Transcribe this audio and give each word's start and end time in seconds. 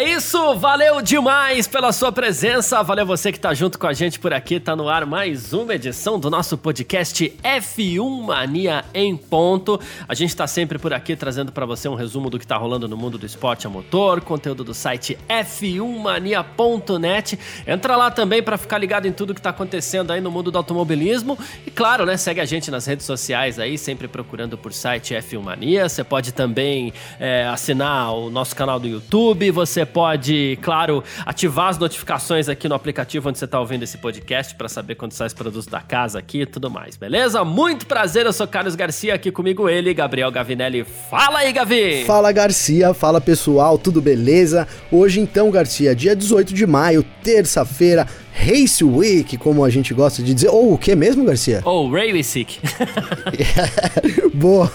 É 0.00 0.14
isso, 0.14 0.54
valeu 0.54 1.02
demais 1.02 1.68
pela 1.68 1.92
sua 1.92 2.10
presença, 2.10 2.82
valeu 2.82 3.04
você 3.04 3.30
que 3.30 3.38
tá 3.38 3.52
junto 3.52 3.78
com 3.78 3.86
a 3.86 3.92
gente 3.92 4.18
por 4.18 4.32
aqui, 4.32 4.58
tá 4.58 4.74
no 4.74 4.88
ar 4.88 5.04
mais 5.04 5.52
uma 5.52 5.74
edição 5.74 6.18
do 6.18 6.30
nosso 6.30 6.56
podcast 6.56 7.30
F1 7.44 8.22
Mania 8.22 8.82
em 8.94 9.14
ponto. 9.14 9.78
A 10.08 10.14
gente 10.14 10.34
tá 10.34 10.46
sempre 10.46 10.78
por 10.78 10.94
aqui 10.94 11.14
trazendo 11.14 11.52
para 11.52 11.66
você 11.66 11.86
um 11.86 11.94
resumo 11.94 12.30
do 12.30 12.38
que 12.38 12.46
tá 12.46 12.56
rolando 12.56 12.88
no 12.88 12.96
mundo 12.96 13.18
do 13.18 13.26
esporte 13.26 13.66
a 13.66 13.70
motor, 13.70 14.22
conteúdo 14.22 14.64
do 14.64 14.72
site 14.72 15.18
f1mania.net. 15.28 17.38
Entra 17.66 17.94
lá 17.94 18.10
também 18.10 18.42
para 18.42 18.56
ficar 18.56 18.78
ligado 18.78 19.04
em 19.04 19.12
tudo 19.12 19.34
que 19.34 19.42
tá 19.42 19.50
acontecendo 19.50 20.12
aí 20.12 20.20
no 20.22 20.30
mundo 20.30 20.50
do 20.50 20.56
automobilismo 20.56 21.38
e 21.66 21.70
claro, 21.70 22.06
né, 22.06 22.16
segue 22.16 22.40
a 22.40 22.46
gente 22.46 22.70
nas 22.70 22.86
redes 22.86 23.04
sociais 23.04 23.58
aí, 23.58 23.76
sempre 23.76 24.08
procurando 24.08 24.56
por 24.56 24.72
site 24.72 25.12
F1 25.12 25.42
Mania. 25.42 25.90
Você 25.90 26.02
pode 26.02 26.32
também 26.32 26.90
é, 27.18 27.46
assinar 27.48 28.14
o 28.14 28.30
nosso 28.30 28.56
canal 28.56 28.80
do 28.80 28.88
YouTube, 28.88 29.50
você 29.50 29.89
pode, 29.92 30.58
claro, 30.62 31.02
ativar 31.26 31.68
as 31.68 31.78
notificações 31.78 32.48
aqui 32.48 32.68
no 32.68 32.74
aplicativo 32.74 33.28
onde 33.28 33.38
você 33.38 33.44
está 33.44 33.60
ouvindo 33.60 33.82
esse 33.82 33.98
podcast 33.98 34.54
para 34.54 34.68
saber 34.68 34.94
quando 34.94 35.12
sai 35.12 35.26
os 35.26 35.34
produtos 35.34 35.66
da 35.66 35.80
casa 35.80 36.18
aqui 36.18 36.42
e 36.42 36.46
tudo 36.46 36.70
mais, 36.70 36.96
beleza? 36.96 37.44
Muito 37.44 37.86
prazer, 37.86 38.26
eu 38.26 38.32
sou 38.32 38.46
Carlos 38.46 38.74
Garcia, 38.74 39.14
aqui 39.14 39.30
comigo 39.30 39.68
ele, 39.68 39.92
Gabriel 39.92 40.30
Gavinelli. 40.30 40.84
Fala 41.10 41.40
aí, 41.40 41.52
Gavi! 41.52 42.04
Fala, 42.04 42.32
Garcia, 42.32 42.94
fala 42.94 43.20
pessoal, 43.20 43.76
tudo 43.78 44.00
beleza? 44.00 44.66
Hoje 44.90 45.20
então, 45.20 45.50
Garcia, 45.50 45.94
dia 45.94 46.14
18 46.14 46.54
de 46.54 46.66
maio, 46.66 47.04
terça-feira, 47.22 48.06
Race 48.40 48.82
Week, 48.82 49.36
como 49.36 49.62
a 49.62 49.68
gente 49.68 49.92
gosta 49.92 50.22
de 50.22 50.32
dizer. 50.32 50.48
Ou 50.48 50.72
o 50.72 50.78
que 50.78 50.94
mesmo, 50.94 51.24
Garcia? 51.24 51.60
Ou 51.62 51.88
oh, 51.88 51.92
Race 51.92 52.38
Week. 52.38 52.58
boa, 54.32 54.72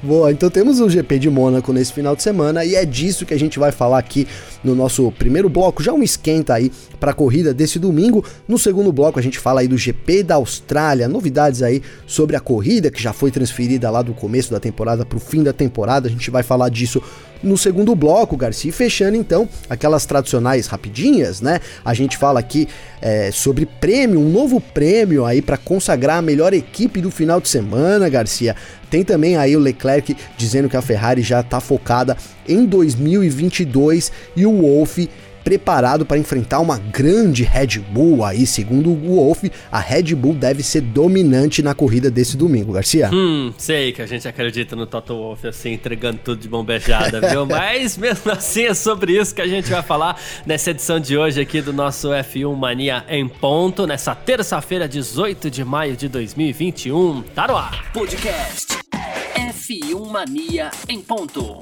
boa. 0.00 0.30
Então 0.30 0.48
temos 0.48 0.78
o 0.78 0.88
GP 0.88 1.18
de 1.18 1.28
Mônaco 1.28 1.72
nesse 1.72 1.92
final 1.92 2.14
de 2.14 2.22
semana 2.22 2.64
e 2.64 2.76
é 2.76 2.84
disso 2.84 3.26
que 3.26 3.34
a 3.34 3.38
gente 3.38 3.58
vai 3.58 3.72
falar 3.72 3.98
aqui 3.98 4.26
no 4.62 4.72
nosso 4.72 5.10
primeiro 5.18 5.48
bloco. 5.48 5.82
Já 5.82 5.92
um 5.92 6.02
esquenta 6.02 6.54
aí 6.54 6.70
para 7.00 7.10
a 7.10 7.14
corrida 7.14 7.52
desse 7.52 7.80
domingo. 7.80 8.24
No 8.46 8.56
segundo 8.56 8.92
bloco 8.92 9.18
a 9.18 9.22
gente 9.22 9.38
fala 9.38 9.62
aí 9.62 9.68
do 9.68 9.76
GP 9.76 10.22
da 10.22 10.36
Austrália, 10.36 11.08
novidades 11.08 11.60
aí 11.60 11.82
sobre 12.06 12.36
a 12.36 12.40
corrida 12.40 12.88
que 12.88 13.02
já 13.02 13.12
foi 13.12 13.32
transferida 13.32 13.90
lá 13.90 14.00
do 14.00 14.14
começo 14.14 14.52
da 14.52 14.60
temporada 14.60 15.04
para 15.04 15.16
o 15.16 15.20
fim 15.20 15.42
da 15.42 15.52
temporada. 15.52 16.06
A 16.06 16.10
gente 16.10 16.30
vai 16.30 16.44
falar 16.44 16.68
disso 16.68 17.02
no 17.42 17.56
segundo 17.56 17.94
bloco, 17.94 18.36
Garcia. 18.36 18.72
Fechando 18.72 19.16
então 19.16 19.48
aquelas 19.68 20.06
tradicionais 20.06 20.66
rapidinhas, 20.66 21.40
né? 21.40 21.60
A 21.84 21.94
gente 21.94 22.16
fala 22.16 22.40
aqui 22.40 22.68
é, 23.00 23.30
sobre 23.30 23.66
prêmio, 23.66 24.20
um 24.20 24.30
novo 24.30 24.60
prêmio 24.60 25.24
aí 25.24 25.40
para 25.40 25.56
consagrar 25.56 26.18
a 26.18 26.22
melhor 26.22 26.52
equipe 26.52 27.00
do 27.00 27.10
final 27.10 27.40
de 27.40 27.48
semana, 27.48 28.08
Garcia. 28.08 28.56
Tem 28.90 29.04
também 29.04 29.36
aí 29.36 29.56
o 29.56 29.60
Leclerc 29.60 30.16
dizendo 30.36 30.68
que 30.68 30.76
a 30.76 30.82
Ferrari 30.82 31.22
já 31.22 31.40
está 31.40 31.60
focada 31.60 32.16
em 32.48 32.64
2022 32.64 34.10
e 34.34 34.46
o 34.46 34.62
Wolff 34.62 35.08
preparado 35.48 36.04
para 36.04 36.18
enfrentar 36.18 36.60
uma 36.60 36.76
grande 36.76 37.42
Red 37.42 37.78
Bull 37.78 38.22
aí, 38.22 38.46
segundo 38.46 38.90
o 38.90 38.94
Wolf, 38.94 39.44
a 39.72 39.80
Red 39.80 40.14
Bull 40.14 40.34
deve 40.34 40.62
ser 40.62 40.82
dominante 40.82 41.62
na 41.62 41.74
corrida 41.74 42.10
desse 42.10 42.36
domingo, 42.36 42.74
Garcia. 42.74 43.08
Hum, 43.10 43.50
sei 43.56 43.90
que 43.92 44.02
a 44.02 44.06
gente 44.06 44.28
acredita 44.28 44.76
no 44.76 44.84
Toto 44.84 45.14
Wolff 45.14 45.46
assim, 45.46 45.72
entregando 45.72 46.18
tudo 46.22 46.42
de 46.42 46.48
bombejada, 46.48 47.30
viu? 47.30 47.46
Mas 47.48 47.96
mesmo 47.96 48.30
assim 48.30 48.64
é 48.64 48.74
sobre 48.74 49.18
isso 49.18 49.34
que 49.34 49.40
a 49.40 49.46
gente 49.46 49.70
vai 49.70 49.82
falar 49.82 50.20
nessa 50.44 50.70
edição 50.70 51.00
de 51.00 51.16
hoje 51.16 51.40
aqui 51.40 51.62
do 51.62 51.72
nosso 51.72 52.08
F1 52.08 52.54
Mania 52.54 53.06
em 53.08 53.26
ponto, 53.26 53.86
nessa 53.86 54.14
terça-feira, 54.14 54.86
18 54.86 55.50
de 55.50 55.64
maio 55.64 55.96
de 55.96 56.10
2021. 56.10 57.22
Tá 57.34 57.46
no 57.46 57.56
ar. 57.56 57.90
Podcast 57.94 58.76
F1 59.34 60.10
Mania 60.10 60.70
em 60.86 61.00
ponto. 61.00 61.58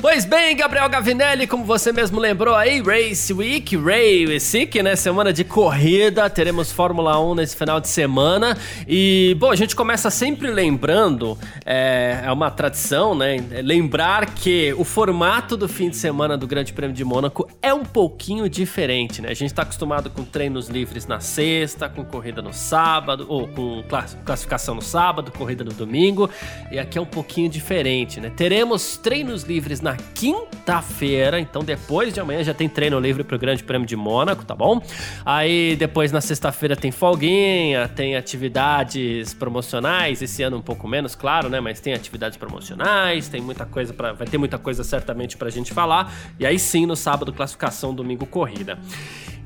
Pois 0.00 0.24
bem, 0.24 0.56
Gabriel 0.56 0.88
Gavinelli, 0.88 1.46
como 1.46 1.62
você 1.62 1.92
mesmo 1.92 2.18
lembrou 2.18 2.54
aí, 2.54 2.80
Race 2.80 3.30
Week, 3.34 3.76
Race 3.76 4.56
Week, 4.56 4.82
né? 4.82 4.96
Semana 4.96 5.30
de 5.30 5.44
corrida, 5.44 6.30
teremos 6.30 6.72
Fórmula 6.72 7.20
1 7.20 7.34
nesse 7.34 7.54
final 7.54 7.78
de 7.78 7.86
semana. 7.86 8.56
E, 8.88 9.36
bom, 9.38 9.50
a 9.50 9.56
gente 9.56 9.76
começa 9.76 10.08
sempre 10.08 10.50
lembrando, 10.50 11.36
é, 11.66 12.22
é 12.24 12.32
uma 12.32 12.50
tradição, 12.50 13.14
né? 13.14 13.44
Lembrar 13.62 14.32
que 14.34 14.72
o 14.78 14.84
formato 14.84 15.54
do 15.54 15.68
fim 15.68 15.90
de 15.90 15.98
semana 15.98 16.34
do 16.34 16.46
Grande 16.46 16.72
Prêmio 16.72 16.96
de 16.96 17.04
Mônaco 17.04 17.46
é 17.60 17.74
um 17.74 17.84
pouquinho 17.84 18.48
diferente, 18.48 19.20
né? 19.20 19.28
A 19.28 19.34
gente 19.34 19.52
tá 19.52 19.62
acostumado 19.62 20.08
com 20.08 20.24
treinos 20.24 20.70
livres 20.70 21.06
na 21.06 21.20
sexta, 21.20 21.90
com 21.90 22.06
corrida 22.06 22.40
no 22.40 22.54
sábado, 22.54 23.26
ou 23.28 23.46
com 23.48 23.84
classificação 24.24 24.74
no 24.74 24.82
sábado, 24.82 25.30
corrida 25.30 25.62
no 25.62 25.74
domingo. 25.74 26.30
E 26.72 26.78
aqui 26.78 26.96
é 26.96 27.00
um 27.02 27.06
pouquinho 27.06 27.50
diferente, 27.50 28.18
né? 28.18 28.32
Teremos 28.34 28.96
treinos 28.96 29.42
livres 29.42 29.82
na 29.82 29.89
na 29.90 29.96
quinta-feira, 30.14 31.40
então 31.40 31.64
depois 31.64 32.14
de 32.14 32.20
amanhã 32.20 32.44
já 32.44 32.54
tem 32.54 32.68
treino 32.68 32.98
livre 33.00 33.24
pro 33.24 33.36
Grande 33.36 33.64
Prêmio 33.64 33.86
de 33.86 33.96
Mônaco, 33.96 34.44
tá 34.44 34.54
bom? 34.54 34.80
Aí 35.24 35.74
depois 35.76 36.12
na 36.12 36.20
sexta-feira 36.20 36.76
tem 36.76 36.92
folguinha, 36.92 37.88
tem 37.88 38.14
atividades 38.14 39.34
promocionais, 39.34 40.22
esse 40.22 40.42
ano 40.44 40.58
um 40.58 40.62
pouco 40.62 40.86
menos, 40.86 41.16
claro, 41.16 41.48
né? 41.48 41.58
Mas 41.58 41.80
tem 41.80 41.92
atividades 41.92 42.38
promocionais, 42.38 43.28
tem 43.28 43.40
muita 43.40 43.66
coisa 43.66 43.92
para, 43.92 44.12
vai 44.12 44.26
ter 44.28 44.38
muita 44.38 44.58
coisa 44.58 44.84
certamente 44.84 45.36
pra 45.36 45.50
gente 45.50 45.72
falar. 45.72 46.12
E 46.38 46.46
aí 46.46 46.58
sim, 46.58 46.86
no 46.86 46.94
sábado 46.94 47.32
classificação, 47.32 47.92
domingo 47.92 48.26
corrida. 48.26 48.78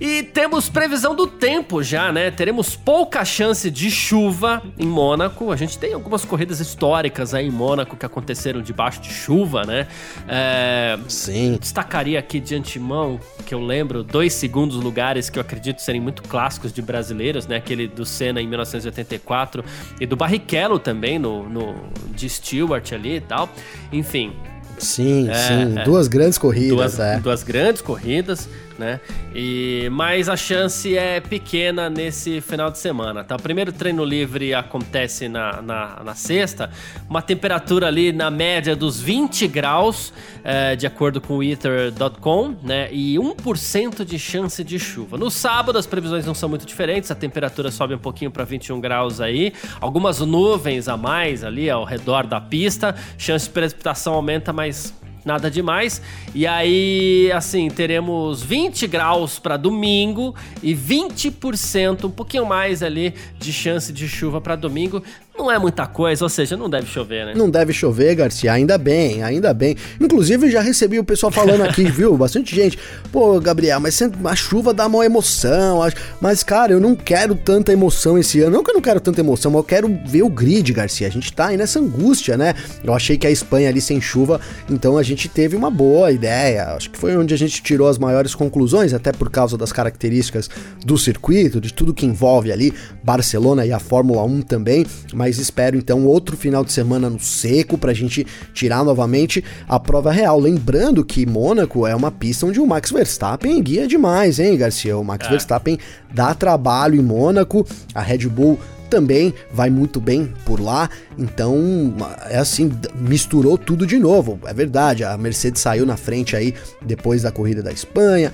E 0.00 0.22
temos 0.22 0.68
previsão 0.68 1.14
do 1.14 1.26
tempo 1.26 1.82
já, 1.82 2.10
né? 2.10 2.30
Teremos 2.30 2.74
pouca 2.74 3.24
chance 3.24 3.70
de 3.70 3.90
chuva 3.90 4.62
em 4.78 4.86
Mônaco. 4.86 5.52
A 5.52 5.56
gente 5.56 5.78
tem 5.78 5.92
algumas 5.92 6.24
corridas 6.24 6.58
históricas 6.58 7.32
aí 7.32 7.46
em 7.46 7.50
Mônaco 7.50 7.96
que 7.96 8.04
aconteceram 8.04 8.60
debaixo 8.60 9.00
de 9.00 9.12
chuva, 9.12 9.64
né? 9.64 9.86
É... 10.26 10.98
Sim. 11.08 11.56
Destacaria 11.60 12.18
aqui 12.18 12.40
de 12.40 12.54
antemão, 12.54 13.20
que 13.46 13.54
eu 13.54 13.60
lembro, 13.60 14.02
dois 14.02 14.32
segundos 14.32 14.76
lugares 14.76 15.30
que 15.30 15.38
eu 15.38 15.40
acredito 15.40 15.80
serem 15.80 16.00
muito 16.00 16.22
clássicos 16.22 16.72
de 16.72 16.82
brasileiros, 16.82 17.46
né? 17.46 17.56
Aquele 17.56 17.86
do 17.86 18.04
Senna 18.04 18.42
em 18.42 18.48
1984 18.48 19.64
e 20.00 20.06
do 20.06 20.16
Barrichello 20.16 20.78
também, 20.78 21.18
no, 21.18 21.48
no 21.48 21.74
de 22.08 22.28
Stewart 22.28 22.92
ali 22.92 23.16
e 23.16 23.20
tal. 23.20 23.48
Enfim, 23.92 24.32
Sim, 24.78 25.30
é, 25.30 25.34
sim. 25.34 25.78
É. 25.78 25.84
Duas 25.84 26.08
grandes 26.08 26.36
corridas, 26.36 26.96
duas, 26.96 27.00
é. 27.00 27.20
Duas 27.20 27.42
grandes 27.42 27.80
corridas 27.80 28.48
né? 28.78 29.00
E 29.34 29.88
mas 29.90 30.28
a 30.28 30.36
chance 30.36 30.96
é 30.96 31.20
pequena 31.20 31.88
nesse 31.88 32.40
final 32.40 32.70
de 32.70 32.78
semana, 32.78 33.24
tá? 33.24 33.36
O 33.36 33.42
primeiro 33.42 33.72
treino 33.72 34.04
livre 34.04 34.54
acontece 34.54 35.28
na, 35.28 35.60
na, 35.62 36.02
na 36.04 36.14
sexta, 36.14 36.70
uma 37.08 37.22
temperatura 37.22 37.86
ali 37.86 38.12
na 38.12 38.30
média 38.30 38.74
dos 38.74 39.00
20 39.00 39.46
graus, 39.48 40.12
é, 40.42 40.76
de 40.76 40.86
acordo 40.86 41.20
com 41.20 41.38
o 41.38 41.42
ether.com, 41.42 42.56
né? 42.62 42.88
E 42.92 43.16
1% 43.16 44.04
de 44.04 44.18
chance 44.18 44.62
de 44.62 44.78
chuva. 44.78 45.16
No 45.16 45.30
sábado 45.30 45.78
as 45.78 45.86
previsões 45.86 46.26
não 46.26 46.34
são 46.34 46.48
muito 46.48 46.66
diferentes, 46.66 47.10
a 47.10 47.14
temperatura 47.14 47.70
sobe 47.70 47.94
um 47.94 47.98
pouquinho 47.98 48.30
para 48.30 48.44
21 48.44 48.80
graus 48.80 49.20
aí, 49.20 49.52
algumas 49.80 50.20
nuvens 50.20 50.88
a 50.88 50.96
mais 50.96 51.44
ali 51.44 51.70
ao 51.70 51.84
redor 51.84 52.26
da 52.26 52.40
pista, 52.40 52.94
chance 53.18 53.46
de 53.46 53.52
precipitação 53.52 54.14
aumenta, 54.14 54.52
mas 54.52 54.94
nada 55.24 55.50
demais. 55.50 56.00
E 56.34 56.46
aí, 56.46 57.30
assim, 57.32 57.68
teremos 57.68 58.42
20 58.42 58.86
graus 58.86 59.38
para 59.38 59.56
domingo 59.56 60.34
e 60.62 60.74
20%, 60.74 62.04
um 62.04 62.10
pouquinho 62.10 62.46
mais 62.46 62.82
ali 62.82 63.14
de 63.38 63.52
chance 63.52 63.92
de 63.92 64.08
chuva 64.08 64.40
para 64.40 64.56
domingo. 64.56 65.02
Não 65.36 65.50
é 65.50 65.58
muita 65.58 65.84
coisa, 65.84 66.24
ou 66.24 66.28
seja, 66.28 66.56
não 66.56 66.70
deve 66.70 66.86
chover, 66.86 67.26
né? 67.26 67.34
Não 67.34 67.50
deve 67.50 67.72
chover, 67.72 68.14
Garcia, 68.14 68.52
ainda 68.52 68.78
bem, 68.78 69.20
ainda 69.24 69.52
bem. 69.52 69.76
Inclusive, 70.00 70.48
já 70.48 70.60
recebi 70.60 70.96
o 71.00 71.04
pessoal 71.04 71.32
falando 71.32 71.62
aqui, 71.62 71.84
viu? 71.90 72.16
Bastante 72.16 72.54
gente. 72.54 72.78
Pô, 73.10 73.40
Gabriel, 73.40 73.80
mas 73.80 74.00
a 74.00 74.36
chuva 74.36 74.72
dá 74.72 74.86
uma 74.86 75.04
emoção. 75.04 75.80
Mas, 76.20 76.44
cara, 76.44 76.72
eu 76.72 76.78
não 76.78 76.94
quero 76.94 77.34
tanta 77.34 77.72
emoção 77.72 78.16
esse 78.16 78.40
ano. 78.42 78.56
Não 78.56 78.62
que 78.62 78.70
eu 78.70 78.74
não 78.74 78.80
quero 78.80 79.00
tanta 79.00 79.20
emoção, 79.20 79.50
mas 79.50 79.58
eu 79.58 79.64
quero 79.64 79.98
ver 80.06 80.22
o 80.22 80.28
grid, 80.28 80.72
Garcia. 80.72 81.08
A 81.08 81.10
gente 81.10 81.32
tá 81.32 81.48
aí 81.48 81.56
nessa 81.56 81.80
angústia, 81.80 82.36
né? 82.36 82.54
Eu 82.84 82.94
achei 82.94 83.18
que 83.18 83.26
a 83.26 83.30
Espanha 83.30 83.68
ali 83.68 83.80
sem 83.80 84.00
chuva, 84.00 84.40
então 84.70 84.96
a 84.96 85.02
gente 85.02 85.28
teve 85.28 85.56
uma 85.56 85.70
boa 85.70 86.12
ideia. 86.12 86.74
Acho 86.76 86.90
que 86.90 86.98
foi 86.98 87.16
onde 87.16 87.34
a 87.34 87.38
gente 87.38 87.60
tirou 87.60 87.88
as 87.88 87.98
maiores 87.98 88.36
conclusões, 88.36 88.94
até 88.94 89.10
por 89.10 89.28
causa 89.30 89.58
das 89.58 89.72
características 89.72 90.48
do 90.86 90.96
circuito, 90.96 91.60
de 91.60 91.74
tudo 91.74 91.92
que 91.92 92.06
envolve 92.06 92.52
ali, 92.52 92.72
Barcelona 93.02 93.66
e 93.66 93.72
a 93.72 93.80
Fórmula 93.80 94.22
1 94.22 94.42
também. 94.42 94.86
Mas 95.12 95.23
mas 95.24 95.38
espero 95.38 95.78
então 95.78 96.04
outro 96.04 96.36
final 96.36 96.62
de 96.62 96.70
semana 96.70 97.08
no 97.08 97.18
seco 97.18 97.78
pra 97.78 97.94
gente 97.94 98.26
tirar 98.52 98.84
novamente 98.84 99.42
a 99.66 99.80
prova 99.80 100.12
real. 100.12 100.38
Lembrando 100.38 101.02
que 101.02 101.24
Mônaco 101.24 101.86
é 101.86 101.96
uma 101.96 102.10
pista 102.10 102.44
onde 102.44 102.60
o 102.60 102.66
Max 102.66 102.90
Verstappen 102.90 103.62
guia 103.62 103.88
demais, 103.88 104.38
hein, 104.38 104.54
Garcia? 104.58 104.98
O 104.98 105.02
Max 105.02 105.26
é. 105.26 105.30
Verstappen 105.30 105.78
dá 106.12 106.34
trabalho 106.34 107.00
em 107.00 107.02
Mônaco, 107.02 107.66
a 107.94 108.02
Red 108.02 108.28
Bull 108.28 108.60
também 108.90 109.32
vai 109.50 109.70
muito 109.70 109.98
bem 109.98 110.30
por 110.44 110.60
lá, 110.60 110.90
então 111.18 111.94
é 112.28 112.36
assim, 112.36 112.70
misturou 112.94 113.56
tudo 113.56 113.86
de 113.86 113.98
novo. 113.98 114.38
É 114.44 114.52
verdade, 114.52 115.04
a 115.04 115.16
Mercedes 115.16 115.62
saiu 115.62 115.86
na 115.86 115.96
frente 115.96 116.36
aí 116.36 116.52
depois 116.84 117.22
da 117.22 117.32
corrida 117.32 117.62
da 117.62 117.72
Espanha. 117.72 118.30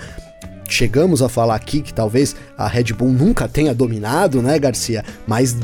Chegamos 0.68 1.22
a 1.22 1.28
falar 1.28 1.54
aqui 1.54 1.82
que 1.82 1.94
talvez 1.94 2.34
a 2.58 2.66
Red 2.66 2.92
Bull 2.94 3.10
nunca 3.10 3.46
tenha 3.46 3.72
dominado, 3.72 4.42
né, 4.42 4.58
Garcia? 4.58 5.04
Mas 5.26 5.56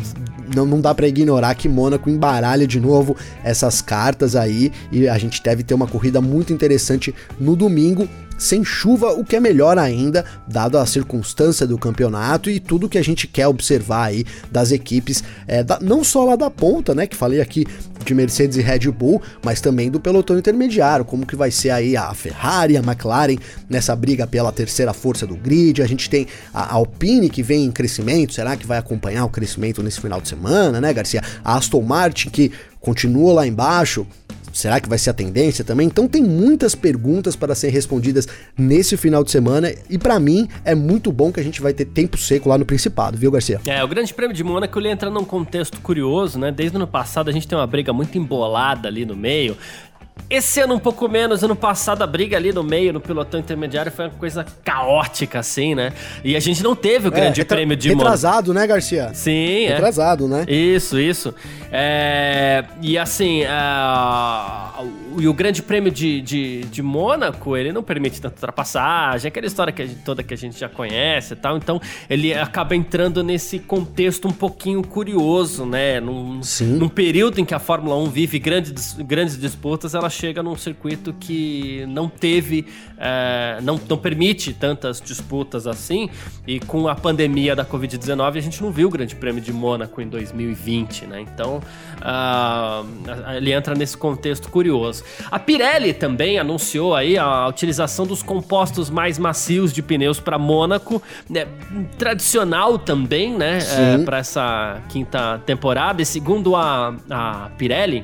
não, 0.55 0.67
não 0.67 0.81
dá 0.81 0.95
para 0.95 1.09
ignorar 1.09 1.55
que 1.55 1.69
Mônaco 1.69 2.11
embaralha 2.11 2.67
de 2.67 2.81
novo 2.81 3.17
essas 3.43 3.81
cartas 3.81 4.37
aí. 4.37 4.73
E 4.91 5.09
a 5.09 5.19
gente 5.19 5.43
deve 5.43 5.63
ter 5.63 5.75
uma 5.75 5.87
corrida 5.87 6.21
muito 6.21 6.53
interessante 6.53 7.15
no 7.39 7.57
domingo 7.57 8.09
sem 8.39 8.65
chuva, 8.65 9.13
o 9.13 9.25
que 9.25 9.37
é 9.37 9.41
melhor 9.41 9.79
ainda, 9.79 10.25
dado 10.47 10.79
a 10.79 10.87
circunstância 10.87 11.67
do 11.67 11.79
campeonato 11.79 12.51
e 12.51 12.61
tudo 12.61 12.89
que 12.89 12.99
a 12.99 13.05
gente 13.05 13.27
quer 13.27 13.47
observar 13.47 14.07
aí 14.07 14.25
das 14.51 14.73
equipes, 14.73 15.23
é, 15.47 15.63
da, 15.63 15.79
não 15.81 16.05
só 16.05 16.25
lá 16.25 16.37
da 16.37 16.51
ponta, 16.51 16.95
né, 16.95 17.07
que 17.07 17.17
falei 17.17 17.41
aqui 17.41 17.67
de 18.05 18.15
Mercedes 18.15 18.57
e 18.57 18.63
Red 18.63 18.91
Bull, 18.91 19.21
mas 19.43 19.61
também 19.61 19.91
do 19.91 19.99
pelotão 19.99 20.39
intermediário, 20.39 21.05
como 21.05 21.27
que 21.27 21.35
vai 21.35 21.51
ser 21.51 21.71
aí 21.71 21.97
a 21.97 22.13
Ferrari, 22.15 22.77
a 22.77 22.81
McLaren 22.81 23.37
nessa 23.69 23.97
briga 23.97 24.27
pela 24.27 24.53
terceira 24.53 24.93
força 24.93 25.27
do 25.27 25.37
grid, 25.37 25.83
a 25.83 25.87
gente 25.87 26.09
tem 26.09 26.27
a 26.53 26.75
Alpine 26.75 27.29
que 27.29 27.43
vem 27.43 27.65
em 27.65 27.73
crescimento, 27.73 28.35
será 28.35 28.57
que 28.57 28.67
vai 28.67 28.79
acompanhar 28.79 29.25
o 29.25 29.31
crescimento 29.31 29.83
nesse 29.83 30.01
final 30.01 30.21
de 30.21 30.29
semana, 30.29 30.81
né, 30.81 30.93
Garcia? 30.93 31.23
A 31.45 31.57
Aston 31.57 31.83
Martin 31.83 32.31
que 32.31 32.53
continua 32.81 33.33
lá 33.33 33.47
embaixo, 33.47 34.07
Será 34.57 34.81
que 34.81 34.89
vai 34.89 34.97
ser 34.97 35.11
a 35.11 35.13
tendência 35.13 35.63
também? 35.63 35.87
Então 35.87 36.09
tem 36.09 36.23
muitas 36.23 36.75
perguntas 36.75 37.37
para 37.37 37.55
serem 37.55 37.75
respondidas 37.75 38.27
nesse 38.57 38.97
final 38.97 39.23
de 39.23 39.31
semana 39.31 39.71
e 39.91 39.99
para 39.99 40.19
mim 40.19 40.49
é 40.65 40.75
muito 40.75 41.13
bom 41.13 41.31
que 41.31 41.39
a 41.39 41.43
gente 41.43 41.61
vai 41.61 41.75
ter 41.75 41.85
tempo 41.85 42.17
seco 42.17 42.49
lá 42.49 42.57
no 42.57 42.65
Principado, 42.65 43.19
viu, 43.19 43.31
Garcia? 43.31 43.61
É, 43.67 43.85
o 43.85 43.87
Grande 43.87 44.15
Prêmio 44.15 44.35
de 44.35 44.43
Mônaco 44.43 44.79
ele 44.79 44.89
entra 44.89 45.11
num 45.11 45.27
contexto 45.27 45.79
curioso, 45.83 46.39
né? 46.39 46.51
Desde 46.51 46.75
o 46.75 46.79
ano 46.79 46.87
passado 46.87 47.29
a 47.29 47.33
gente 47.35 47.47
tem 47.47 47.59
uma 47.59 47.67
briga 47.67 47.93
muito 47.93 48.17
embolada 48.17 48.89
ali 48.89 49.05
no 49.05 49.15
meio. 49.15 49.59
Esse 50.29 50.61
ano 50.61 50.75
um 50.75 50.79
pouco 50.79 51.09
menos, 51.09 51.45
ano 51.45 51.55
passado 51.55 52.03
a 52.03 52.07
briga 52.07 52.37
ali 52.37 52.53
no 52.53 52.65
meio, 52.65 52.93
no 52.93 53.01
pilotão 53.01 53.39
intermediário, 53.39 53.93
foi 53.93 54.07
uma 54.07 54.15
coisa 54.15 54.45
caótica, 54.65 55.39
assim, 55.39 55.75
né? 55.75 55.93
E 56.25 56.35
a 56.35 56.41
gente 56.41 56.65
não 56.65 56.75
teve 56.75 57.09
o 57.09 57.13
é, 57.13 57.15
grande 57.15 57.45
prêmio 57.45 57.77
de 57.77 57.91
Retrasado, 57.91 58.53
né, 58.53 58.67
Garcia? 58.67 59.13
Sim, 59.15 59.67
é. 59.67 59.75
Retrasado, 59.75 60.25
é. 60.25 60.29
né? 60.29 60.45
Isso, 60.49 60.99
isso. 60.99 61.33
É, 61.71 62.65
e 62.83 62.99
assim, 62.99 63.43
o, 65.15 65.21
e 65.21 65.29
o 65.29 65.35
grande 65.35 65.63
prêmio 65.63 65.93
de, 65.93 66.21
de, 66.21 66.65
de 66.65 66.83
Mônaco, 66.83 67.57
ele 67.57 67.73
não 67.73 67.83
permite 67.83 68.21
tanta 68.21 68.35
ultrapassagem, 68.35 69.29
aquela 69.29 69.47
história 69.47 69.73
que 69.73 69.87
gente, 69.87 70.01
toda 70.03 70.23
que 70.25 70.35
a 70.35 70.37
gente 70.37 70.59
já 70.59 70.69
conhece 70.69 71.35
e 71.35 71.37
tal, 71.37 71.57
então 71.57 71.81
ele 72.11 72.35
acaba 72.35 72.75
entrando 72.75 73.23
nesse 73.23 73.61
contexto 73.61 74.27
um 74.27 74.33
pouquinho 74.33 74.83
curioso, 74.83 75.65
né? 75.65 76.01
Num, 76.01 76.41
num 76.61 76.89
período 76.89 77.41
em 77.41 77.45
que 77.45 77.55
a 77.55 77.59
Fórmula 77.61 77.97
1 77.97 78.11
vive 78.11 78.39
grandes, 78.39 78.95
grandes 78.95 79.39
disputas, 79.39 79.95
ela 79.95 80.06
chega 80.09 80.43
num 80.43 80.57
circuito 80.57 81.15
que 81.19 81.85
não 81.89 82.09
teve, 82.09 82.67
é, 82.99 83.59
não, 83.63 83.81
não 83.89 83.99
permite 83.99 84.53
tantas 84.53 85.01
disputas 85.01 85.67
assim, 85.67 86.09
e 86.47 86.61
com 86.61 86.89
a 86.89 86.95
pandemia 86.95 87.55
da 87.55 87.65
Covid-19 87.65 88.37
a 88.37 88.41
gente 88.41 88.63
não 88.63 88.71
viu 88.71 88.89
o 88.89 88.91
Grande 88.91 89.15
Prêmio 89.15 89.41
de 89.41 89.53
Mônaco 89.53 90.01
em 90.01 90.09
2020, 90.09 91.07
né? 91.07 91.21
Então 91.21 91.61
uh, 91.99 93.37
ele 93.37 93.53
entra 93.53 93.75
nesse 93.75 93.97
contexto 93.97 94.51
curioso. 94.51 95.05
A 95.31 95.39
Pirelli 95.39 95.93
também 95.93 96.39
anunciou 96.39 96.95
aí 96.95 97.19
a 97.19 97.47
utilização 97.49 98.07
dos 98.07 98.23
compostos 98.23 98.91
mais 98.91 99.19
macios 99.19 99.73
de 99.73 99.83
pneus 99.83 100.21
para 100.21 100.39
Mônaco, 100.39 101.03
né? 101.29 101.47
tradicional 101.99 102.79
também, 102.79 103.37
né? 103.37 103.59
É, 103.59 103.99
para 103.99 104.19
essa 104.19 104.81
quinta 104.89 105.41
temporada. 105.45 106.03
E 106.03 106.07
segundo 106.07 106.55
a, 106.55 106.95
a 107.11 107.51
Pirelli, 107.57 108.03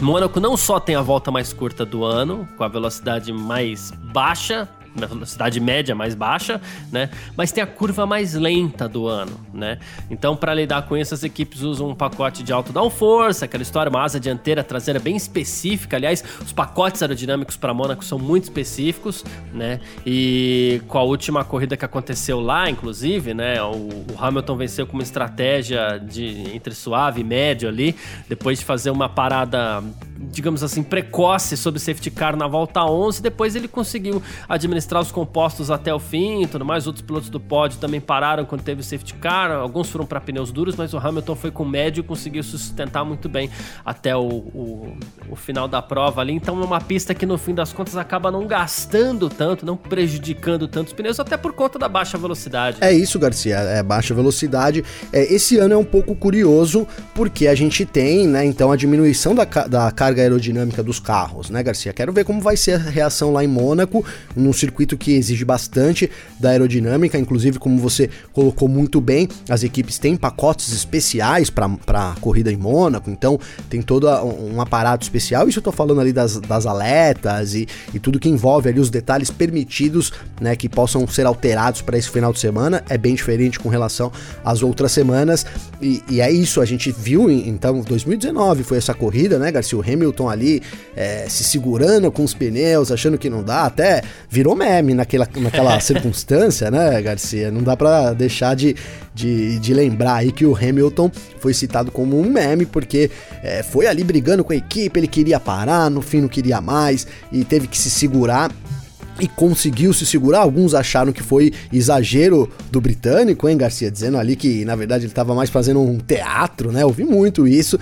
Mônaco 0.00 0.38
não 0.38 0.56
só 0.56 0.78
tem 0.78 0.94
a 0.94 1.02
volta 1.02 1.30
mais 1.30 1.52
curta 1.52 1.84
do 1.84 2.04
ano, 2.04 2.48
com 2.56 2.62
a 2.62 2.68
velocidade 2.68 3.32
mais 3.32 3.90
baixa 3.90 4.68
na 4.94 5.06
velocidade 5.06 5.60
média 5.60 5.94
mais 5.94 6.14
baixa, 6.14 6.60
né? 6.90 7.10
Mas 7.36 7.52
tem 7.52 7.62
a 7.62 7.66
curva 7.66 8.06
mais 8.06 8.34
lenta 8.34 8.88
do 8.88 9.06
ano, 9.06 9.38
né? 9.52 9.78
Então, 10.10 10.36
para 10.36 10.54
lidar 10.54 10.82
com 10.82 10.96
isso, 10.96 11.14
as 11.14 11.22
equipes 11.22 11.62
usam 11.62 11.88
um 11.88 11.94
pacote 11.94 12.42
de 12.42 12.52
alto 12.52 12.72
downforce, 12.72 13.44
aquela 13.44 13.62
história, 13.62 13.90
uma 13.90 14.02
asa 14.02 14.18
dianteira 14.18 14.62
traseira 14.64 14.98
bem 15.00 15.16
específica. 15.16 15.96
Aliás, 15.96 16.22
os 16.40 16.52
pacotes 16.52 17.02
aerodinâmicos 17.02 17.56
para 17.56 17.72
Mônaco 17.72 18.04
são 18.04 18.18
muito 18.18 18.44
específicos, 18.44 19.24
né? 19.52 19.80
E 20.04 20.80
com 20.88 20.98
a 20.98 21.02
última 21.02 21.44
corrida 21.44 21.76
que 21.76 21.84
aconteceu 21.84 22.40
lá, 22.40 22.68
inclusive, 22.68 23.34
né? 23.34 23.62
O, 23.62 23.76
o 23.76 24.16
Hamilton 24.18 24.56
venceu 24.56 24.86
com 24.86 24.94
uma 24.94 25.02
estratégia 25.02 25.98
de 25.98 26.54
entre 26.54 26.74
suave 26.74 27.20
e 27.20 27.24
médio 27.24 27.68
ali, 27.68 27.94
depois 28.28 28.58
de 28.58 28.64
fazer 28.64 28.90
uma 28.90 29.08
parada 29.08 29.82
digamos 30.18 30.62
assim, 30.62 30.82
precoce 30.82 31.56
sobre 31.56 31.78
safety 31.78 32.10
car 32.10 32.36
na 32.36 32.46
volta 32.48 32.84
11. 32.84 33.22
Depois 33.22 33.54
ele 33.54 33.68
conseguiu 33.68 34.22
administrar 34.48 35.00
os 35.00 35.12
compostos 35.12 35.70
até 35.70 35.94
o 35.94 35.98
fim 35.98 36.42
e 36.42 36.46
tudo 36.46 36.64
mais. 36.64 36.86
Outros 36.86 37.04
pilotos 37.04 37.30
do 37.30 37.38
pódio 37.38 37.78
também 37.78 38.00
pararam 38.00 38.44
quando 38.44 38.62
teve 38.62 38.80
o 38.80 38.84
safety 38.84 39.14
car. 39.14 39.50
Alguns 39.52 39.88
foram 39.88 40.04
para 40.04 40.20
pneus 40.20 40.50
duros, 40.50 40.74
mas 40.76 40.92
o 40.92 40.98
Hamilton 40.98 41.36
foi 41.36 41.50
com 41.50 41.64
médio 41.64 42.00
e 42.00 42.04
conseguiu 42.04 42.42
sustentar 42.42 43.04
muito 43.04 43.28
bem 43.28 43.50
até 43.84 44.16
o, 44.16 44.20
o, 44.22 44.96
o, 45.30 45.36
final 45.36 45.68
da 45.68 45.80
prova 45.80 46.20
ali. 46.20 46.32
Então 46.32 46.60
é 46.60 46.64
uma 46.64 46.80
pista 46.80 47.14
que 47.14 47.24
no 47.24 47.38
fim 47.38 47.54
das 47.54 47.72
contas 47.72 47.96
acaba 47.96 48.30
não 48.30 48.46
gastando 48.46 49.28
tanto, 49.28 49.64
não 49.64 49.76
prejudicando 49.76 50.66
tanto 50.66 50.88
os 50.88 50.92
pneus, 50.92 51.20
até 51.20 51.36
por 51.36 51.52
conta 51.52 51.78
da 51.78 51.88
baixa 51.88 52.18
velocidade. 52.18 52.78
É 52.80 52.92
isso, 52.92 53.18
Garcia, 53.18 53.56
é 53.56 53.82
baixa 53.82 54.14
velocidade. 54.14 54.84
É, 55.12 55.32
esse 55.32 55.58
ano 55.58 55.74
é 55.74 55.76
um 55.76 55.84
pouco 55.84 56.14
curioso 56.14 56.86
porque 57.14 57.46
a 57.46 57.54
gente 57.54 57.84
tem, 57.84 58.26
né, 58.26 58.44
então 58.44 58.72
a 58.72 58.76
diminuição 58.76 59.34
da, 59.34 59.44
da 59.44 59.90
carga 59.90 60.07
carga 60.08 60.22
aerodinâmica 60.22 60.82
dos 60.82 60.98
carros, 60.98 61.50
né, 61.50 61.62
Garcia? 61.62 61.92
Quero 61.92 62.12
ver 62.12 62.24
como 62.24 62.40
vai 62.40 62.56
ser 62.56 62.74
a 62.74 62.78
reação 62.78 63.30
lá 63.30 63.44
em 63.44 63.46
Mônaco, 63.46 64.02
num 64.34 64.54
circuito 64.54 64.96
que 64.96 65.12
exige 65.12 65.44
bastante 65.44 66.10
da 66.40 66.50
aerodinâmica, 66.50 67.18
inclusive 67.18 67.58
como 67.58 67.78
você 67.78 68.08
colocou 68.32 68.68
muito 68.68 69.00
bem, 69.00 69.28
as 69.50 69.62
equipes 69.62 69.98
têm 69.98 70.16
pacotes 70.16 70.72
especiais 70.72 71.50
para 71.50 71.68
a 71.88 72.14
corrida 72.20 72.50
em 72.50 72.56
Mônaco, 72.56 73.10
então 73.10 73.38
tem 73.68 73.82
todo 73.82 74.08
um 74.08 74.60
aparato 74.62 75.02
especial. 75.02 75.46
Isso 75.46 75.58
eu 75.58 75.62
tô 75.62 75.72
falando 75.72 76.00
ali 76.00 76.12
das, 76.12 76.40
das 76.40 76.64
aletas 76.64 77.54
e, 77.54 77.68
e 77.92 77.98
tudo 77.98 78.18
que 78.18 78.30
envolve 78.30 78.70
ali 78.70 78.80
os 78.80 78.88
detalhes 78.88 79.30
permitidos, 79.30 80.12
né, 80.40 80.56
que 80.56 80.70
possam 80.70 81.06
ser 81.06 81.26
alterados 81.26 81.82
para 81.82 81.98
esse 81.98 82.08
final 82.08 82.32
de 82.32 82.40
semana. 82.40 82.82
É 82.88 82.96
bem 82.96 83.14
diferente 83.14 83.58
com 83.58 83.68
relação 83.68 84.10
às 84.42 84.62
outras 84.62 84.90
semanas. 84.90 85.44
E, 85.82 86.02
e 86.08 86.20
é 86.22 86.30
isso, 86.30 86.62
a 86.62 86.64
gente 86.64 86.90
viu, 86.90 87.30
então, 87.30 87.82
2019 87.82 88.62
foi 88.62 88.78
essa 88.78 88.94
corrida, 88.94 89.38
né, 89.38 89.52
Garcia? 89.52 89.78
O 89.78 89.82
Hamilton 89.82 89.97
ali 90.30 90.62
é, 90.96 91.26
se 91.28 91.44
segurando 91.44 92.10
com 92.10 92.24
os 92.24 92.34
pneus, 92.34 92.90
achando 92.90 93.18
que 93.18 93.30
não 93.30 93.42
dá, 93.42 93.64
até 93.64 94.02
virou 94.28 94.54
meme 94.54 94.94
naquela, 94.94 95.28
naquela 95.36 95.78
circunstância, 95.80 96.70
né, 96.70 97.00
Garcia? 97.02 97.50
Não 97.50 97.62
dá 97.62 97.76
para 97.76 98.12
deixar 98.12 98.54
de, 98.54 98.74
de, 99.14 99.58
de, 99.58 99.74
lembrar 99.74 100.16
aí 100.16 100.32
que 100.32 100.44
o 100.44 100.56
Hamilton 100.56 101.10
foi 101.38 101.54
citado 101.54 101.90
como 101.90 102.18
um 102.18 102.30
meme, 102.30 102.66
porque 102.66 103.10
é, 103.42 103.62
foi 103.62 103.86
ali 103.86 104.04
brigando 104.04 104.44
com 104.44 104.52
a 104.52 104.56
equipe, 104.56 104.98
ele 104.98 105.08
queria 105.08 105.38
parar, 105.38 105.90
no 105.90 106.02
fim 106.02 106.20
não 106.20 106.28
queria 106.28 106.60
mais 106.60 107.06
e 107.32 107.44
teve 107.44 107.66
que 107.66 107.78
se 107.78 107.90
segurar 107.90 108.50
e 109.20 109.26
conseguiu 109.26 109.92
se 109.92 110.06
segurar. 110.06 110.40
Alguns 110.40 110.74
acharam 110.74 111.12
que 111.12 111.22
foi 111.22 111.52
exagero 111.72 112.48
do 112.70 112.80
britânico, 112.80 113.48
hein, 113.48 113.56
Garcia? 113.56 113.90
Dizendo 113.90 114.18
ali 114.18 114.36
que 114.36 114.64
na 114.64 114.76
verdade 114.76 115.04
ele 115.04 115.12
estava 115.12 115.34
mais 115.34 115.50
fazendo 115.50 115.80
um 115.80 115.98
teatro, 115.98 116.72
né? 116.72 116.84
Ouvi 116.84 117.04
muito 117.04 117.46
isso, 117.46 117.78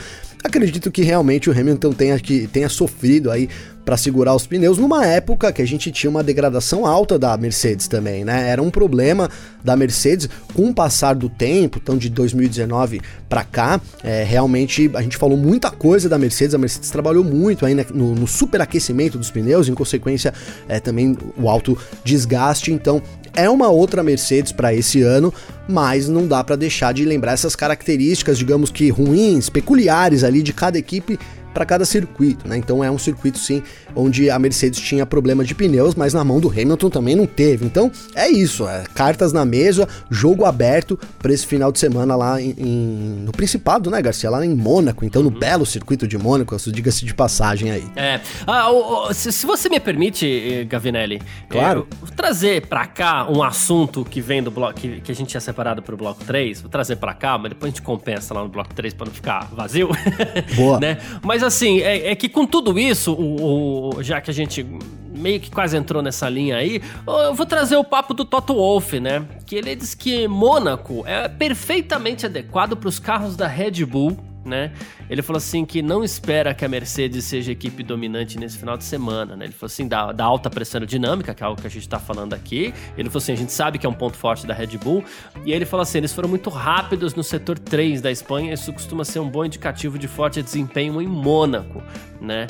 Acredito 0.46 0.92
que 0.92 1.02
realmente 1.02 1.50
o 1.50 1.52
Hamilton 1.52 1.92
tenha, 1.92 2.20
que, 2.20 2.46
tenha 2.46 2.68
sofrido 2.68 3.32
aí 3.32 3.48
para 3.84 3.96
segurar 3.96 4.34
os 4.34 4.46
pneus 4.46 4.78
numa 4.78 5.04
época 5.04 5.52
que 5.52 5.60
a 5.60 5.66
gente 5.66 5.90
tinha 5.90 6.08
uma 6.08 6.22
degradação 6.22 6.86
alta 6.86 7.18
da 7.18 7.36
Mercedes 7.36 7.88
também, 7.88 8.24
né? 8.24 8.48
Era 8.48 8.62
um 8.62 8.70
problema 8.70 9.28
da 9.62 9.76
Mercedes 9.76 10.28
com 10.54 10.70
o 10.70 10.74
passar 10.74 11.14
do 11.14 11.28
tempo, 11.28 11.80
então 11.82 11.96
de 11.96 12.08
2019 12.10 13.00
para 13.28 13.42
cá, 13.42 13.80
é, 14.04 14.22
realmente 14.22 14.88
a 14.94 15.02
gente 15.02 15.16
falou 15.16 15.36
muita 15.36 15.70
coisa 15.70 16.08
da 16.08 16.18
Mercedes, 16.18 16.54
a 16.54 16.58
Mercedes 16.58 16.90
trabalhou 16.90 17.24
muito 17.24 17.66
aí 17.66 17.74
no, 17.74 18.14
no 18.14 18.26
superaquecimento 18.26 19.18
dos 19.18 19.30
pneus, 19.30 19.68
em 19.68 19.74
consequência 19.74 20.32
é, 20.68 20.78
também 20.78 21.16
o 21.36 21.48
alto 21.48 21.76
desgaste, 22.04 22.72
então 22.72 23.02
é 23.36 23.48
uma 23.48 23.68
outra 23.68 24.02
Mercedes 24.02 24.50
para 24.50 24.74
esse 24.74 25.02
ano, 25.02 25.32
mas 25.68 26.08
não 26.08 26.26
dá 26.26 26.42
para 26.42 26.56
deixar 26.56 26.92
de 26.92 27.04
lembrar 27.04 27.32
essas 27.32 27.54
características, 27.54 28.38
digamos 28.38 28.70
que 28.70 28.88
ruins, 28.88 29.48
peculiares 29.48 30.24
ali 30.24 30.42
de 30.42 30.52
cada 30.52 30.78
equipe 30.78 31.18
para 31.56 31.64
cada 31.64 31.86
circuito, 31.86 32.46
né? 32.46 32.58
Então 32.58 32.84
é 32.84 32.90
um 32.90 32.98
circuito 32.98 33.38
sim 33.38 33.62
onde 33.94 34.28
a 34.28 34.38
Mercedes 34.38 34.78
tinha 34.78 35.06
problema 35.06 35.42
de 35.42 35.54
pneus, 35.54 35.94
mas 35.94 36.12
na 36.12 36.22
mão 36.22 36.38
do 36.38 36.50
Hamilton 36.50 36.90
também 36.90 37.16
não 37.16 37.24
teve. 37.24 37.64
Então 37.64 37.90
é 38.14 38.28
isso, 38.28 38.68
é, 38.68 38.84
cartas 38.94 39.32
na 39.32 39.42
mesa, 39.42 39.88
jogo 40.10 40.44
aberto 40.44 41.00
para 41.18 41.32
esse 41.32 41.46
final 41.46 41.72
de 41.72 41.78
semana 41.78 42.14
lá 42.14 42.38
em, 42.38 42.54
em, 42.58 43.24
no 43.24 43.32
Principado, 43.32 43.90
né, 43.90 44.02
Garcia? 44.02 44.28
Lá 44.28 44.44
em 44.44 44.54
Mônaco, 44.54 45.02
então 45.02 45.22
no 45.22 45.30
uhum. 45.30 45.38
belo 45.38 45.64
circuito 45.64 46.06
de 46.06 46.18
Mônaco, 46.18 46.54
diga-se 46.70 47.06
de 47.06 47.14
passagem 47.14 47.70
aí. 47.70 47.86
É. 47.96 48.20
Ah, 48.46 48.70
o, 48.70 49.08
o, 49.08 49.14
se, 49.14 49.32
se, 49.32 49.46
você 49.46 49.70
me 49.70 49.80
permite, 49.80 50.26
eh, 50.26 50.64
Gavinelli, 50.64 51.22
claro. 51.48 51.88
vou 52.02 52.10
trazer 52.14 52.66
para 52.66 52.84
cá 52.84 53.30
um 53.30 53.42
assunto 53.42 54.04
que 54.04 54.20
vem 54.20 54.42
do 54.42 54.50
bloco 54.50 54.74
que, 54.74 55.00
que 55.00 55.10
a 55.10 55.14
gente 55.14 55.28
tinha 55.28 55.40
separado 55.40 55.80
pro 55.80 55.96
bloco 55.96 56.22
3, 56.22 56.60
vou 56.60 56.70
trazer 56.70 56.96
para 56.96 57.14
cá, 57.14 57.38
mas 57.38 57.48
depois 57.50 57.72
a 57.72 57.74
gente 57.74 57.82
compensa 57.82 58.34
lá 58.34 58.42
no 58.42 58.48
bloco 58.50 58.74
3 58.74 58.92
para 58.92 59.06
não 59.06 59.12
ficar 59.14 59.48
vazio. 59.54 59.88
Boa. 60.54 60.78
né? 60.78 60.98
Mas 61.22 61.45
assim, 61.46 61.80
é, 61.80 62.10
é, 62.10 62.14
que 62.14 62.28
com 62.28 62.46
tudo 62.46 62.78
isso, 62.78 63.12
o, 63.12 63.96
o, 63.98 64.02
já 64.02 64.20
que 64.20 64.30
a 64.30 64.34
gente 64.34 64.66
meio 65.14 65.40
que 65.40 65.50
quase 65.50 65.76
entrou 65.76 66.02
nessa 66.02 66.28
linha 66.28 66.56
aí, 66.56 66.82
eu 67.06 67.34
vou 67.34 67.46
trazer 67.46 67.76
o 67.76 67.84
papo 67.84 68.12
do 68.12 68.24
Toto 68.24 68.54
Wolff, 68.54 69.00
né? 69.00 69.24
Que 69.46 69.56
ele 69.56 69.74
diz 69.74 69.94
que 69.94 70.28
Mônaco 70.28 71.04
é 71.06 71.26
perfeitamente 71.26 72.26
adequado 72.26 72.76
para 72.76 72.88
os 72.88 72.98
carros 72.98 73.34
da 73.34 73.46
Red 73.46 73.84
Bull 73.86 74.16
né? 74.46 74.72
Ele 75.08 75.22
falou 75.22 75.38
assim 75.38 75.64
que 75.64 75.82
não 75.82 76.02
espera 76.02 76.54
que 76.54 76.64
a 76.64 76.68
Mercedes 76.68 77.24
seja 77.24 77.50
a 77.50 77.52
equipe 77.52 77.82
dominante 77.82 78.38
nesse 78.38 78.58
final 78.58 78.76
de 78.76 78.84
semana, 78.84 79.36
né? 79.36 79.46
Ele 79.46 79.52
falou 79.52 79.66
assim 79.66 79.86
da, 79.86 80.12
da 80.12 80.24
alta 80.24 80.50
pressão 80.50 80.78
aerodinâmica, 80.78 81.34
que 81.34 81.42
é 81.42 81.46
algo 81.46 81.60
que 81.60 81.66
a 81.66 81.70
gente 81.70 81.82
está 81.82 81.98
falando 81.98 82.34
aqui. 82.34 82.74
Ele 82.96 83.08
falou 83.08 83.22
assim, 83.22 83.32
a 83.32 83.36
gente 83.36 83.52
sabe 83.52 83.78
que 83.78 83.86
é 83.86 83.88
um 83.88 83.94
ponto 83.94 84.16
forte 84.16 84.46
da 84.46 84.54
Red 84.54 84.78
Bull. 84.78 85.04
E 85.44 85.52
ele 85.52 85.64
falou 85.64 85.82
assim, 85.82 85.98
eles 85.98 86.12
foram 86.12 86.28
muito 86.28 86.50
rápidos 86.50 87.14
no 87.14 87.22
setor 87.22 87.58
3 87.58 88.00
da 88.00 88.10
Espanha, 88.10 88.52
isso 88.52 88.72
costuma 88.72 89.04
ser 89.04 89.20
um 89.20 89.28
bom 89.28 89.44
indicativo 89.44 89.98
de 89.98 90.08
forte 90.08 90.42
desempenho 90.42 91.00
em 91.00 91.06
Mônaco, 91.06 91.82
né? 92.20 92.46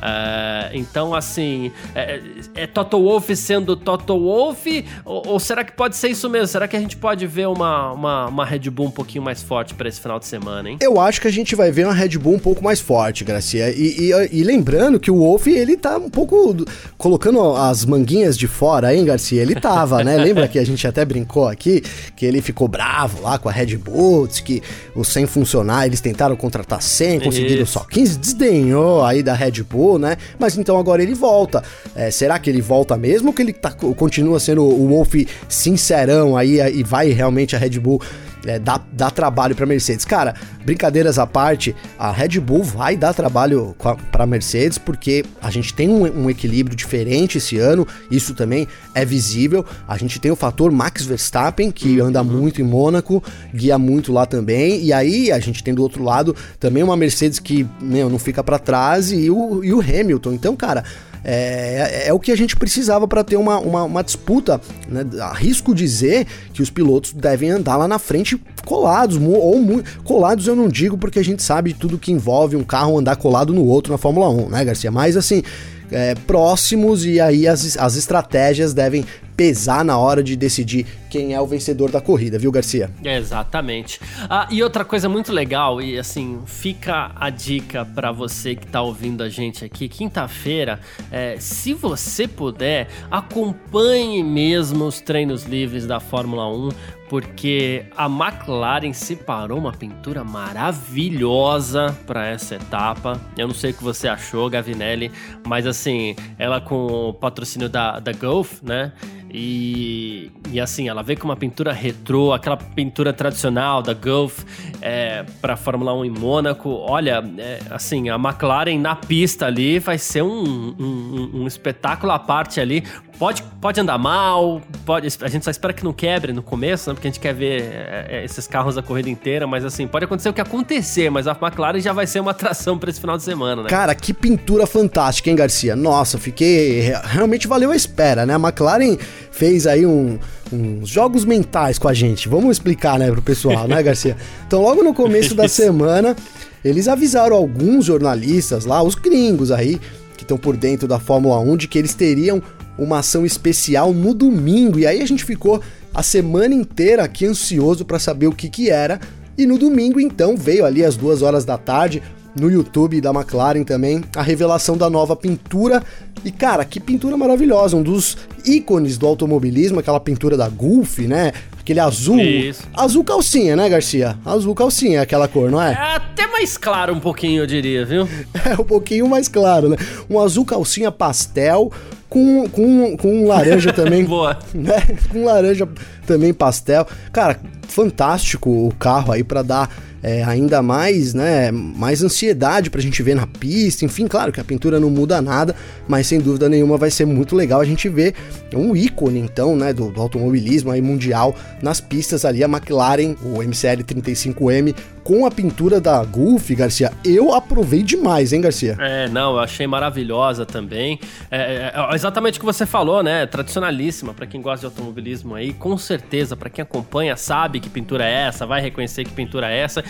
Uh, 0.00 0.70
então, 0.72 1.14
assim, 1.14 1.70
é, 1.94 2.20
é 2.54 2.66
Toto 2.66 2.98
Wolff 3.02 3.34
sendo 3.36 3.76
Toto 3.76 4.18
Wolff? 4.18 4.84
Ou, 5.04 5.26
ou, 5.26 5.40
será 5.40 5.62
que 5.62 5.72
pode 5.72 5.96
ser 5.96 6.08
isso 6.08 6.28
mesmo? 6.28 6.46
Será 6.46 6.66
que 6.66 6.76
a 6.76 6.80
gente 6.80 6.96
pode 6.96 7.26
ver 7.26 7.48
uma, 7.48 7.92
uma, 7.92 8.26
uma 8.26 8.44
Red 8.44 8.70
Bull 8.70 8.86
um 8.86 8.90
pouquinho 8.90 9.22
mais 9.22 9.42
forte 9.42 9.74
para 9.74 9.88
esse 9.88 10.00
final 10.00 10.18
de 10.18 10.26
semana, 10.26 10.70
hein? 10.70 10.78
Eu 10.80 10.98
acho 10.98 11.20
que 11.20 11.28
a 11.28 11.32
gente 11.32 11.54
vai 11.54 11.70
ver 11.70 11.84
uma 11.86 11.94
Red 12.00 12.18
Bull 12.18 12.34
um 12.34 12.38
pouco 12.38 12.62
mais 12.62 12.80
forte, 12.80 13.24
Gracia. 13.24 13.70
E, 13.70 14.10
e, 14.10 14.40
e 14.40 14.42
lembrando 14.42 14.98
que 14.98 15.10
o 15.10 15.18
Wolff, 15.18 15.50
ele 15.50 15.76
tá 15.76 15.98
um 15.98 16.10
pouco 16.10 16.64
colocando 16.96 17.56
as 17.56 17.84
manguinhas 17.84 18.36
de 18.36 18.46
fora, 18.46 18.94
hein, 18.94 19.04
Garcia? 19.04 19.42
Ele 19.42 19.54
tava, 19.54 20.02
né? 20.02 20.16
Lembra 20.22 20.48
que 20.48 20.58
a 20.58 20.64
gente 20.64 20.86
até 20.86 21.04
brincou 21.04 21.48
aqui 21.48 21.82
que 22.16 22.24
ele 22.24 22.40
ficou 22.40 22.68
bravo 22.68 23.22
lá 23.22 23.38
com 23.38 23.48
a 23.48 23.52
Red 23.52 23.76
Bull, 23.76 24.28
que 24.44 24.62
os 24.94 25.08
100 25.08 25.26
funcionar, 25.26 25.86
eles 25.86 26.00
tentaram 26.00 26.34
contratar 26.36 26.82
100, 26.82 27.20
conseguiram 27.20 27.62
Isso. 27.62 27.72
só 27.72 27.80
15, 27.80 28.18
desdenhou 28.18 29.04
aí 29.04 29.22
da 29.22 29.34
Red 29.34 29.62
Bull 29.62 29.90
né? 29.98 30.16
Mas 30.38 30.56
então 30.56 30.78
agora 30.78 31.02
ele 31.02 31.14
volta. 31.14 31.62
É, 31.94 32.10
será 32.10 32.38
que 32.38 32.50
ele 32.50 32.60
volta 32.60 32.96
mesmo 32.96 33.28
ou 33.28 33.34
que 33.34 33.42
ele 33.42 33.52
tá, 33.52 33.70
continua 33.70 34.38
sendo 34.40 34.62
o 34.62 34.88
Wolf 34.88 35.14
sincerão 35.48 36.36
aí 36.36 36.60
e 36.60 36.82
vai 36.82 37.10
realmente 37.10 37.56
a 37.56 37.58
Red 37.58 37.78
Bull 37.78 38.00
é, 38.44 38.58
dar, 38.58 38.86
dar 38.92 39.10
trabalho 39.10 39.54
para 39.54 39.66
Mercedes. 39.66 40.04
Cara, 40.04 40.34
brincadeiras 40.64 41.18
à 41.18 41.26
parte, 41.26 41.74
a 41.98 42.10
Red 42.10 42.40
Bull 42.40 42.62
vai 42.62 42.96
dar 42.96 43.14
trabalho 43.14 43.74
para 44.10 44.26
Mercedes 44.26 44.78
porque 44.78 45.24
a 45.42 45.50
gente 45.50 45.74
tem 45.74 45.88
um, 45.88 46.24
um, 46.24 46.30
equilíbrio 46.30 46.76
diferente 46.76 47.38
esse 47.38 47.58
ano, 47.58 47.86
isso 48.10 48.34
também 48.34 48.66
é 48.94 49.04
visível. 49.04 49.64
A 49.86 49.96
gente 49.96 50.18
tem 50.18 50.30
o 50.30 50.36
fator 50.36 50.70
Max 50.70 51.04
Verstappen, 51.04 51.70
que 51.70 52.00
anda 52.00 52.22
muito 52.22 52.60
em 52.60 52.64
Mônaco, 52.64 53.22
guia 53.54 53.78
muito 53.78 54.12
lá 54.12 54.26
também, 54.26 54.82
e 54.82 54.92
aí 54.92 55.30
a 55.32 55.38
gente 55.38 55.62
tem 55.62 55.74
do 55.74 55.82
outro 55.82 56.02
lado 56.02 56.34
também 56.58 56.82
uma 56.82 56.96
Mercedes 56.96 57.38
que 57.38 57.66
meu, 57.80 58.08
não 58.08 58.18
fica 58.18 58.42
para 58.42 58.58
trás 58.58 59.12
e 59.12 59.30
o, 59.30 59.64
e 59.64 59.72
o 59.72 59.80
Hamilton. 59.80 60.32
Então, 60.32 60.56
cara. 60.56 60.84
É, 61.24 62.04
é, 62.04 62.08
é, 62.08 62.12
o 62.12 62.18
que 62.18 62.32
a 62.32 62.36
gente 62.36 62.56
precisava 62.56 63.06
para 63.06 63.22
ter 63.22 63.36
uma, 63.36 63.58
uma, 63.58 63.84
uma 63.84 64.02
disputa. 64.02 64.60
Né? 64.88 65.04
Arrisco 65.20 65.74
dizer 65.74 66.26
que 66.52 66.62
os 66.62 66.70
pilotos 66.70 67.12
devem 67.12 67.50
andar 67.50 67.76
lá 67.76 67.86
na 67.86 67.98
frente 67.98 68.40
colados, 68.64 69.18
ou 69.18 69.82
colados 70.04 70.46
eu 70.46 70.56
não 70.56 70.68
digo 70.68 70.96
porque 70.96 71.18
a 71.18 71.24
gente 71.24 71.42
sabe 71.42 71.74
tudo 71.74 71.98
que 71.98 72.12
envolve 72.12 72.56
um 72.56 72.64
carro 72.64 72.98
andar 72.98 73.16
colado 73.16 73.52
no 73.52 73.64
outro 73.64 73.92
na 73.92 73.98
Fórmula 73.98 74.28
1, 74.28 74.48
né, 74.48 74.64
Garcia? 74.64 74.90
Mas 74.90 75.16
assim, 75.16 75.42
é, 75.90 76.14
próximos 76.14 77.04
e 77.04 77.20
aí 77.20 77.46
as, 77.46 77.76
as 77.76 77.96
estratégias 77.96 78.72
devem 78.72 79.04
pesar 79.36 79.84
na 79.84 79.98
hora 79.98 80.22
de 80.22 80.36
decidir 80.36 80.86
quem 81.10 81.34
é 81.34 81.40
o 81.40 81.46
vencedor 81.46 81.90
da 81.90 82.00
corrida, 82.00 82.38
viu, 82.38 82.52
Garcia? 82.52 82.88
exatamente. 83.18 84.00
Ah, 84.28 84.46
e 84.48 84.62
outra 84.62 84.84
coisa 84.84 85.08
muito 85.08 85.32
legal, 85.32 85.82
e 85.82 85.98
assim, 85.98 86.40
fica 86.46 87.10
a 87.16 87.28
dica 87.28 87.84
para 87.84 88.12
você 88.12 88.54
que 88.54 88.66
tá 88.66 88.80
ouvindo 88.80 89.22
a 89.22 89.28
gente 89.28 89.64
aqui, 89.64 89.88
quinta-feira, 89.88 90.78
é, 91.10 91.36
se 91.40 91.74
você 91.74 92.28
puder, 92.28 92.86
acompanhe 93.10 94.22
mesmo 94.22 94.86
os 94.86 95.00
treinos 95.00 95.42
livres 95.44 95.84
da 95.84 95.98
Fórmula 95.98 96.48
1, 96.48 96.68
porque 97.10 97.86
a 97.96 98.06
McLaren 98.06 98.92
separou 98.92 99.58
uma 99.58 99.72
pintura 99.72 100.22
maravilhosa 100.22 101.92
para 102.06 102.28
essa 102.28 102.54
etapa. 102.54 103.20
Eu 103.36 103.48
não 103.48 103.54
sei 103.54 103.72
o 103.72 103.74
que 103.74 103.82
você 103.82 104.06
achou, 104.06 104.48
Gavinelli, 104.48 105.10
mas 105.44 105.66
assim, 105.66 106.14
ela 106.38 106.60
com 106.60 107.08
o 107.08 107.12
patrocínio 107.12 107.68
da, 107.68 107.98
da 107.98 108.12
Gulf, 108.12 108.62
né? 108.62 108.92
E, 109.32 110.30
e 110.52 110.60
assim, 110.60 110.88
ela 110.88 110.99
veio 111.02 111.18
com 111.18 111.26
uma 111.26 111.36
pintura 111.36 111.72
retrô, 111.72 112.32
aquela 112.32 112.56
pintura 112.56 113.12
tradicional 113.12 113.82
da 113.82 113.94
Gulf 113.94 114.44
é, 114.80 115.24
para 115.40 115.56
Fórmula 115.56 115.94
1 115.94 116.04
em 116.04 116.10
Mônaco. 116.10 116.70
Olha, 116.70 117.22
é, 117.38 117.60
assim, 117.70 118.08
a 118.08 118.16
McLaren 118.16 118.78
na 118.78 118.94
pista 118.96 119.46
ali 119.46 119.78
vai 119.78 119.98
ser 119.98 120.22
um, 120.22 120.74
um, 120.78 121.30
um, 121.34 121.46
espetáculo 121.46 122.12
à 122.12 122.18
parte 122.18 122.60
ali. 122.60 122.84
Pode, 123.20 123.42
pode 123.60 123.78
andar 123.78 123.98
mal, 123.98 124.62
pode, 124.86 125.06
a 125.20 125.28
gente 125.28 125.44
só 125.44 125.50
espera 125.50 125.74
que 125.74 125.84
não 125.84 125.92
quebre 125.92 126.32
no 126.32 126.42
começo, 126.42 126.88
né? 126.88 126.94
Porque 126.94 127.06
a 127.06 127.10
gente 127.10 127.20
quer 127.20 127.34
ver 127.34 127.60
é, 127.60 128.06
é 128.08 128.24
esses 128.24 128.46
carros 128.46 128.78
a 128.78 128.82
corrida 128.82 129.10
inteira, 129.10 129.46
mas 129.46 129.62
assim, 129.62 129.86
pode 129.86 130.06
acontecer 130.06 130.30
o 130.30 130.32
que 130.32 130.40
acontecer, 130.40 131.10
mas 131.10 131.28
a 131.28 131.32
McLaren 131.32 131.80
já 131.80 131.92
vai 131.92 132.06
ser 132.06 132.20
uma 132.20 132.30
atração 132.30 132.78
para 132.78 132.88
esse 132.88 132.98
final 132.98 133.18
de 133.18 133.22
semana, 133.22 133.64
né? 133.64 133.68
Cara, 133.68 133.94
que 133.94 134.14
pintura 134.14 134.66
fantástica, 134.66 135.28
hein, 135.28 135.36
Garcia? 135.36 135.76
Nossa, 135.76 136.16
fiquei. 136.16 136.94
Realmente 137.04 137.46
valeu 137.46 137.70
a 137.70 137.76
espera, 137.76 138.24
né? 138.24 138.36
A 138.36 138.38
McLaren 138.38 138.96
fez 139.30 139.66
aí 139.66 139.84
um, 139.84 140.18
uns 140.50 140.88
jogos 140.88 141.26
mentais 141.26 141.78
com 141.78 141.88
a 141.88 141.92
gente. 141.92 142.26
Vamos 142.26 142.52
explicar, 142.52 142.98
né, 142.98 143.10
pro 143.12 143.20
pessoal, 143.20 143.68
né, 143.68 143.82
Garcia? 143.82 144.16
Então, 144.46 144.62
logo 144.62 144.82
no 144.82 144.94
começo 144.94 145.34
da 145.34 145.46
semana, 145.46 146.16
eles 146.64 146.88
avisaram 146.88 147.36
alguns 147.36 147.84
jornalistas 147.84 148.64
lá, 148.64 148.82
os 148.82 148.94
gringos 148.96 149.52
aí, 149.52 149.78
que 150.20 150.24
estão 150.24 150.36
por 150.36 150.54
dentro 150.54 150.86
da 150.86 151.00
Fórmula 151.00 151.40
1, 151.40 151.56
de 151.56 151.66
que 151.66 151.78
eles 151.78 151.94
teriam 151.94 152.42
uma 152.78 152.98
ação 152.98 153.24
especial 153.24 153.94
no 153.94 154.12
domingo. 154.12 154.78
E 154.78 154.86
aí 154.86 155.00
a 155.00 155.06
gente 155.06 155.24
ficou 155.24 155.62
a 155.94 156.02
semana 156.02 156.54
inteira 156.54 157.02
aqui 157.02 157.24
ansioso 157.24 157.86
para 157.86 157.98
saber 157.98 158.26
o 158.26 158.32
que 158.32 158.50
que 158.50 158.68
era. 158.68 159.00
E 159.38 159.46
no 159.46 159.58
domingo, 159.58 159.98
então, 159.98 160.36
veio 160.36 160.66
ali 160.66 160.84
às 160.84 160.94
duas 160.94 161.22
horas 161.22 161.46
da 161.46 161.56
tarde 161.56 162.02
no 162.38 162.50
YouTube 162.50 163.00
da 163.00 163.10
McLaren 163.10 163.64
também, 163.64 164.02
a 164.16 164.22
revelação 164.22 164.76
da 164.76 164.88
nova 164.88 165.16
pintura. 165.16 165.82
E 166.24 166.30
cara, 166.30 166.64
que 166.64 166.78
pintura 166.78 167.16
maravilhosa, 167.16 167.76
um 167.76 167.82
dos 167.82 168.16
ícones 168.44 168.98
do 168.98 169.06
automobilismo, 169.06 169.80
aquela 169.80 170.00
pintura 170.00 170.36
da 170.36 170.48
Gulf, 170.48 170.98
né? 170.98 171.32
Aquele 171.58 171.80
azul. 171.80 172.18
Isso. 172.18 172.62
Azul 172.74 173.04
calcinha, 173.04 173.56
né, 173.56 173.68
Garcia? 173.68 174.18
Azul 174.24 174.54
calcinha, 174.54 175.02
aquela 175.02 175.28
cor, 175.28 175.50
não 175.50 175.60
é? 175.60 175.72
É 175.72 175.96
até 175.96 176.26
mais 176.26 176.56
claro 176.56 176.94
um 176.94 177.00
pouquinho, 177.00 177.42
eu 177.42 177.46
diria, 177.46 177.84
viu? 177.84 178.08
É 178.44 178.54
um 178.60 178.64
pouquinho 178.64 179.08
mais 179.08 179.28
claro, 179.28 179.68
né? 179.68 179.76
Um 180.08 180.18
azul 180.18 180.44
calcinha 180.44 180.90
pastel 180.90 181.70
com, 182.08 182.48
com, 182.48 182.96
com 182.96 183.08
um 183.08 183.28
laranja 183.28 183.72
também. 183.72 184.04
Boa. 184.06 184.38
Né? 184.52 184.82
Com 185.10 185.24
laranja 185.24 185.68
também 186.06 186.34
pastel. 186.34 186.86
Cara, 187.12 187.38
fantástico 187.68 188.50
o 188.50 188.74
carro 188.74 189.12
aí 189.12 189.22
para 189.22 189.42
dar 189.42 189.70
é, 190.02 190.22
ainda 190.24 190.62
mais, 190.62 191.14
né, 191.14 191.50
mais 191.50 192.02
ansiedade 192.02 192.70
pra 192.70 192.80
gente 192.80 193.02
ver 193.02 193.14
na 193.14 193.26
pista. 193.26 193.84
Enfim, 193.84 194.06
claro 194.06 194.32
que 194.32 194.40
a 194.40 194.44
pintura 194.44 194.80
não 194.80 194.90
muda 194.90 195.20
nada, 195.20 195.54
mas 195.88 196.06
sem 196.06 196.18
dúvida 196.18 196.48
nenhuma 196.48 196.76
vai 196.76 196.90
ser 196.90 197.04
muito 197.04 197.36
legal 197.36 197.60
a 197.60 197.64
gente 197.64 197.88
ver 197.88 198.14
um 198.54 198.74
ícone, 198.74 199.20
então, 199.20 199.56
né, 199.56 199.72
do, 199.72 199.90
do 199.90 200.00
automobilismo 200.00 200.70
aí 200.70 200.80
mundial 200.80 201.34
nas 201.62 201.80
pistas 201.80 202.24
ali, 202.24 202.42
a 202.42 202.48
McLaren, 202.48 203.14
o 203.22 203.42
MCL 203.42 203.84
35M, 203.84 204.74
com 205.10 205.26
a 205.26 205.30
pintura 205.30 205.80
da 205.80 206.04
Gulf, 206.04 206.50
Garcia, 206.50 206.92
eu 207.04 207.34
aprovei 207.34 207.82
demais, 207.82 208.32
hein, 208.32 208.40
Garcia? 208.40 208.76
É, 208.78 209.08
não, 209.08 209.32
eu 209.32 209.40
achei 209.40 209.66
maravilhosa 209.66 210.46
também. 210.46 211.00
É, 211.28 211.72
é, 211.74 211.74
é 211.74 211.94
exatamente 211.96 212.38
o 212.38 212.40
que 212.40 212.46
você 212.46 212.64
falou, 212.64 213.02
né? 213.02 213.26
Tradicionalíssima 213.26 214.14
para 214.14 214.24
quem 214.24 214.40
gosta 214.40 214.60
de 214.60 214.66
automobilismo 214.66 215.34
aí, 215.34 215.52
com 215.52 215.76
certeza, 215.76 216.36
para 216.36 216.48
quem 216.48 216.62
acompanha, 216.62 217.16
sabe 217.16 217.58
que 217.58 217.68
pintura 217.68 218.08
é 218.08 218.28
essa, 218.28 218.46
vai 218.46 218.60
reconhecer 218.60 219.02
que 219.02 219.10
pintura 219.10 219.50
é 219.50 219.58
essa. 219.58 219.82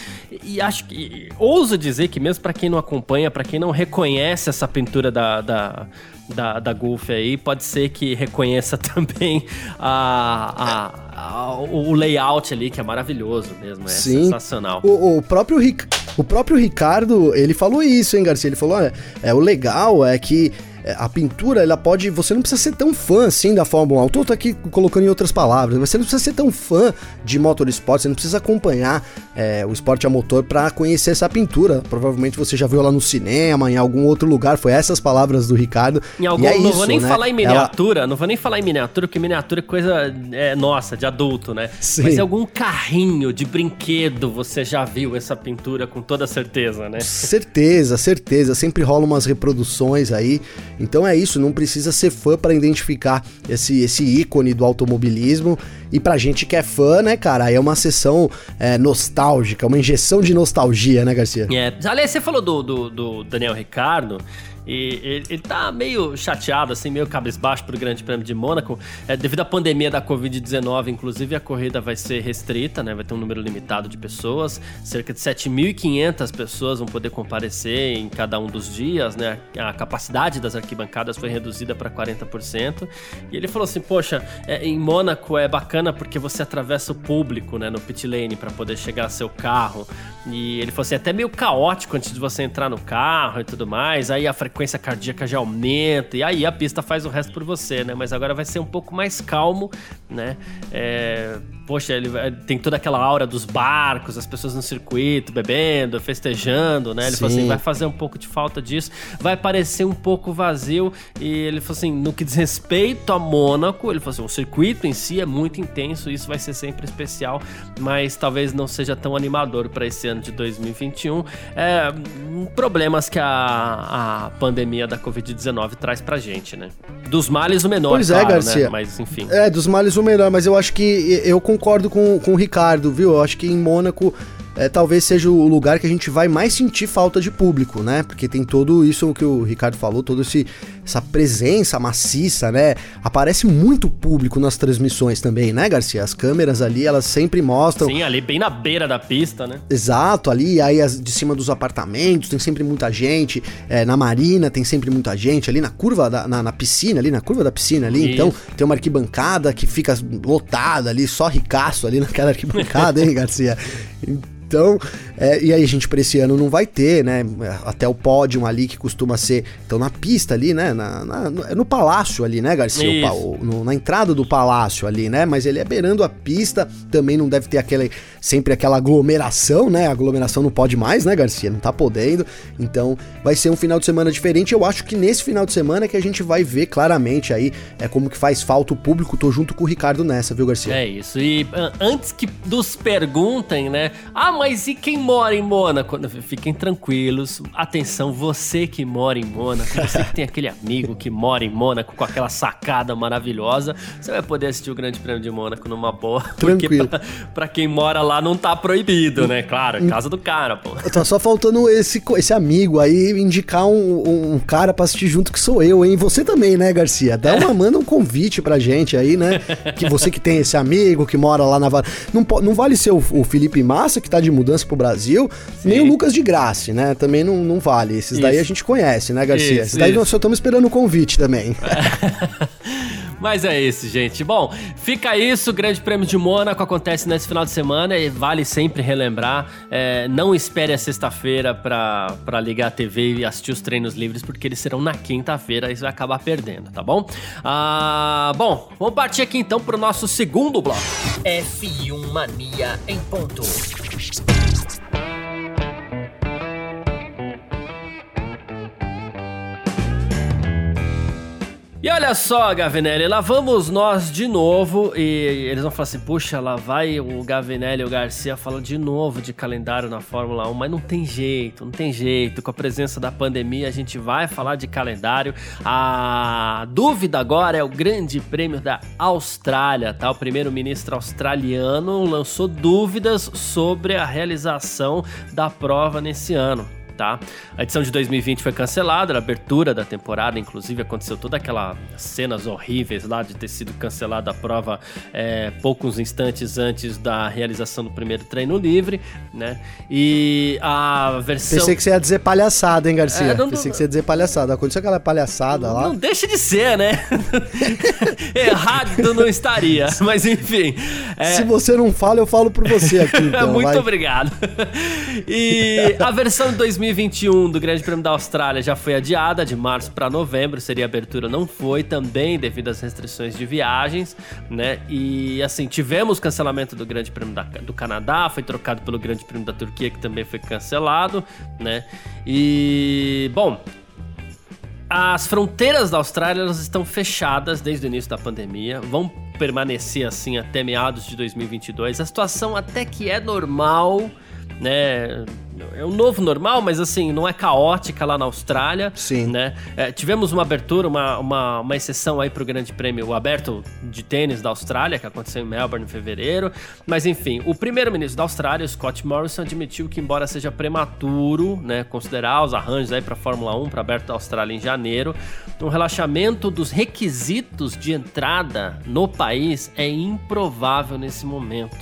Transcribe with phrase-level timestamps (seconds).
[0.43, 4.49] E acho que ouso dizer que mesmo para quem não acompanha, para quem não reconhece
[4.49, 5.87] essa pintura da, da
[6.35, 9.45] da, da Golf aí, pode ser que reconheça também
[9.79, 14.25] a, a, a, o layout ali, que é maravilhoso mesmo, é Sim.
[14.25, 14.81] sensacional.
[14.83, 18.49] O, o, próprio Rick, O próprio Ricardo, ele falou isso, hein, Garcia?
[18.49, 20.53] Ele falou: olha, é, o legal é que
[20.97, 22.11] a pintura, ela pode.
[22.11, 24.05] Você não precisa ser tão fã assim da Fórmula 1.
[24.05, 25.79] Eu tô aqui colocando em outras palavras.
[25.79, 26.93] Você não precisa ser tão fã
[27.25, 29.07] de motorsport, você não precisa acompanhar
[29.37, 31.83] é, o esporte a motor para conhecer essa pintura.
[31.89, 34.59] Provavelmente você já viu lá no cinema, em algum outro lugar.
[34.59, 36.03] Foi essas palavras do Ricardo.
[36.19, 37.09] Em algum, é não isso, vou nem né?
[37.09, 38.07] falar em miniatura, ela...
[38.07, 41.71] não vou nem falar em miniatura, porque miniatura é coisa é, nossa, de adulto, né?
[41.81, 42.03] Sim.
[42.03, 47.01] Mas em algum carrinho de brinquedo você já viu essa pintura com toda certeza, né?
[47.01, 48.55] Certeza, certeza.
[48.55, 50.41] Sempre rola umas reproduções aí.
[50.81, 55.59] Então é isso, não precisa ser fã para identificar esse, esse ícone do automobilismo.
[55.93, 60.21] E pra gente que é fã, né, cara, é uma sessão é, nostálgica, uma injeção
[60.21, 61.47] de nostalgia, né, Garcia?
[61.53, 64.19] É, aliás, você falou do, do, do Daniel Ricardo.
[64.67, 68.79] E ele, ele tá meio chateado, assim, meio cabisbaixo pro Grande Prêmio de Mônaco.
[69.09, 72.95] É, devido à pandemia da Covid-19, inclusive, a corrida vai ser restrita, né?
[72.95, 74.61] Vai ter um número limitado de pessoas.
[74.85, 79.39] Cerca de 7.500 pessoas vão poder comparecer em cada um dos dias, né?
[79.59, 82.87] A capacidade das arquibancadas foi reduzida para 40%.
[83.33, 87.59] E ele falou assim: Poxa, é, em Mônaco é bacana porque você atravessa o público,
[87.59, 87.71] né?
[87.71, 89.87] No pit lane para poder chegar ao seu carro.
[90.27, 93.45] E ele falou assim: é até meio caótico antes de você entrar no carro e
[93.45, 94.11] tudo mais.
[94.11, 97.45] Aí a frequência frequência cardíaca já aumenta, e aí a pista faz o resto por
[97.45, 97.95] você, né?
[97.95, 99.71] Mas agora vai ser um pouco mais calmo,
[100.09, 100.37] né?
[100.73, 101.39] É,
[101.71, 102.11] poxa, ele
[102.49, 107.05] tem toda aquela aura dos barcos, as pessoas no circuito bebendo, festejando, né?
[107.05, 107.19] Ele Sim.
[107.19, 110.93] falou assim: vai fazer um pouco de falta disso, vai parecer um pouco vazio.
[111.21, 114.85] E ele falou assim: no que diz respeito a Mônaco, ele falou assim: o circuito
[114.85, 117.41] em si é muito intenso, isso vai ser sempre especial,
[117.79, 121.25] mas talvez não seja tão animador para esse ano de 2021.
[121.55, 121.95] É,
[122.57, 126.71] problemas que a, a pandemia da Covid-19 traz pra gente, né?
[127.09, 128.35] Dos males o menor, pois é, claro, né?
[128.35, 128.65] Garcia.
[128.65, 128.71] Né?
[128.71, 129.29] Mas enfim.
[129.31, 131.60] É, dos males o melhor, mas eu acho que eu concordo
[131.91, 133.13] com, com o Ricardo, viu?
[133.13, 134.13] Eu acho que em Mônaco
[134.57, 138.03] é, talvez seja o lugar que a gente vai mais sentir falta de público, né?
[138.03, 140.47] Porque tem todo isso que o Ricardo falou, todo esse
[140.91, 142.75] essa presença maciça, né?
[143.03, 146.03] Aparece muito público nas transmissões também, né, Garcia?
[146.03, 147.87] As câmeras ali, elas sempre mostram.
[147.87, 149.61] Sim, ali bem na beira da pista, né?
[149.71, 153.43] Exato, ali, aí as, de cima dos apartamentos, tem sempre muita gente.
[153.69, 155.49] É, na marina tem sempre muita gente.
[155.49, 158.15] Ali na curva, da, na, na, piscina, ali na curva da piscina ali.
[158.15, 158.39] Então, Isso.
[158.45, 163.57] Então, tem uma arquibancada que fica lotada ali, só ricaço ali naquela arquibancada, hein, Garcia?
[164.51, 164.81] Então,
[165.17, 167.25] é, e aí a gente para esse ano não vai ter, né?
[167.65, 169.45] Até o pódio ali que costuma ser.
[169.65, 170.75] Então na pista ali, né?
[170.75, 173.13] Na, na no, é no palácio ali, né, Garcia?
[173.13, 175.25] O, no, na entrada do palácio ali, né?
[175.25, 179.87] Mas ele é beirando a pista, também não deve ter aquele, sempre aquela aglomeração, né?
[179.87, 181.49] A aglomeração não pode mais, né, Garcia?
[181.49, 182.27] Não tá podendo.
[182.59, 184.53] Então vai ser um final de semana diferente.
[184.53, 187.53] Eu acho que nesse final de semana é que a gente vai ver claramente aí
[187.79, 189.17] é como que faz falta o público.
[189.17, 190.75] Tô junto com o Ricardo nessa, viu, Garcia?
[190.75, 191.21] É isso.
[191.21, 191.47] E
[191.79, 193.90] antes que nos perguntem, né?
[194.15, 195.99] Ah, mas e quem mora em Mônaco?
[196.23, 197.43] Fiquem tranquilos.
[197.55, 201.95] Atenção, você que mora em Mônaco, você que tem aquele amigo que mora em Mônaco
[201.95, 206.23] com aquela sacada maravilhosa, você vai poder assistir o Grande Prêmio de Mônaco numa boa.
[206.37, 206.89] Tranquilo.
[206.89, 209.43] Porque pra, pra quem mora lá não tá proibido, né?
[209.43, 210.71] Claro, é casa do cara, pô.
[210.91, 215.41] Tá só faltando esse, esse amigo aí indicar um, um cara pra assistir junto que
[215.41, 215.97] sou eu, hein?
[215.97, 217.17] Você também, né, Garcia?
[217.17, 219.41] Dá uma, manda um convite pra gente aí, né?
[219.77, 221.69] Que você que tem esse amigo que mora lá na.
[222.13, 225.31] Não, não vale ser o, o Felipe Massa, que tá de mudança pro Brasil,
[225.63, 225.69] Sim.
[225.69, 226.95] nem o Lucas de Graça, né?
[226.95, 227.97] Também não, não vale.
[227.97, 228.21] Esses isso.
[228.21, 229.53] daí a gente conhece, né, Garcia?
[229.53, 229.99] Isso, Esses daí isso.
[229.99, 231.57] nós só estamos esperando o convite também.
[233.21, 234.25] Mas é isso, gente.
[234.25, 235.51] Bom, fica isso.
[235.51, 239.47] O Grande Prêmio de Mônaco acontece nesse final de semana e vale sempre relembrar.
[239.71, 244.47] É, não espere a sexta-feira para ligar a TV e assistir os treinos livres, porque
[244.47, 247.07] eles serão na quinta-feira e você vai acabar perdendo, tá bom?
[247.45, 250.81] Ah, bom, vamos partir aqui então para o nosso segundo bloco.
[251.25, 253.43] F1 Mania em ponto.
[261.83, 266.39] E olha só, Gavinelli, lá vamos nós de novo e eles vão falar assim, puxa,
[266.39, 270.53] lá vai o Gavinelli e o Garcia falando de novo de calendário na Fórmula 1,
[270.53, 274.29] mas não tem jeito, não tem jeito, com a presença da pandemia a gente vai
[274.29, 275.33] falar de calendário.
[275.65, 280.11] A dúvida agora é o Grande Prêmio da Austrália, tá?
[280.11, 287.19] O primeiro-ministro australiano lançou dúvidas sobre a realização da prova nesse ano tá?
[287.57, 292.47] A edição de 2020 foi cancelada, a abertura da temporada, inclusive, aconteceu toda aquela cenas
[292.47, 294.79] horríveis lá de ter sido cancelada a prova
[295.11, 299.01] é, poucos instantes antes da realização do primeiro treino livre,
[299.33, 299.59] né?
[299.91, 301.59] E a versão...
[301.59, 303.29] Pensei que você ia dizer palhaçada, hein, Garcia?
[303.29, 304.53] É, não, Pensei que você ia dizer palhaçada.
[304.53, 305.83] Aconteceu aquela palhaçada não, lá.
[305.85, 307.03] Não deixa de ser, né?
[308.37, 310.75] Errado não estaria, mas enfim.
[311.17, 311.25] É...
[311.33, 313.21] Se você não fala, eu falo por você aqui.
[313.31, 313.79] Então, Muito vai.
[313.79, 314.33] obrigado.
[315.27, 316.59] E a versão de
[316.91, 321.29] 2021 do Grande Prêmio da Austrália já foi adiada de março para novembro, seria abertura,
[321.29, 324.17] não foi também devido às restrições de viagens,
[324.51, 324.81] né?
[324.89, 329.47] E assim, tivemos cancelamento do Grande Prêmio da, do Canadá, foi trocado pelo Grande Prêmio
[329.47, 331.23] da Turquia, que também foi cancelado,
[331.61, 331.85] né?
[332.27, 333.63] E bom,
[334.89, 340.39] as fronteiras da Austrália elas estão fechadas desde o início da pandemia, vão permanecer assim
[340.39, 342.01] até meados de 2022.
[342.01, 344.11] A situação até que é normal,
[344.61, 345.25] né?
[345.75, 348.93] é um novo normal, mas assim, não é caótica lá na Austrália.
[348.95, 349.27] Sim.
[349.27, 349.55] Né?
[349.77, 354.03] É, tivemos uma abertura, uma, uma, uma exceção aí pro Grande Prêmio, o aberto de
[354.03, 356.53] tênis da Austrália, que aconteceu em Melbourne em fevereiro.
[356.87, 362.45] Mas enfim, o primeiro-ministro da Austrália, Scott Morrison, admitiu que, embora seja prematuro, né, considerar
[362.45, 365.15] os arranjos aí pra Fórmula 1, para aberto da Austrália em janeiro,
[365.61, 371.77] um relaxamento dos requisitos de entrada no país é improvável nesse momento.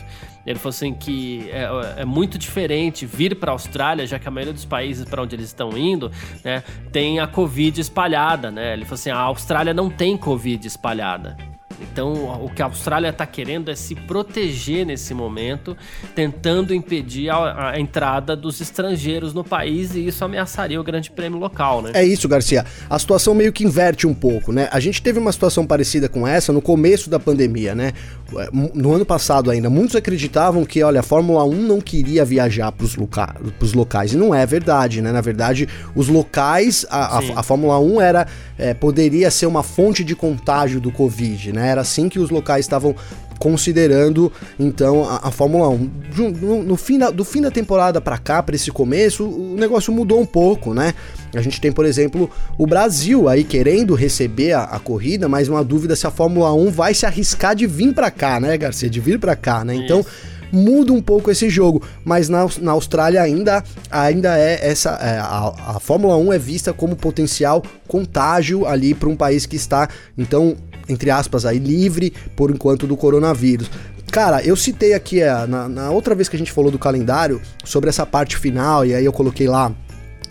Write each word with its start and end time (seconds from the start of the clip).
Ele 0.49 0.59
falou 0.59 0.71
assim 0.71 0.95
que 0.95 1.51
é, 1.51 2.01
é 2.01 2.05
muito 2.07 2.39
diferente 2.39 3.05
vir 3.05 3.37
para 3.37 3.51
a 3.51 3.55
Austrália, 3.55 4.07
já 4.07 4.19
que 4.19 4.27
a 4.27 4.31
maioria 4.31 4.55
dos 4.55 4.65
países 4.65 5.05
para 5.05 5.23
onde 5.23 5.37
eles 5.37 5.49
estão 5.49 5.77
indo, 5.77 6.11
né, 6.43 6.63
tem 6.91 7.21
a 7.21 7.27
Covid 7.27 7.79
espalhada, 7.79 8.51
né? 8.51 8.73
Ele 8.73 8.87
falou 8.87 8.95
assim, 8.95 9.11
a 9.11 9.19
Austrália 9.19 9.75
não 9.75 9.91
tem 9.91 10.17
Covid 10.17 10.67
espalhada. 10.67 11.37
Então, 11.81 12.45
o 12.45 12.51
que 12.51 12.62
a 12.62 12.67
Austrália 12.67 13.09
está 13.09 13.27
querendo 13.27 13.71
é 13.71 13.75
se 13.75 13.95
proteger 13.95 14.85
nesse 14.85 15.14
momento, 15.14 15.77
tentando 16.14 16.75
impedir 16.75 17.31
a, 17.31 17.71
a, 17.71 17.81
entrada 17.81 18.35
dos 18.35 18.61
estrangeiros 18.61 19.33
no 19.33 19.45
país 19.45 19.95
e 19.95 20.07
isso 20.07 20.25
ameaçaria 20.25 20.81
o 20.81 20.85
Grande 20.85 21.11
Prêmio 21.11 21.38
local, 21.38 21.83
né? 21.83 21.93
É 21.95 22.05
isso, 22.05 22.29
Garcia. 22.29 22.64
A 22.88 22.99
situação 22.99 23.35
meio 23.35 23.53
que 23.53 23.64
inverte 23.64 24.07
um 24.07 24.14
pouco, 24.14 24.53
né? 24.53 24.69
A 24.73 24.81
gente 24.81 25.03
teve 25.03 25.19
uma 25.19 25.33
situação 25.33 25.67
parecida 25.67 26.09
com 26.09 26.27
essa 26.27 26.53
no 26.53 26.61
começo 26.61 27.09
da 27.09 27.19
pandemia, 27.19 27.75
né? 27.75 27.93
No 28.75 28.93
ano 28.93 29.07
passado 29.07 29.51
ainda, 29.51 29.71
muitos 29.71 29.97
acreditavam 29.97 30.64
que, 30.64 30.83
olha, 30.83 31.01
a 31.01 31.03
Fórmula 31.03 31.45
1 31.45 31.55
não 31.62 31.81
queria 31.81 32.25
viajar 32.25 32.71
para 32.73 32.85
os 32.85 32.97
loca 32.97 33.35
locais. 33.75 34.12
E 34.12 34.17
não 34.17 34.35
é 34.35 34.45
verdade, 34.45 35.01
né? 35.01 35.12
Na 35.12 35.21
verdade, 35.21 35.69
os 35.95 36.09
locais, 36.09 36.85
a, 36.91 37.19
a, 37.19 37.23
a 37.37 37.43
Fórmula 37.43 37.79
1 37.79 38.01
era, 38.01 38.27
é, 38.59 38.75
poderia 38.75 39.31
ser 39.31 39.47
uma 39.47 39.62
fonte 39.62 40.03
de 40.03 40.16
contágio 40.16 40.81
do 40.81 40.90
Covid, 40.90 41.53
né? 41.53 41.68
Era 41.68 41.83
assim 41.83 42.09
que 42.09 42.18
os 42.18 42.31
locais 42.31 42.64
estavam 42.64 42.94
considerando 43.38 44.33
então 44.59 45.09
a, 45.09 45.29
a 45.29 45.31
Fórmula 45.31 45.68
1. 45.68 45.90
No, 46.40 46.62
no, 46.64 46.77
fim 46.77 46.99
da, 46.99 47.11
do 47.11 47.25
fim 47.25 47.40
da 47.40 47.51
temporada 47.51 48.01
para 48.01 48.18
cá, 48.18 48.42
para 48.42 48.57
esse 48.57 48.71
começo, 48.73 49.25
o 49.25 49.55
negócio 49.57 49.92
mudou 49.92 50.21
um 50.21 50.27
pouco, 50.27 50.75
né? 50.75 50.92
A 51.35 51.40
gente 51.40 51.61
tem, 51.61 51.71
por 51.71 51.87
exemplo, 51.87 52.29
o 52.57 52.66
Brasil 52.66 53.29
aí 53.29 53.44
querendo 53.44 53.94
receber 53.94 54.53
a, 54.53 54.64
a 54.64 54.79
corrida, 54.81 55.29
mas 55.29 55.49
uma 55.49 55.62
dúvida 55.62 55.94
se 55.94 56.07
a 56.07 56.11
Fórmula 56.11 56.53
1 56.53 56.71
vai 56.71 56.94
se 56.94 57.07
arriscar 57.07 57.55
de 57.55 57.66
vir 57.66 57.94
para 57.94 58.11
cá, 58.11 58.40
né, 58.40 58.57
Garcia? 58.59 58.90
De 58.90 59.01
vir 59.01 59.18
para 59.18 59.37
cá, 59.37 59.64
né? 59.64 59.75
Então. 59.75 60.01
Isso 60.01 60.38
muda 60.53 60.93
um 60.93 61.03
pouco 61.03 61.31
esse 61.31 61.49
jogo, 61.49 61.83
mas 62.05 62.29
na, 62.29 62.47
na 62.61 62.73
Austrália 62.73 63.23
ainda, 63.23 63.63
ainda 63.91 64.39
é 64.39 64.69
essa 64.69 64.91
é, 65.01 65.19
a, 65.19 65.77
a 65.77 65.81
Fórmula 65.81 66.17
1 66.17 66.33
é 66.33 66.39
vista 66.39 66.73
como 66.73 66.97
potencial 66.97 67.63
contágio 67.87 68.67
ali 68.67 68.95
para 68.95 69.09
um 69.09 69.17
país 69.17 69.47
que 69.47 69.57
está 69.57 69.89
então 70.17 70.57
entre 70.89 71.11
aspas, 71.11 71.45
aí, 71.45 71.59
livre 71.59 72.13
por 72.35 72.51
enquanto 72.51 72.87
do 72.87 72.97
coronavírus. 72.97 73.71
Cara, 74.11 74.43
eu 74.43 74.57
citei 74.57 74.95
aqui 74.95 75.21
é, 75.21 75.47
na, 75.47 75.69
na 75.69 75.91
outra 75.91 76.15
vez 76.15 76.29
que 76.29 76.37
a 76.37 76.39
gente 76.39 76.51
falou 76.51 76.71
do 76.71 76.79
calendário 76.79 77.41
sobre 77.65 77.91
essa 77.91 78.07
parte 78.07 78.37
final, 78.39 78.87
e 78.87 78.95
aí 78.95 79.05
eu 79.05 79.13
coloquei 79.13 79.47
lá 79.47 79.71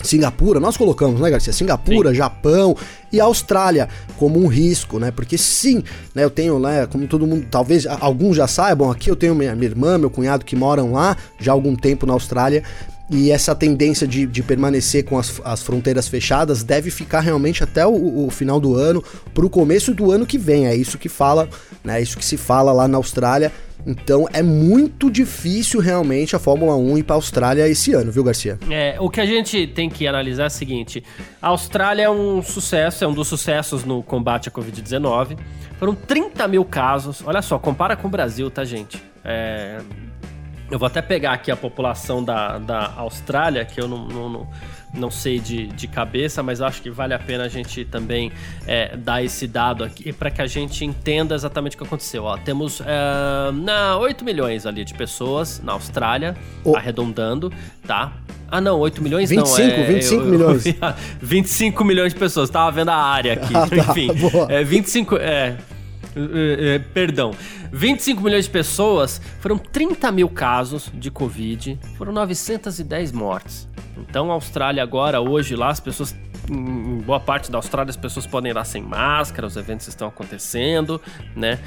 Singapura, 0.03 0.59
nós 0.59 0.77
colocamos, 0.77 1.19
né, 1.19 1.29
Garcia? 1.29 1.53
Singapura, 1.53 2.09
sim. 2.09 2.15
Japão 2.15 2.75
e 3.11 3.19
Austrália 3.19 3.87
como 4.17 4.39
um 4.39 4.47
risco, 4.47 4.99
né? 4.99 5.11
Porque 5.11 5.37
sim, 5.37 5.83
né, 6.13 6.23
eu 6.23 6.29
tenho, 6.29 6.59
né, 6.59 6.87
como 6.87 7.07
todo 7.07 7.25
mundo, 7.25 7.45
talvez 7.49 7.85
alguns 7.85 8.37
já 8.37 8.47
saibam, 8.47 8.91
aqui 8.91 9.09
eu 9.09 9.15
tenho 9.15 9.35
minha, 9.35 9.55
minha 9.55 9.69
irmã, 9.69 9.97
meu 9.97 10.09
cunhado 10.09 10.45
que 10.45 10.55
moram 10.55 10.93
lá 10.93 11.17
já 11.39 11.51
há 11.51 11.53
algum 11.53 11.75
tempo 11.75 12.05
na 12.05 12.13
Austrália 12.13 12.63
e 13.09 13.31
essa 13.31 13.55
tendência 13.55 14.05
de, 14.05 14.25
de 14.25 14.43
permanecer 14.43 15.05
com 15.05 15.17
as, 15.17 15.41
as, 15.45 15.63
fronteiras 15.63 16.07
fechadas 16.07 16.63
deve 16.63 16.91
ficar 16.91 17.21
realmente 17.21 17.63
até 17.63 17.85
o, 17.85 18.25
o 18.25 18.29
final 18.29 18.59
do 18.59 18.75
ano, 18.75 19.03
para 19.33 19.45
o 19.45 19.49
começo 19.49 19.93
do 19.93 20.11
ano 20.11 20.25
que 20.25 20.37
vem. 20.37 20.67
É 20.67 20.75
isso 20.75 20.97
que 20.97 21.07
fala, 21.07 21.47
né? 21.83 21.99
É 21.99 22.01
isso 22.01 22.17
que 22.17 22.25
se 22.25 22.35
fala 22.35 22.73
lá 22.73 22.87
na 22.87 22.97
Austrália. 22.97 23.51
Então 23.85 24.27
é 24.33 24.43
muito 24.43 25.09
difícil 25.09 25.79
realmente 25.79 26.35
a 26.35 26.39
Fórmula 26.39 26.75
1 26.75 26.97
ir 26.97 27.03
para 27.03 27.15
a 27.15 27.17
Austrália 27.17 27.67
esse 27.69 27.93
ano, 27.93 28.11
viu, 28.11 28.23
Garcia? 28.23 28.59
É, 28.69 28.97
o 28.99 29.09
que 29.09 29.21
a 29.21 29.25
gente 29.25 29.65
tem 29.67 29.89
que 29.89 30.05
analisar 30.05 30.43
é 30.43 30.47
o 30.47 30.49
seguinte: 30.49 31.01
a 31.41 31.47
Austrália 31.47 32.03
é 32.03 32.09
um 32.09 32.41
sucesso, 32.41 33.05
é 33.05 33.07
um 33.07 33.13
dos 33.13 33.29
sucessos 33.29 33.85
no 33.85 34.03
combate 34.03 34.49
à 34.49 34.51
Covid-19. 34.51 35.37
Foram 35.79 35.95
30 35.95 36.45
mil 36.49 36.65
casos. 36.65 37.23
Olha 37.25 37.41
só, 37.41 37.57
compara 37.57 37.95
com 37.95 38.07
o 38.09 38.11
Brasil, 38.11 38.51
tá, 38.51 38.65
gente? 38.65 39.01
É, 39.23 39.79
eu 40.69 40.77
vou 40.77 40.87
até 40.87 41.01
pegar 41.01 41.33
aqui 41.33 41.49
a 41.49 41.55
população 41.55 42.23
da, 42.23 42.57
da 42.57 42.93
Austrália, 42.97 43.63
que 43.65 43.79
eu 43.79 43.87
não, 43.87 44.05
não, 44.05 44.29
não, 44.29 44.47
não 44.93 45.11
sei 45.11 45.39
de, 45.39 45.67
de 45.67 45.87
cabeça, 45.87 46.43
mas 46.43 46.61
acho 46.61 46.81
que 46.81 46.89
vale 46.89 47.13
a 47.13 47.19
pena 47.19 47.45
a 47.45 47.47
gente 47.47 47.85
também 47.85 48.31
é, 48.65 48.95
dar 48.97 49.23
esse 49.23 49.47
dado 49.47 49.83
aqui 49.83 50.11
para 50.11 50.29
que 50.29 50.41
a 50.41 50.47
gente 50.47 50.83
entenda 50.83 51.35
exatamente 51.35 51.75
o 51.75 51.79
que 51.79 51.85
aconteceu. 51.85 52.23
Ó, 52.23 52.37
temos 52.37 52.81
é, 52.81 53.51
na 53.53 53.97
8 53.97 54.25
milhões 54.25 54.65
ali 54.65 54.83
de 54.83 54.93
pessoas 54.93 55.61
na 55.63 55.73
Austrália, 55.73 56.35
oh. 56.63 56.75
arredondando, 56.75 57.51
tá? 57.85 58.13
Ah, 58.49 58.61
não, 58.61 58.79
8 58.79 59.03
milhões 59.03 59.29
25, 59.29 59.59
não. 59.59 59.83
É, 59.83 59.83
25 59.83 60.21
eu, 60.21 60.29
milhões. 60.29 60.65
Eu, 60.67 60.73
25 61.21 61.83
milhões 61.83 62.13
de 62.13 62.19
pessoas. 62.19 62.49
Tava 62.49 62.71
vendo 62.71 62.89
a 62.89 62.95
área 62.95 63.33
aqui. 63.33 63.53
Ah, 63.57 63.67
tá, 63.67 63.75
Enfim, 63.75 64.13
boa. 64.13 64.47
é 64.51 64.63
25. 64.63 65.17
É, 65.17 65.57
é, 66.75 66.79
perdão. 66.79 67.31
25 67.71 68.21
milhões 68.21 68.45
de 68.45 68.51
pessoas, 68.51 69.21
foram 69.39 69.57
30 69.57 70.11
mil 70.11 70.29
casos 70.29 70.91
de 70.93 71.11
Covid, 71.11 71.79
foram 71.97 72.13
910 72.13 73.11
mortes. 73.11 73.67
Então, 73.97 74.31
a 74.31 74.33
Austrália 74.33 74.81
agora, 74.81 75.19
hoje 75.19 75.55
lá, 75.55 75.69
as 75.69 75.79
pessoas 75.79 76.15
em 76.49 76.99
boa 77.01 77.19
parte 77.19 77.51
da 77.51 77.57
Austrália 77.57 77.89
as 77.89 77.97
pessoas 77.97 78.25
podem 78.25 78.51
ir 78.51 78.53
lá 78.53 78.63
sem 78.63 78.81
máscara, 78.81 79.45
os 79.45 79.57
eventos 79.57 79.87
estão 79.87 80.07
acontecendo, 80.07 81.01
né? 81.35 81.59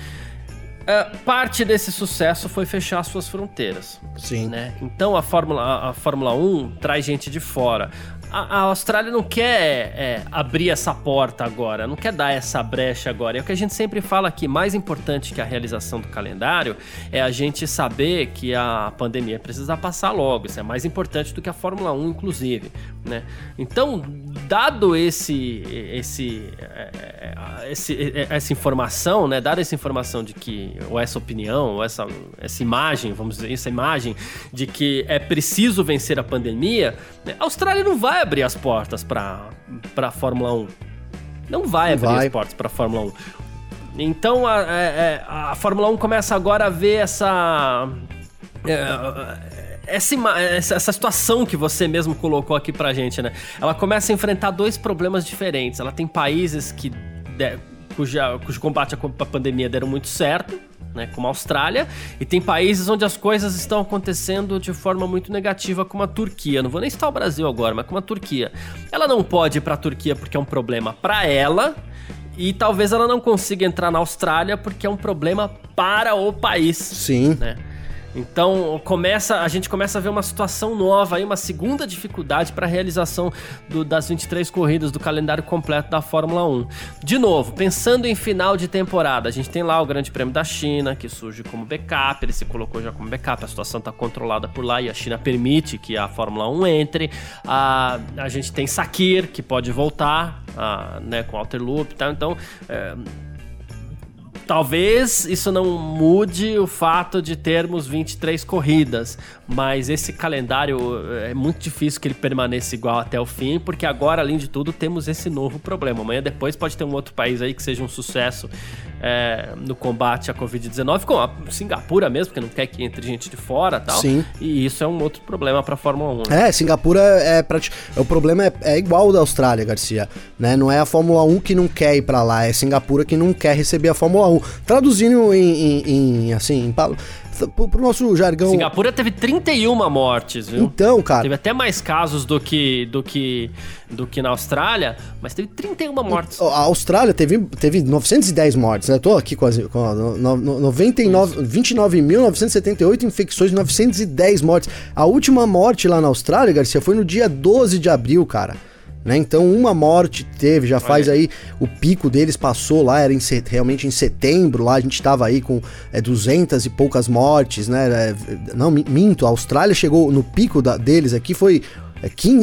Uh, 0.80 1.18
parte 1.18 1.64
desse 1.64 1.92
sucesso 1.92 2.48
foi 2.48 2.64
fechar 2.64 3.02
suas 3.02 3.28
fronteiras. 3.28 4.00
Sim. 4.16 4.48
Né? 4.48 4.74
Então 4.80 5.14
a 5.14 5.22
Fórmula, 5.22 5.62
a, 5.62 5.90
a 5.90 5.92
Fórmula 5.92 6.34
1 6.34 6.76
traz 6.80 7.04
gente 7.04 7.30
de 7.30 7.38
fora 7.38 7.90
a, 8.32 8.60
Austrália 8.60 9.10
não 9.10 9.22
quer 9.22 9.92
é, 9.96 10.22
abrir 10.30 10.70
essa 10.70 10.94
porta 10.94 11.44
agora, 11.44 11.86
não 11.86 11.96
quer 11.96 12.12
dar 12.12 12.30
essa 12.30 12.62
brecha 12.62 13.10
agora. 13.10 13.38
É 13.38 13.40
o 13.40 13.44
que 13.44 13.52
a 13.52 13.56
gente 13.56 13.74
sempre 13.74 14.00
fala 14.00 14.28
aqui, 14.28 14.46
mais 14.46 14.74
importante 14.74 15.34
que 15.34 15.40
a 15.40 15.44
realização 15.44 16.00
do 16.00 16.08
calendário 16.08 16.76
é 17.10 17.20
a 17.20 17.30
gente 17.30 17.66
saber 17.66 18.28
que 18.28 18.54
a 18.54 18.92
pandemia 18.96 19.38
precisa 19.38 19.76
passar 19.76 20.12
logo. 20.12 20.46
Isso 20.46 20.60
é 20.60 20.62
mais 20.62 20.84
importante 20.84 21.34
do 21.34 21.42
que 21.42 21.48
a 21.48 21.52
Fórmula 21.52 21.92
1, 21.92 22.08
inclusive. 22.08 22.70
Né? 23.04 23.22
Então, 23.58 24.02
dado 24.46 24.94
esse, 24.94 25.62
esse, 25.92 26.52
é, 26.58 26.90
é, 27.62 27.72
esse, 27.72 28.12
é, 28.14 28.26
essa 28.30 28.52
informação, 28.52 29.26
né? 29.26 29.40
dada 29.40 29.60
essa 29.60 29.74
informação 29.74 30.22
de 30.22 30.34
que, 30.34 30.76
ou 30.88 31.00
essa 31.00 31.18
opinião, 31.18 31.76
ou 31.76 31.84
essa, 31.84 32.06
essa 32.38 32.62
imagem, 32.62 33.12
vamos 33.12 33.36
dizer, 33.36 33.52
essa 33.52 33.68
imagem 33.68 34.14
de 34.52 34.66
que 34.66 35.04
é 35.08 35.18
preciso 35.18 35.82
vencer 35.82 36.18
a 36.18 36.22
pandemia, 36.22 36.96
a 37.38 37.44
Austrália 37.44 37.82
não 37.82 37.98
vai 37.98 38.19
abrir 38.20 38.42
as 38.42 38.54
portas 38.54 39.02
para 39.02 39.48
a 39.96 40.10
Fórmula 40.10 40.52
1. 40.54 40.68
Não 41.48 41.66
vai 41.66 41.94
abrir 41.94 42.06
vai. 42.06 42.26
as 42.26 42.32
portas 42.32 42.54
para 42.54 42.66
a 42.66 42.70
Fórmula 42.70 43.06
1. 43.06 43.12
Então 43.98 44.46
a, 44.46 44.56
a, 44.56 44.72
é, 44.72 44.84
é, 44.84 45.24
a, 45.26 45.54
Fórmula 45.54 45.88
1 45.90 45.96
começa 45.96 46.34
agora 46.34 46.66
a 46.66 46.70
ver 46.70 46.96
essa 46.96 47.88
É, 48.64 49.96
essa, 49.96 50.74
essa 50.74 50.92
situação 50.92 51.44
que 51.44 51.56
você 51.56 51.88
mesmo 51.88 52.14
colocou 52.14 52.56
aqui 52.56 52.72
pra 52.72 52.92
gente, 52.92 53.20
né? 53.20 53.32
Ela 53.60 53.74
começa 53.74 54.12
a 54.12 54.14
enfrentar 54.14 54.52
dois 54.52 54.78
problemas 54.78 55.26
diferentes. 55.26 55.80
Ela 55.80 55.90
tem 55.90 56.06
países 56.06 56.70
que 56.70 56.92
cuja, 57.96 58.38
cujo 58.44 58.60
combate 58.60 58.94
à 58.94 59.26
pandemia 59.26 59.68
deram 59.68 59.88
muito 59.88 60.06
certo, 60.06 60.58
né, 60.94 61.08
como 61.14 61.26
a 61.26 61.30
Austrália, 61.30 61.86
e 62.18 62.24
tem 62.24 62.40
países 62.40 62.88
onde 62.88 63.04
as 63.04 63.16
coisas 63.16 63.54
estão 63.54 63.80
acontecendo 63.80 64.58
de 64.58 64.72
forma 64.72 65.06
muito 65.06 65.32
negativa, 65.32 65.84
como 65.84 66.02
a 66.02 66.06
Turquia. 66.06 66.62
Não 66.62 66.70
vou 66.70 66.80
nem 66.80 66.90
citar 66.90 67.08
o 67.08 67.12
Brasil 67.12 67.46
agora, 67.46 67.74
mas 67.74 67.86
como 67.86 67.98
a 67.98 68.02
Turquia. 68.02 68.52
Ela 68.90 69.06
não 69.06 69.22
pode 69.22 69.58
ir 69.58 69.60
para 69.60 69.74
a 69.74 69.76
Turquia 69.76 70.16
porque 70.16 70.36
é 70.36 70.40
um 70.40 70.44
problema 70.44 70.92
para 70.92 71.26
ela, 71.26 71.76
e 72.36 72.52
talvez 72.52 72.92
ela 72.92 73.06
não 73.06 73.20
consiga 73.20 73.66
entrar 73.66 73.90
na 73.90 73.98
Austrália 73.98 74.56
porque 74.56 74.86
é 74.86 74.90
um 74.90 74.96
problema 74.96 75.48
para 75.76 76.14
o 76.14 76.32
país. 76.32 76.78
Sim. 76.78 77.36
Né? 77.38 77.56
Então 78.14 78.80
começa, 78.84 79.40
a 79.40 79.48
gente 79.48 79.68
começa 79.68 79.98
a 79.98 80.00
ver 80.00 80.08
uma 80.08 80.22
situação 80.22 80.74
nova 80.74 81.16
aí, 81.16 81.24
uma 81.24 81.36
segunda 81.36 81.86
dificuldade 81.86 82.52
para 82.52 82.66
a 82.66 82.68
realização 82.68 83.32
do, 83.68 83.84
das 83.84 84.08
23 84.08 84.50
corridas 84.50 84.90
do 84.90 84.98
calendário 84.98 85.42
completo 85.42 85.90
da 85.90 86.00
Fórmula 86.00 86.46
1. 86.46 86.66
De 87.04 87.18
novo, 87.18 87.52
pensando 87.52 88.06
em 88.06 88.14
final 88.14 88.56
de 88.56 88.68
temporada, 88.68 89.28
a 89.28 89.32
gente 89.32 89.48
tem 89.48 89.62
lá 89.62 89.80
o 89.80 89.86
Grande 89.86 90.10
Prêmio 90.10 90.32
da 90.32 90.42
China, 90.42 90.96
que 90.96 91.08
surge 91.08 91.42
como 91.44 91.64
backup, 91.64 92.24
ele 92.24 92.32
se 92.32 92.44
colocou 92.44 92.82
já 92.82 92.92
como 92.92 93.08
backup, 93.08 93.44
a 93.44 93.48
situação 93.48 93.78
está 93.78 93.92
controlada 93.92 94.48
por 94.48 94.64
lá 94.64 94.82
e 94.82 94.90
a 94.90 94.94
China 94.94 95.18
permite 95.18 95.78
que 95.78 95.96
a 95.96 96.08
Fórmula 96.08 96.48
1 96.48 96.66
entre. 96.66 97.10
A, 97.46 98.00
a 98.16 98.28
gente 98.28 98.52
tem 98.52 98.66
Sakir, 98.66 99.28
que 99.28 99.42
pode 99.42 99.70
voltar, 99.70 100.42
a, 100.56 101.00
né, 101.00 101.22
com 101.22 101.36
Alter 101.36 101.62
Loop, 101.62 101.94
tá? 101.94 102.10
Então. 102.10 102.36
É, 102.68 102.94
Talvez 104.50 105.26
isso 105.26 105.52
não 105.52 105.78
mude 105.78 106.58
o 106.58 106.66
fato 106.66 107.22
de 107.22 107.36
termos 107.36 107.86
23 107.86 108.42
corridas, 108.42 109.16
mas 109.46 109.88
esse 109.88 110.12
calendário 110.12 110.76
é 111.24 111.32
muito 111.32 111.60
difícil 111.60 112.00
que 112.00 112.08
ele 112.08 112.16
permaneça 112.16 112.74
igual 112.74 112.98
até 112.98 113.20
o 113.20 113.24
fim, 113.24 113.60
porque 113.60 113.86
agora, 113.86 114.22
além 114.22 114.38
de 114.38 114.48
tudo, 114.50 114.72
temos 114.72 115.06
esse 115.06 115.30
novo 115.30 115.60
problema. 115.60 116.00
Amanhã 116.00 116.20
depois 116.20 116.56
pode 116.56 116.76
ter 116.76 116.82
um 116.82 116.92
outro 116.92 117.14
país 117.14 117.40
aí 117.40 117.54
que 117.54 117.62
seja 117.62 117.84
um 117.84 117.86
sucesso 117.86 118.50
é, 119.00 119.50
no 119.56 119.74
combate 119.74 120.30
à 120.30 120.34
Covid-19, 120.34 121.04
como 121.04 121.20
a 121.20 121.30
Singapura 121.50 122.10
mesmo, 122.10 122.32
porque 122.32 122.40
não 122.40 122.48
quer 122.48 122.66
que 122.66 122.84
entre 122.84 123.06
gente 123.06 123.30
de 123.30 123.36
fora 123.36 123.78
e 123.78 123.80
tal. 123.80 123.98
Sim. 123.98 124.24
E 124.40 124.64
isso 124.64 124.84
é 124.84 124.86
um 124.86 125.02
outro 125.02 125.22
problema 125.22 125.62
para 125.62 125.74
a 125.74 125.76
Fórmula 125.76 126.22
1. 126.28 126.30
Né? 126.30 126.48
É, 126.48 126.52
Singapura 126.52 127.00
é, 127.00 127.42
prati... 127.42 127.70
o 127.96 128.04
problema 128.04 128.44
é, 128.44 128.52
é 128.62 128.78
igual 128.78 129.12
da 129.12 129.20
Austrália, 129.20 129.64
Garcia. 129.64 130.08
Né? 130.38 130.56
Não 130.56 130.70
é 130.70 130.78
a 130.78 130.86
Fórmula 130.86 131.22
1 131.24 131.40
que 131.40 131.54
não 131.54 131.66
quer 131.66 131.96
ir 131.96 132.02
para 132.02 132.22
lá, 132.22 132.44
é 132.44 132.52
Singapura 132.52 133.04
que 133.04 133.16
não 133.16 133.32
quer 133.32 133.56
receber 133.56 133.88
a 133.88 133.94
Fórmula 133.94 134.28
1. 134.28 134.40
Traduzindo 134.66 135.32
em, 135.32 135.82
em, 135.82 136.28
em 136.28 136.32
assim, 136.34 136.66
em 136.66 136.72
pro, 137.48 137.68
pro 137.68 137.80
nosso 137.80 138.14
jargão. 138.16 138.50
Singapura 138.50 138.92
teve 138.92 139.10
31 139.10 139.90
mortes, 139.90 140.48
viu? 140.48 140.64
Então, 140.64 141.02
cara. 141.02 141.22
Teve 141.22 141.34
até 141.34 141.52
mais 141.52 141.80
casos 141.80 142.24
do 142.24 142.38
que, 142.40 142.86
do 142.86 143.02
que, 143.02 143.50
do 143.90 144.06
que 144.06 144.22
na 144.22 144.28
Austrália, 144.30 144.96
mas 145.20 145.34
teve 145.34 145.48
31 145.48 145.92
mortes. 145.92 146.40
A 146.40 146.60
Austrália 146.60 147.12
teve, 147.12 147.38
teve 147.38 147.82
910 147.82 148.54
mortes, 148.56 148.88
né? 148.88 148.98
Tô 148.98 149.14
aqui 149.16 149.36
com, 149.36 149.46
as, 149.46 149.58
com 149.68 149.84
a, 149.84 149.94
no, 149.94 150.36
no, 150.36 150.72
29.978 150.72 153.04
infecções, 153.04 153.52
910 153.52 154.42
mortes. 154.42 154.68
A 154.94 155.04
última 155.04 155.46
morte 155.46 155.88
lá 155.88 156.00
na 156.00 156.08
Austrália, 156.08 156.52
Garcia, 156.52 156.80
foi 156.80 156.94
no 156.94 157.04
dia 157.04 157.28
12 157.28 157.78
de 157.78 157.88
abril, 157.88 158.26
cara. 158.26 158.56
Né? 159.04 159.16
Então, 159.16 159.50
uma 159.50 159.72
morte 159.72 160.24
teve, 160.38 160.66
já 160.66 160.78
faz 160.78 161.08
Olha. 161.08 161.16
aí, 161.16 161.30
o 161.58 161.66
pico 161.66 162.10
deles 162.10 162.36
passou 162.36 162.82
lá, 162.82 163.00
era 163.00 163.12
em, 163.12 163.18
realmente 163.46 163.86
em 163.86 163.90
setembro, 163.90 164.64
lá 164.64 164.74
a 164.74 164.80
gente 164.80 164.92
estava 164.92 165.26
aí 165.26 165.40
com 165.40 165.60
é, 165.90 166.00
200 166.00 166.66
e 166.66 166.70
poucas 166.70 167.08
mortes, 167.08 167.66
né? 167.66 167.88
É, 167.88 168.14
não, 168.54 168.70
minto, 168.70 169.24
a 169.24 169.30
Austrália 169.30 169.74
chegou 169.74 170.12
no 170.12 170.22
pico 170.22 170.60
da, 170.60 170.76
deles 170.76 171.14
aqui, 171.14 171.32
foi 171.32 171.62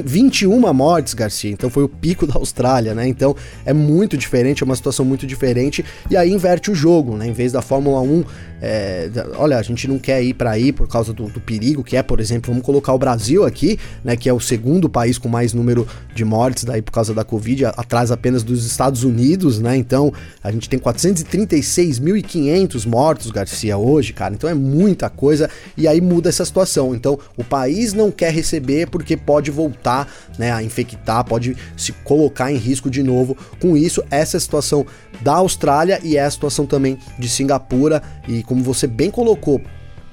21 0.04 0.68
é, 0.68 0.74
mortes, 0.74 1.14
Garcia. 1.14 1.52
Então 1.52 1.70
foi 1.70 1.84
o 1.84 1.90
pico 1.90 2.28
da 2.28 2.36
Austrália, 2.36 2.94
né? 2.94 3.08
Então 3.08 3.36
é 3.66 3.74
muito 3.74 4.18
diferente, 4.18 4.64
é 4.64 4.66
uma 4.66 4.76
situação 4.76 5.06
muito 5.06 5.26
diferente. 5.26 5.84
E 6.10 6.18
aí 6.18 6.32
inverte 6.32 6.70
o 6.70 6.76
jogo, 6.76 7.16
né? 7.16 7.28
Em 7.28 7.34
vez 7.34 7.52
da 7.52 7.62
Fórmula 7.62 8.02
1, 8.02 8.24
é, 8.62 9.10
olha, 9.36 9.58
a 9.58 9.62
gente 9.62 9.88
não 9.88 10.00
quer 10.00 10.24
ir 10.24 10.34
para 10.34 10.52
aí 10.52 10.72
por 10.72 10.88
causa 10.88 11.14
do, 11.14 11.28
do, 11.28 11.40
perigo, 11.40 11.84
que 11.84 11.96
é, 11.96 12.02
por 12.02 12.20
exemplo, 12.20 12.52
vamos 12.52 12.66
colocar 12.66 12.94
o 12.94 12.98
Brasil 12.98 13.46
aqui, 13.46 13.78
né? 14.04 14.16
Que 14.16 14.28
é 14.28 14.34
o 14.34 14.40
segundo 14.40 14.90
país 14.90 15.18
com 15.18 15.30
mais 15.30 15.54
número 15.54 15.88
de 16.14 16.26
mortes 16.26 16.64
daí 16.64 16.82
por 16.82 16.92
causa 16.92 17.14
da 17.14 17.24
Covid, 17.24 17.66
atrás 17.66 18.12
apenas 18.12 18.42
dos 18.42 18.66
Estados 18.66 19.04
Unidos, 19.04 19.60
né? 19.60 19.78
Então 19.78 20.12
a 20.44 20.52
gente 20.52 20.68
tem 20.68 20.80
436.500 20.80 22.88
mortos, 22.88 23.30
Garcia, 23.30 23.78
hoje, 23.78 24.14
cara. 24.14 24.34
Então 24.34 24.50
é 24.50 24.56
muita 24.56 25.10
coisa. 25.10 25.50
E 25.76 25.88
aí 25.88 26.02
muda 26.02 26.30
essa 26.30 26.44
situação. 26.44 26.96
Então 26.96 27.20
o 27.38 27.44
país 27.44 27.94
não 27.94 28.10
quer 28.10 28.34
receber 28.34 28.90
porque 28.90 29.16
pode 29.16 29.52
voltar 29.52 30.12
né, 30.38 30.52
a 30.52 30.64
infectar, 30.64 31.24
pode 31.24 31.56
se 31.76 31.92
colocar 31.92 32.52
em 32.52 32.58
risco 32.58 32.90
de 32.90 33.04
novo. 33.04 33.38
Com 33.62 33.78
isso, 33.78 34.04
essa 34.10 34.38
é 34.38 34.40
a 34.40 34.42
situação 34.42 34.86
da 35.22 35.36
Austrália 35.36 36.00
e 36.04 36.18
é 36.18 36.24
a 36.24 36.32
situação 36.32 36.66
também 36.66 36.98
de 37.20 37.30
Singapura. 37.30 38.02
E 38.28 38.47
como 38.48 38.64
você 38.64 38.88
bem 38.88 39.12
colocou, 39.12 39.62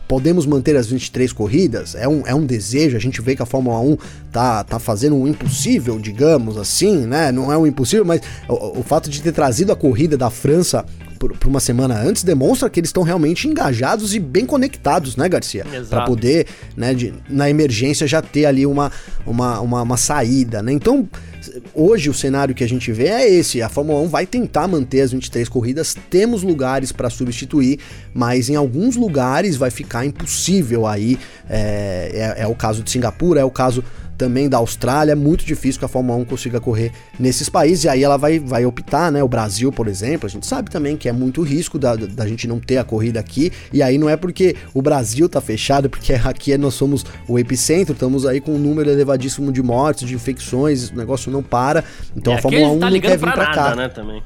podemos 0.07 0.45
manter 0.45 0.77
as 0.77 0.89
23 0.89 1.33
corridas? 1.33 1.95
É 1.95 2.07
um, 2.07 2.27
é 2.27 2.35
um 2.35 2.45
desejo, 2.45 2.97
a 2.97 3.01
gente 3.01 3.23
vê 3.23 3.35
que 3.35 3.43
a 3.43 3.47
Fórmula 3.47 3.81
1 3.81 3.97
tá, 4.31 4.65
tá 4.65 4.79
fazendo 4.79 5.17
um 5.17 5.27
impossível, 5.27 5.99
digamos 5.99 6.59
assim, 6.59 7.07
né? 7.07 7.33
Não 7.33 7.51
é 7.51 7.57
um 7.57 7.67
impossível, 7.67 8.05
mas 8.05 8.21
o, 8.49 8.81
o 8.81 8.83
fato 8.83 9.09
de 9.09 9.23
ter 9.23 9.33
trazido 9.33 9.73
a 9.73 9.77
corrida 9.77 10.19
da 10.19 10.29
França 10.29 10.85
por, 11.19 11.33
uma 11.47 11.61
semana 11.61 11.99
antes 11.99 12.23
demonstra 12.23 12.69
que 12.69 12.81
eles 12.81 12.89
estão 12.89 13.03
realmente 13.03 13.49
engajados 13.49 14.15
e 14.15 14.21
bem 14.21 14.45
conectados, 14.45 15.17
né, 15.17 15.29
Garcia? 15.29 15.65
Para 15.89 16.05
poder, 16.05 16.47
né, 16.77 16.93
de, 16.93 17.15
na 17.31 17.49
emergência 17.49 18.07
já 18.07 18.21
ter 18.21 18.47
ali 18.47 18.67
uma, 18.67 18.91
uma, 19.25 19.61
uma, 19.61 19.83
uma 19.83 19.97
saída, 19.97 20.63
né? 20.63 20.73
Então, 20.73 21.09
hoje 21.75 22.11
o 22.11 22.15
cenário 22.15 22.55
que 22.55 22.65
a 22.65 22.69
gente 22.69 22.93
vê 22.93 23.09
é 23.09 23.29
esse: 23.29 23.63
a 23.63 23.69
Fórmula 23.69 24.01
1 24.01 24.09
vai 24.09 24.27
tentar 24.27 24.69
manter 24.69 25.01
as 25.01 25.13
23 25.13 25.49
corridas, 25.49 25.97
temos 26.11 26.43
lugares 26.43 26.93
para 26.93 27.11
substituir, 27.11 27.79
mas 28.13 28.49
em 28.49 28.57
alguns 28.57 28.97
lugares 28.97 29.57
vai 29.57 29.71
ficar 29.71 30.05
impossível 30.05 30.87
aí. 30.87 31.19
É, 31.49 32.35
é, 32.39 32.43
é 32.43 32.47
o 32.47 32.55
caso 32.55 32.83
de 32.83 32.91
Singapura, 32.91 33.41
é 33.41 33.45
o 33.45 33.51
caso 33.51 33.85
também 34.17 34.49
da 34.49 34.59
Austrália, 34.59 35.13
é 35.13 35.15
muito 35.15 35.45
difícil 35.45 35.79
que 35.79 35.85
a 35.85 35.89
Fórmula 35.89 36.19
1 36.19 36.25
consiga 36.25 36.61
correr 36.61 36.93
nesses 37.19 37.49
países, 37.49 37.85
e 37.85 37.89
aí 37.89 38.03
ela 38.03 38.17
vai, 38.17 38.39
vai 38.39 38.65
optar, 38.65 39.11
né? 39.11 39.23
O 39.23 39.29
Brasil, 39.29 39.73
por 39.73 39.89
exemplo, 39.89 40.27
a 40.27 40.31
gente 40.31 40.47
sabe 40.47 40.71
também 40.71 40.97
que 40.97 41.09
é 41.09 41.13
muito 41.13 41.43
risco 41.43 41.79
da, 41.79 41.97
da 41.97 42.27
gente 42.27 42.47
não 42.47 42.61
ter 42.61 42.79
a 42.79 42.85
corrida 42.85 43.21
aqui, 43.21 43.53
e 43.73 43.83
aí 43.83 43.99
não 43.99 44.09
é 44.09 44.17
porque 44.17 44.57
o 44.73 44.81
Brasil 44.81 45.29
tá 45.29 45.41
fechado, 45.41 45.91
porque 45.91 46.13
aqui 46.25 46.57
nós 46.57 46.75
somos 46.75 47.05
o 47.29 47.39
epicentro, 47.39 47.93
estamos 47.93 48.27
aí 48.27 48.41
com 48.41 48.55
um 48.55 48.59
número 48.59 48.91
elevadíssimo 48.91 49.53
de 49.53 49.63
mortes, 49.63 50.09
de 50.09 50.15
infecções, 50.15 50.91
o 50.91 50.97
negócio 50.97 51.31
não 51.31 51.43
para, 51.43 51.85
então 52.17 52.33
e 52.33 52.37
a 52.37 52.43
Fórmula 52.43 52.69
1 52.69 52.79
tá 52.79 52.91
não 52.91 53.01
quer 53.01 53.11
vir 53.11 53.21
pra, 53.21 53.33
pra 53.33 53.45
nada, 53.45 53.55
cá. 53.55 53.77
Né, 53.77 53.89
também. 53.89 54.23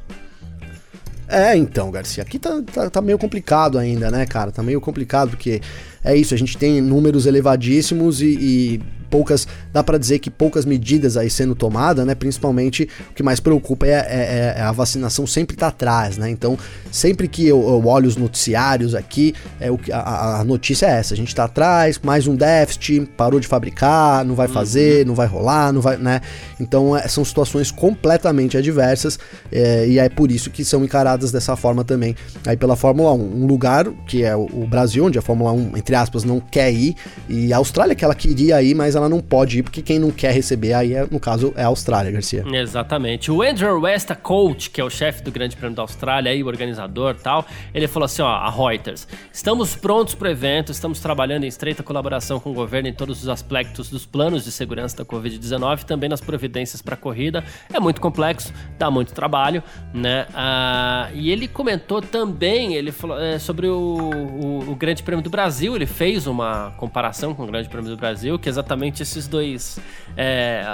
É, 1.29 1.55
então, 1.55 1.91
Garcia, 1.91 2.23
aqui 2.23 2.39
tá, 2.39 2.63
tá, 2.73 2.89
tá, 2.89 3.03
meio 3.03 3.19
complicado 3.19 3.79
ainda, 3.79 4.11
né, 4.11 4.25
cara? 4.25 4.51
Tá 4.51 4.63
meio 4.63 4.81
complicado, 4.81 5.31
porque 5.31 5.61
é 6.03 6.17
isso, 6.17 6.33
a 6.33 6.39
gente 6.39 6.57
tem 6.57 6.81
números 6.81 7.27
elevadíssimos 7.27 8.23
e, 8.23 8.39
e 8.41 8.83
poucas, 9.11 9.47
dá 9.73 9.83
para 9.83 9.99
dizer 9.99 10.19
que 10.19 10.31
poucas 10.31 10.65
medidas 10.65 11.17
aí 11.17 11.31
sendo 11.31 11.55
tomadas, 11.55 12.07
né? 12.07 12.15
Principalmente 12.15 12.89
o 13.11 13.15
que 13.15 13.23
mais 13.23 13.41
preocupa 13.41 13.87
é, 13.87 13.91
é, 13.91 14.55
é 14.57 14.63
a 14.63 14.73
vacinação 14.73 15.27
sempre 15.27 15.57
tá 15.57 15.69
atrás, 15.69 16.17
né? 16.17 16.31
Então, 16.31 16.59
sempre 16.91 17.29
que 17.29 17.47
eu, 17.47 17.61
eu 17.61 17.87
olho 17.87 18.09
os 18.09 18.17
noticiários 18.17 18.95
aqui, 18.95 19.35
é 19.61 19.71
o 19.71 19.79
que 19.79 19.93
a, 19.93 20.41
a, 20.41 20.45
notícia 20.45 20.87
é 20.87 20.91
essa: 20.91 21.15
a 21.15 21.17
gente 21.17 21.35
tá 21.35 21.45
atrás, 21.45 21.99
mais 22.03 22.27
um 22.27 22.37
déficit, 22.37 23.09
parou 23.17 23.41
de 23.41 23.47
fabricar, 23.47 24.25
não 24.25 24.35
vai 24.35 24.49
fazer, 24.49 25.03
uhum. 25.03 25.09
não 25.09 25.15
vai 25.15 25.27
rolar, 25.27 25.73
não 25.73 25.81
vai, 25.81 25.97
né? 25.97 26.21
Então, 26.61 26.97
é, 26.97 27.07
são 27.09 27.25
situações 27.25 27.71
completamente 27.71 28.57
adversas 28.57 29.19
é, 29.51 29.87
e 29.87 29.99
é 29.99 30.09
por 30.09 30.31
isso 30.31 30.51
que 30.51 30.65
são 30.65 30.85
encaradas 30.85 31.33
dessa 31.33 31.57
forma 31.57 31.85
também 31.85 32.15
aí 32.47 32.57
pela 32.57 32.77
Fórmula 32.77 33.13
1. 33.13 33.19
Um 33.19 33.47
lugar 33.47 33.87
que 34.07 34.25
é 34.25 34.37
o, 34.37 34.49
o 34.53 34.67
Brasil, 34.67 35.05
onde 35.05 35.19
a 35.19 35.23
Fórmula 35.23 35.53
1, 35.53 35.77
entre 35.77 35.95
aspas, 35.95 36.25
não 36.25 36.41
quer 36.41 36.73
ir, 36.73 36.97
e 37.29 37.53
a 37.53 37.57
Austrália 37.57 37.95
que 37.95 38.05
ela 38.05 38.15
queria 38.15 38.63
ir, 38.63 38.75
mas 38.75 38.97
ela 38.99 39.09
não 39.09 39.21
pode 39.21 39.59
ir, 39.59 39.63
porque 39.63 39.83
quem 39.83 39.99
não 39.99 40.11
quer 40.11 40.33
receber 40.33 40.75
aí, 40.75 40.95
é, 40.95 41.07
no 41.11 41.19
caso, 41.19 41.53
é 41.57 41.63
a 41.63 41.69
Austrália, 41.69 42.11
Garcia. 42.13 42.45
Exatamente. 42.53 43.31
O 43.31 43.43
Andrew 43.43 43.81
West, 43.81 44.11
a 44.11 44.15
coach, 44.15 44.71
que 44.71 44.81
é 44.81 44.85
o 44.85 44.91
chefe 44.91 45.23
do 45.23 45.31
Grande 45.31 45.57
Prêmio 45.57 45.77
da 45.77 45.83
Austrália, 45.83 46.33
o 46.45 46.49
organizador 46.49 47.15
tal, 47.15 47.47
ele 47.75 47.89
falou 47.89 48.05
assim: 48.05 48.23
ó, 48.23 48.29
a 48.29 48.51
Reuters, 48.51 49.07
estamos 49.33 49.75
prontos 49.77 50.15
para 50.15 50.29
o 50.29 50.31
evento, 50.31 50.73
estamos 50.73 51.01
trabalhando 51.01 51.45
em 51.45 51.49
estreita 51.49 51.83
colaboração 51.83 52.41
com 52.41 52.51
o 52.51 52.55
governo 52.55 52.89
em 52.89 52.93
todos 52.93 53.23
os 53.23 53.29
aspectos 53.29 53.89
dos 53.91 54.05
planos 54.05 54.45
de 54.45 54.53
segurança 54.53 54.97
da 54.97 55.05
Covid-19, 55.05 55.85
também 55.85 56.09
nas 56.09 56.21
providências 56.21 56.83
para 56.83 56.95
a 56.95 56.97
corrida. 56.97 57.45
É 57.73 57.81
muito 57.81 58.01
complexo, 58.01 58.53
dá 58.79 58.91
muito 58.91 59.13
trabalho, 59.13 59.63
né? 59.93 60.27
Ah, 60.35 61.09
e 61.15 61.31
ele 61.31 61.47
comentou 61.47 62.01
também, 62.01 62.75
ele 62.75 62.93
falou 62.93 63.21
é, 63.21 63.39
sobre 63.39 63.67
o, 63.67 63.77
o, 63.77 64.71
o 64.71 64.75
Grande 64.75 65.03
Prêmio 65.03 65.23
do 65.23 65.31
Brasil, 65.31 65.75
ele 65.77 65.87
fez 65.87 66.27
uma 66.27 66.73
comparação 66.77 67.35
com 67.35 67.45
o 67.45 67.47
Grande 67.47 67.69
Prêmio 67.69 67.91
do 67.91 67.97
Brasil, 67.97 68.39
que 68.39 68.49
exatamente 68.49 68.88
esses 68.91 69.27
dois, 69.27 69.79
é, 70.17 70.65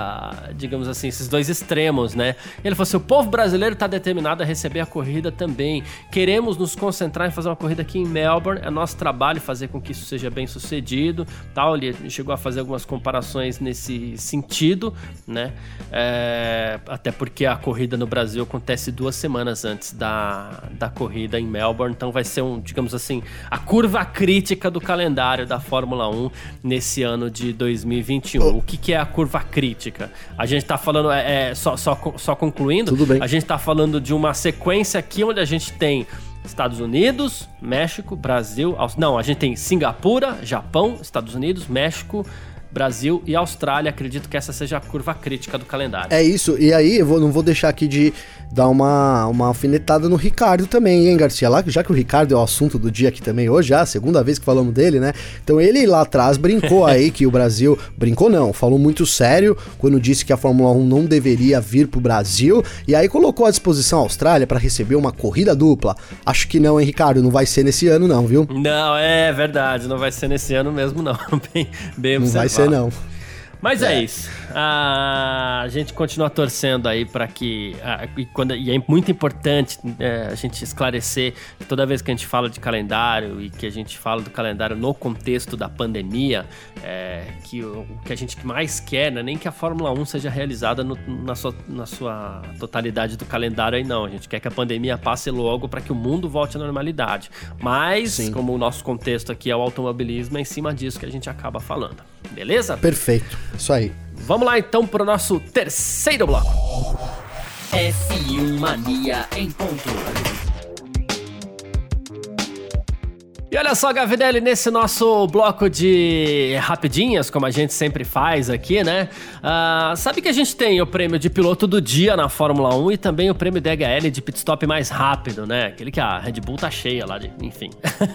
digamos 0.56 0.88
assim, 0.88 1.08
esses 1.08 1.28
dois 1.28 1.48
extremos, 1.48 2.14
né? 2.14 2.36
Ele 2.64 2.74
falou 2.74 2.84
assim: 2.84 2.96
o 2.96 3.00
povo 3.00 3.30
brasileiro 3.30 3.74
está 3.74 3.86
determinado 3.86 4.42
a 4.42 4.46
receber 4.46 4.80
a 4.80 4.86
corrida 4.86 5.30
também. 5.30 5.82
Queremos 6.10 6.56
nos 6.56 6.74
concentrar 6.74 7.28
em 7.28 7.30
fazer 7.30 7.48
uma 7.48 7.56
corrida 7.56 7.82
aqui 7.82 7.98
em 7.98 8.06
Melbourne. 8.06 8.60
É 8.62 8.70
nosso 8.70 8.96
trabalho 8.96 9.40
fazer 9.40 9.68
com 9.68 9.80
que 9.80 9.92
isso 9.92 10.04
seja 10.04 10.30
bem 10.30 10.46
sucedido. 10.46 11.26
Tal. 11.52 11.76
Ele 11.76 12.10
chegou 12.10 12.32
a 12.32 12.36
fazer 12.36 12.60
algumas 12.60 12.84
comparações 12.84 13.58
nesse 13.58 14.16
sentido, 14.16 14.94
né? 15.26 15.52
É, 15.90 16.78
até 16.88 17.10
porque 17.10 17.46
a 17.46 17.56
corrida 17.56 17.96
no 17.96 18.06
Brasil 18.06 18.42
acontece 18.42 18.90
duas 18.90 19.16
semanas 19.16 19.64
antes 19.64 19.92
da, 19.92 20.64
da 20.72 20.88
corrida 20.88 21.38
em 21.38 21.46
Melbourne, 21.46 21.94
então 21.94 22.10
vai 22.12 22.24
ser 22.24 22.42
um, 22.42 22.60
digamos 22.60 22.94
assim, 22.94 23.22
a 23.50 23.58
curva 23.58 24.04
crítica 24.04 24.70
do 24.70 24.80
calendário 24.80 25.46
da 25.46 25.60
Fórmula 25.60 26.08
1 26.08 26.30
nesse 26.62 27.02
ano 27.02 27.30
de 27.30 27.52
2021. 28.04 28.56
O 28.56 28.62
que, 28.62 28.76
que 28.76 28.92
é 28.92 28.98
a 28.98 29.06
curva 29.06 29.40
crítica? 29.40 30.10
A 30.36 30.46
gente 30.46 30.62
está 30.62 30.76
falando, 30.76 31.10
é, 31.10 31.50
é, 31.50 31.54
só, 31.54 31.76
só, 31.76 31.98
só 32.16 32.36
concluindo, 32.36 32.92
Tudo 32.92 33.06
bem. 33.06 33.22
a 33.22 33.26
gente 33.26 33.42
está 33.42 33.58
falando 33.58 34.00
de 34.00 34.12
uma 34.12 34.34
sequência 34.34 35.00
aqui 35.00 35.24
onde 35.24 35.40
a 35.40 35.44
gente 35.44 35.72
tem 35.72 36.06
Estados 36.44 36.78
Unidos, 36.78 37.48
México, 37.60 38.14
Brasil, 38.14 38.76
não, 38.98 39.18
a 39.18 39.22
gente 39.22 39.38
tem 39.38 39.56
Singapura, 39.56 40.38
Japão, 40.42 40.98
Estados 41.00 41.34
Unidos, 41.34 41.66
México, 41.66 42.26
Brasil 42.74 43.22
e 43.24 43.36
Austrália. 43.36 43.88
Acredito 43.88 44.28
que 44.28 44.36
essa 44.36 44.52
seja 44.52 44.78
a 44.78 44.80
curva 44.80 45.14
crítica 45.14 45.56
do 45.56 45.64
calendário. 45.64 46.08
É 46.12 46.20
isso. 46.20 46.56
E 46.58 46.72
aí, 46.72 46.98
eu 46.98 47.06
vou, 47.06 47.20
não 47.20 47.30
vou 47.30 47.42
deixar 47.42 47.68
aqui 47.68 47.86
de 47.86 48.12
dar 48.52 48.68
uma, 48.68 49.26
uma 49.26 49.46
alfinetada 49.46 50.08
no 50.08 50.16
Ricardo 50.16 50.66
também, 50.66 51.08
hein, 51.08 51.16
Garcia? 51.16 51.48
Lá, 51.48 51.62
já 51.66 51.82
que 51.82 51.90
o 51.90 51.94
Ricardo 51.94 52.34
é 52.34 52.36
o 52.36 52.42
assunto 52.42 52.78
do 52.78 52.90
dia 52.90 53.08
aqui 53.08 53.22
também 53.22 53.48
hoje, 53.48 53.68
já, 53.68 53.80
a 53.80 53.86
segunda 53.86 54.22
vez 54.22 54.38
que 54.38 54.44
falamos 54.44 54.74
dele, 54.74 55.00
né? 55.00 55.12
Então 55.42 55.60
ele 55.60 55.86
lá 55.86 56.02
atrás 56.02 56.36
brincou 56.36 56.84
aí 56.86 57.10
que 57.10 57.26
o 57.26 57.30
Brasil. 57.30 57.78
Brincou 57.96 58.28
não, 58.28 58.52
falou 58.52 58.78
muito 58.78 59.06
sério 59.06 59.56
quando 59.78 60.00
disse 60.00 60.24
que 60.24 60.32
a 60.32 60.36
Fórmula 60.36 60.70
1 60.72 60.84
não 60.84 61.04
deveria 61.04 61.60
vir 61.60 61.86
pro 61.86 62.00
Brasil. 62.00 62.64
E 62.86 62.94
aí 62.94 63.08
colocou 63.08 63.46
à 63.46 63.50
disposição 63.50 64.00
a 64.00 64.02
Austrália 64.02 64.46
para 64.46 64.58
receber 64.58 64.96
uma 64.96 65.12
corrida 65.12 65.54
dupla. 65.54 65.96
Acho 66.26 66.48
que 66.48 66.58
não, 66.58 66.80
hein, 66.80 66.86
Ricardo? 66.86 67.22
Não 67.22 67.30
vai 67.30 67.46
ser 67.46 67.64
nesse 67.64 67.88
ano, 67.88 68.08
não, 68.08 68.26
viu? 68.26 68.46
Não, 68.50 68.96
é 68.96 69.32
verdade, 69.32 69.86
não 69.86 69.98
vai 69.98 70.10
ser 70.10 70.28
nesse 70.28 70.54
ano 70.54 70.72
mesmo, 70.72 71.02
não. 71.02 71.18
bem, 71.52 71.68
bem 71.96 72.18
não 72.18 72.26
vai 72.26 72.48
ser, 72.48 72.63
não. 72.68 72.90
Mas 73.64 73.82
é, 73.82 73.94
é 73.94 74.02
isso. 74.02 74.28
a 74.54 75.64
gente 75.70 75.94
continua 75.94 76.28
torcendo 76.28 76.86
aí 76.86 77.06
para 77.06 77.26
que. 77.26 77.74
e, 78.14 78.26
quando, 78.26 78.54
e 78.54 78.70
é 78.70 78.78
muito 78.86 79.10
importante 79.10 79.78
é, 79.98 80.28
a 80.30 80.34
gente 80.34 80.62
esclarecer 80.62 81.32
que 81.58 81.64
toda 81.64 81.86
vez 81.86 82.02
que 82.02 82.10
a 82.10 82.14
gente 82.14 82.26
fala 82.26 82.50
de 82.50 82.60
calendário 82.60 83.40
e 83.40 83.48
que 83.48 83.64
a 83.64 83.70
gente 83.70 83.96
fala 83.96 84.20
do 84.20 84.28
calendário 84.28 84.76
no 84.76 84.92
contexto 84.92 85.56
da 85.56 85.66
pandemia, 85.66 86.44
é, 86.82 87.24
que 87.44 87.64
o, 87.64 87.86
o, 87.88 88.00
que 88.04 88.12
a 88.12 88.16
gente 88.16 88.46
mais 88.46 88.80
quer 88.80 89.10
não 89.10 89.20
é 89.20 89.22
nem 89.22 89.38
que 89.38 89.48
a 89.48 89.52
Fórmula 89.52 89.90
1 89.92 90.04
seja 90.04 90.28
realizada 90.28 90.84
no, 90.84 90.98
na, 91.24 91.34
sua, 91.34 91.54
na 91.66 91.86
sua 91.86 92.42
totalidade 92.60 93.16
do 93.16 93.24
calendário 93.24 93.78
aí, 93.78 93.84
não. 93.84 94.04
A 94.04 94.10
gente 94.10 94.28
quer 94.28 94.40
que 94.40 94.48
a 94.48 94.50
pandemia 94.50 94.98
passe 94.98 95.30
logo 95.30 95.70
para 95.70 95.80
que 95.80 95.90
o 95.90 95.94
mundo 95.94 96.28
volte 96.28 96.58
à 96.58 96.60
normalidade. 96.60 97.30
Mas, 97.62 98.12
Sim. 98.12 98.30
como 98.30 98.52
o 98.52 98.58
nosso 98.58 98.84
contexto 98.84 99.32
aqui 99.32 99.50
é 99.50 99.56
o 99.56 99.62
automobilismo, 99.62 100.36
é 100.36 100.42
em 100.42 100.44
cima 100.44 100.74
disso 100.74 101.00
que 101.00 101.06
a 101.06 101.10
gente 101.10 101.30
acaba 101.30 101.60
falando. 101.60 102.13
Beleza? 102.32 102.76
Perfeito. 102.76 103.38
Isso 103.56 103.72
aí. 103.72 103.92
Vamos 104.14 104.46
lá 104.46 104.58
então 104.58 104.86
para 104.86 105.02
o 105.02 105.06
nosso 105.06 105.38
terceiro 105.38 106.26
bloco. 106.26 106.48
F1 107.72 108.58
Mania 108.58 109.26
em 109.36 109.50
ponto. 109.50 110.33
E 113.54 113.56
olha 113.56 113.72
só, 113.76 113.92
Gavinelli, 113.92 114.40
nesse 114.40 114.68
nosso 114.68 115.28
bloco 115.28 115.70
de 115.70 116.56
rapidinhas, 116.60 117.30
como 117.30 117.46
a 117.46 117.52
gente 117.52 117.72
sempre 117.72 118.02
faz 118.02 118.50
aqui, 118.50 118.82
né? 118.82 119.08
Uh, 119.38 119.96
sabe 119.96 120.20
que 120.20 120.26
a 120.26 120.32
gente 120.32 120.56
tem 120.56 120.82
o 120.82 120.86
prêmio 120.88 121.20
de 121.20 121.30
piloto 121.30 121.64
do 121.64 121.80
dia 121.80 122.16
na 122.16 122.28
Fórmula 122.28 122.74
1 122.74 122.90
e 122.90 122.96
também 122.96 123.30
o 123.30 123.34
prêmio 123.34 123.60
DHL 123.60 124.10
de 124.10 124.20
pit 124.20 124.38
stop 124.38 124.66
mais 124.66 124.88
rápido, 124.88 125.46
né? 125.46 125.66
Aquele 125.66 125.92
que 125.92 126.00
a 126.00 126.18
Red 126.18 126.32
Bull 126.44 126.56
tá 126.56 126.68
cheia 126.68 127.06
lá, 127.06 127.16
de, 127.16 127.30
enfim. 127.40 127.70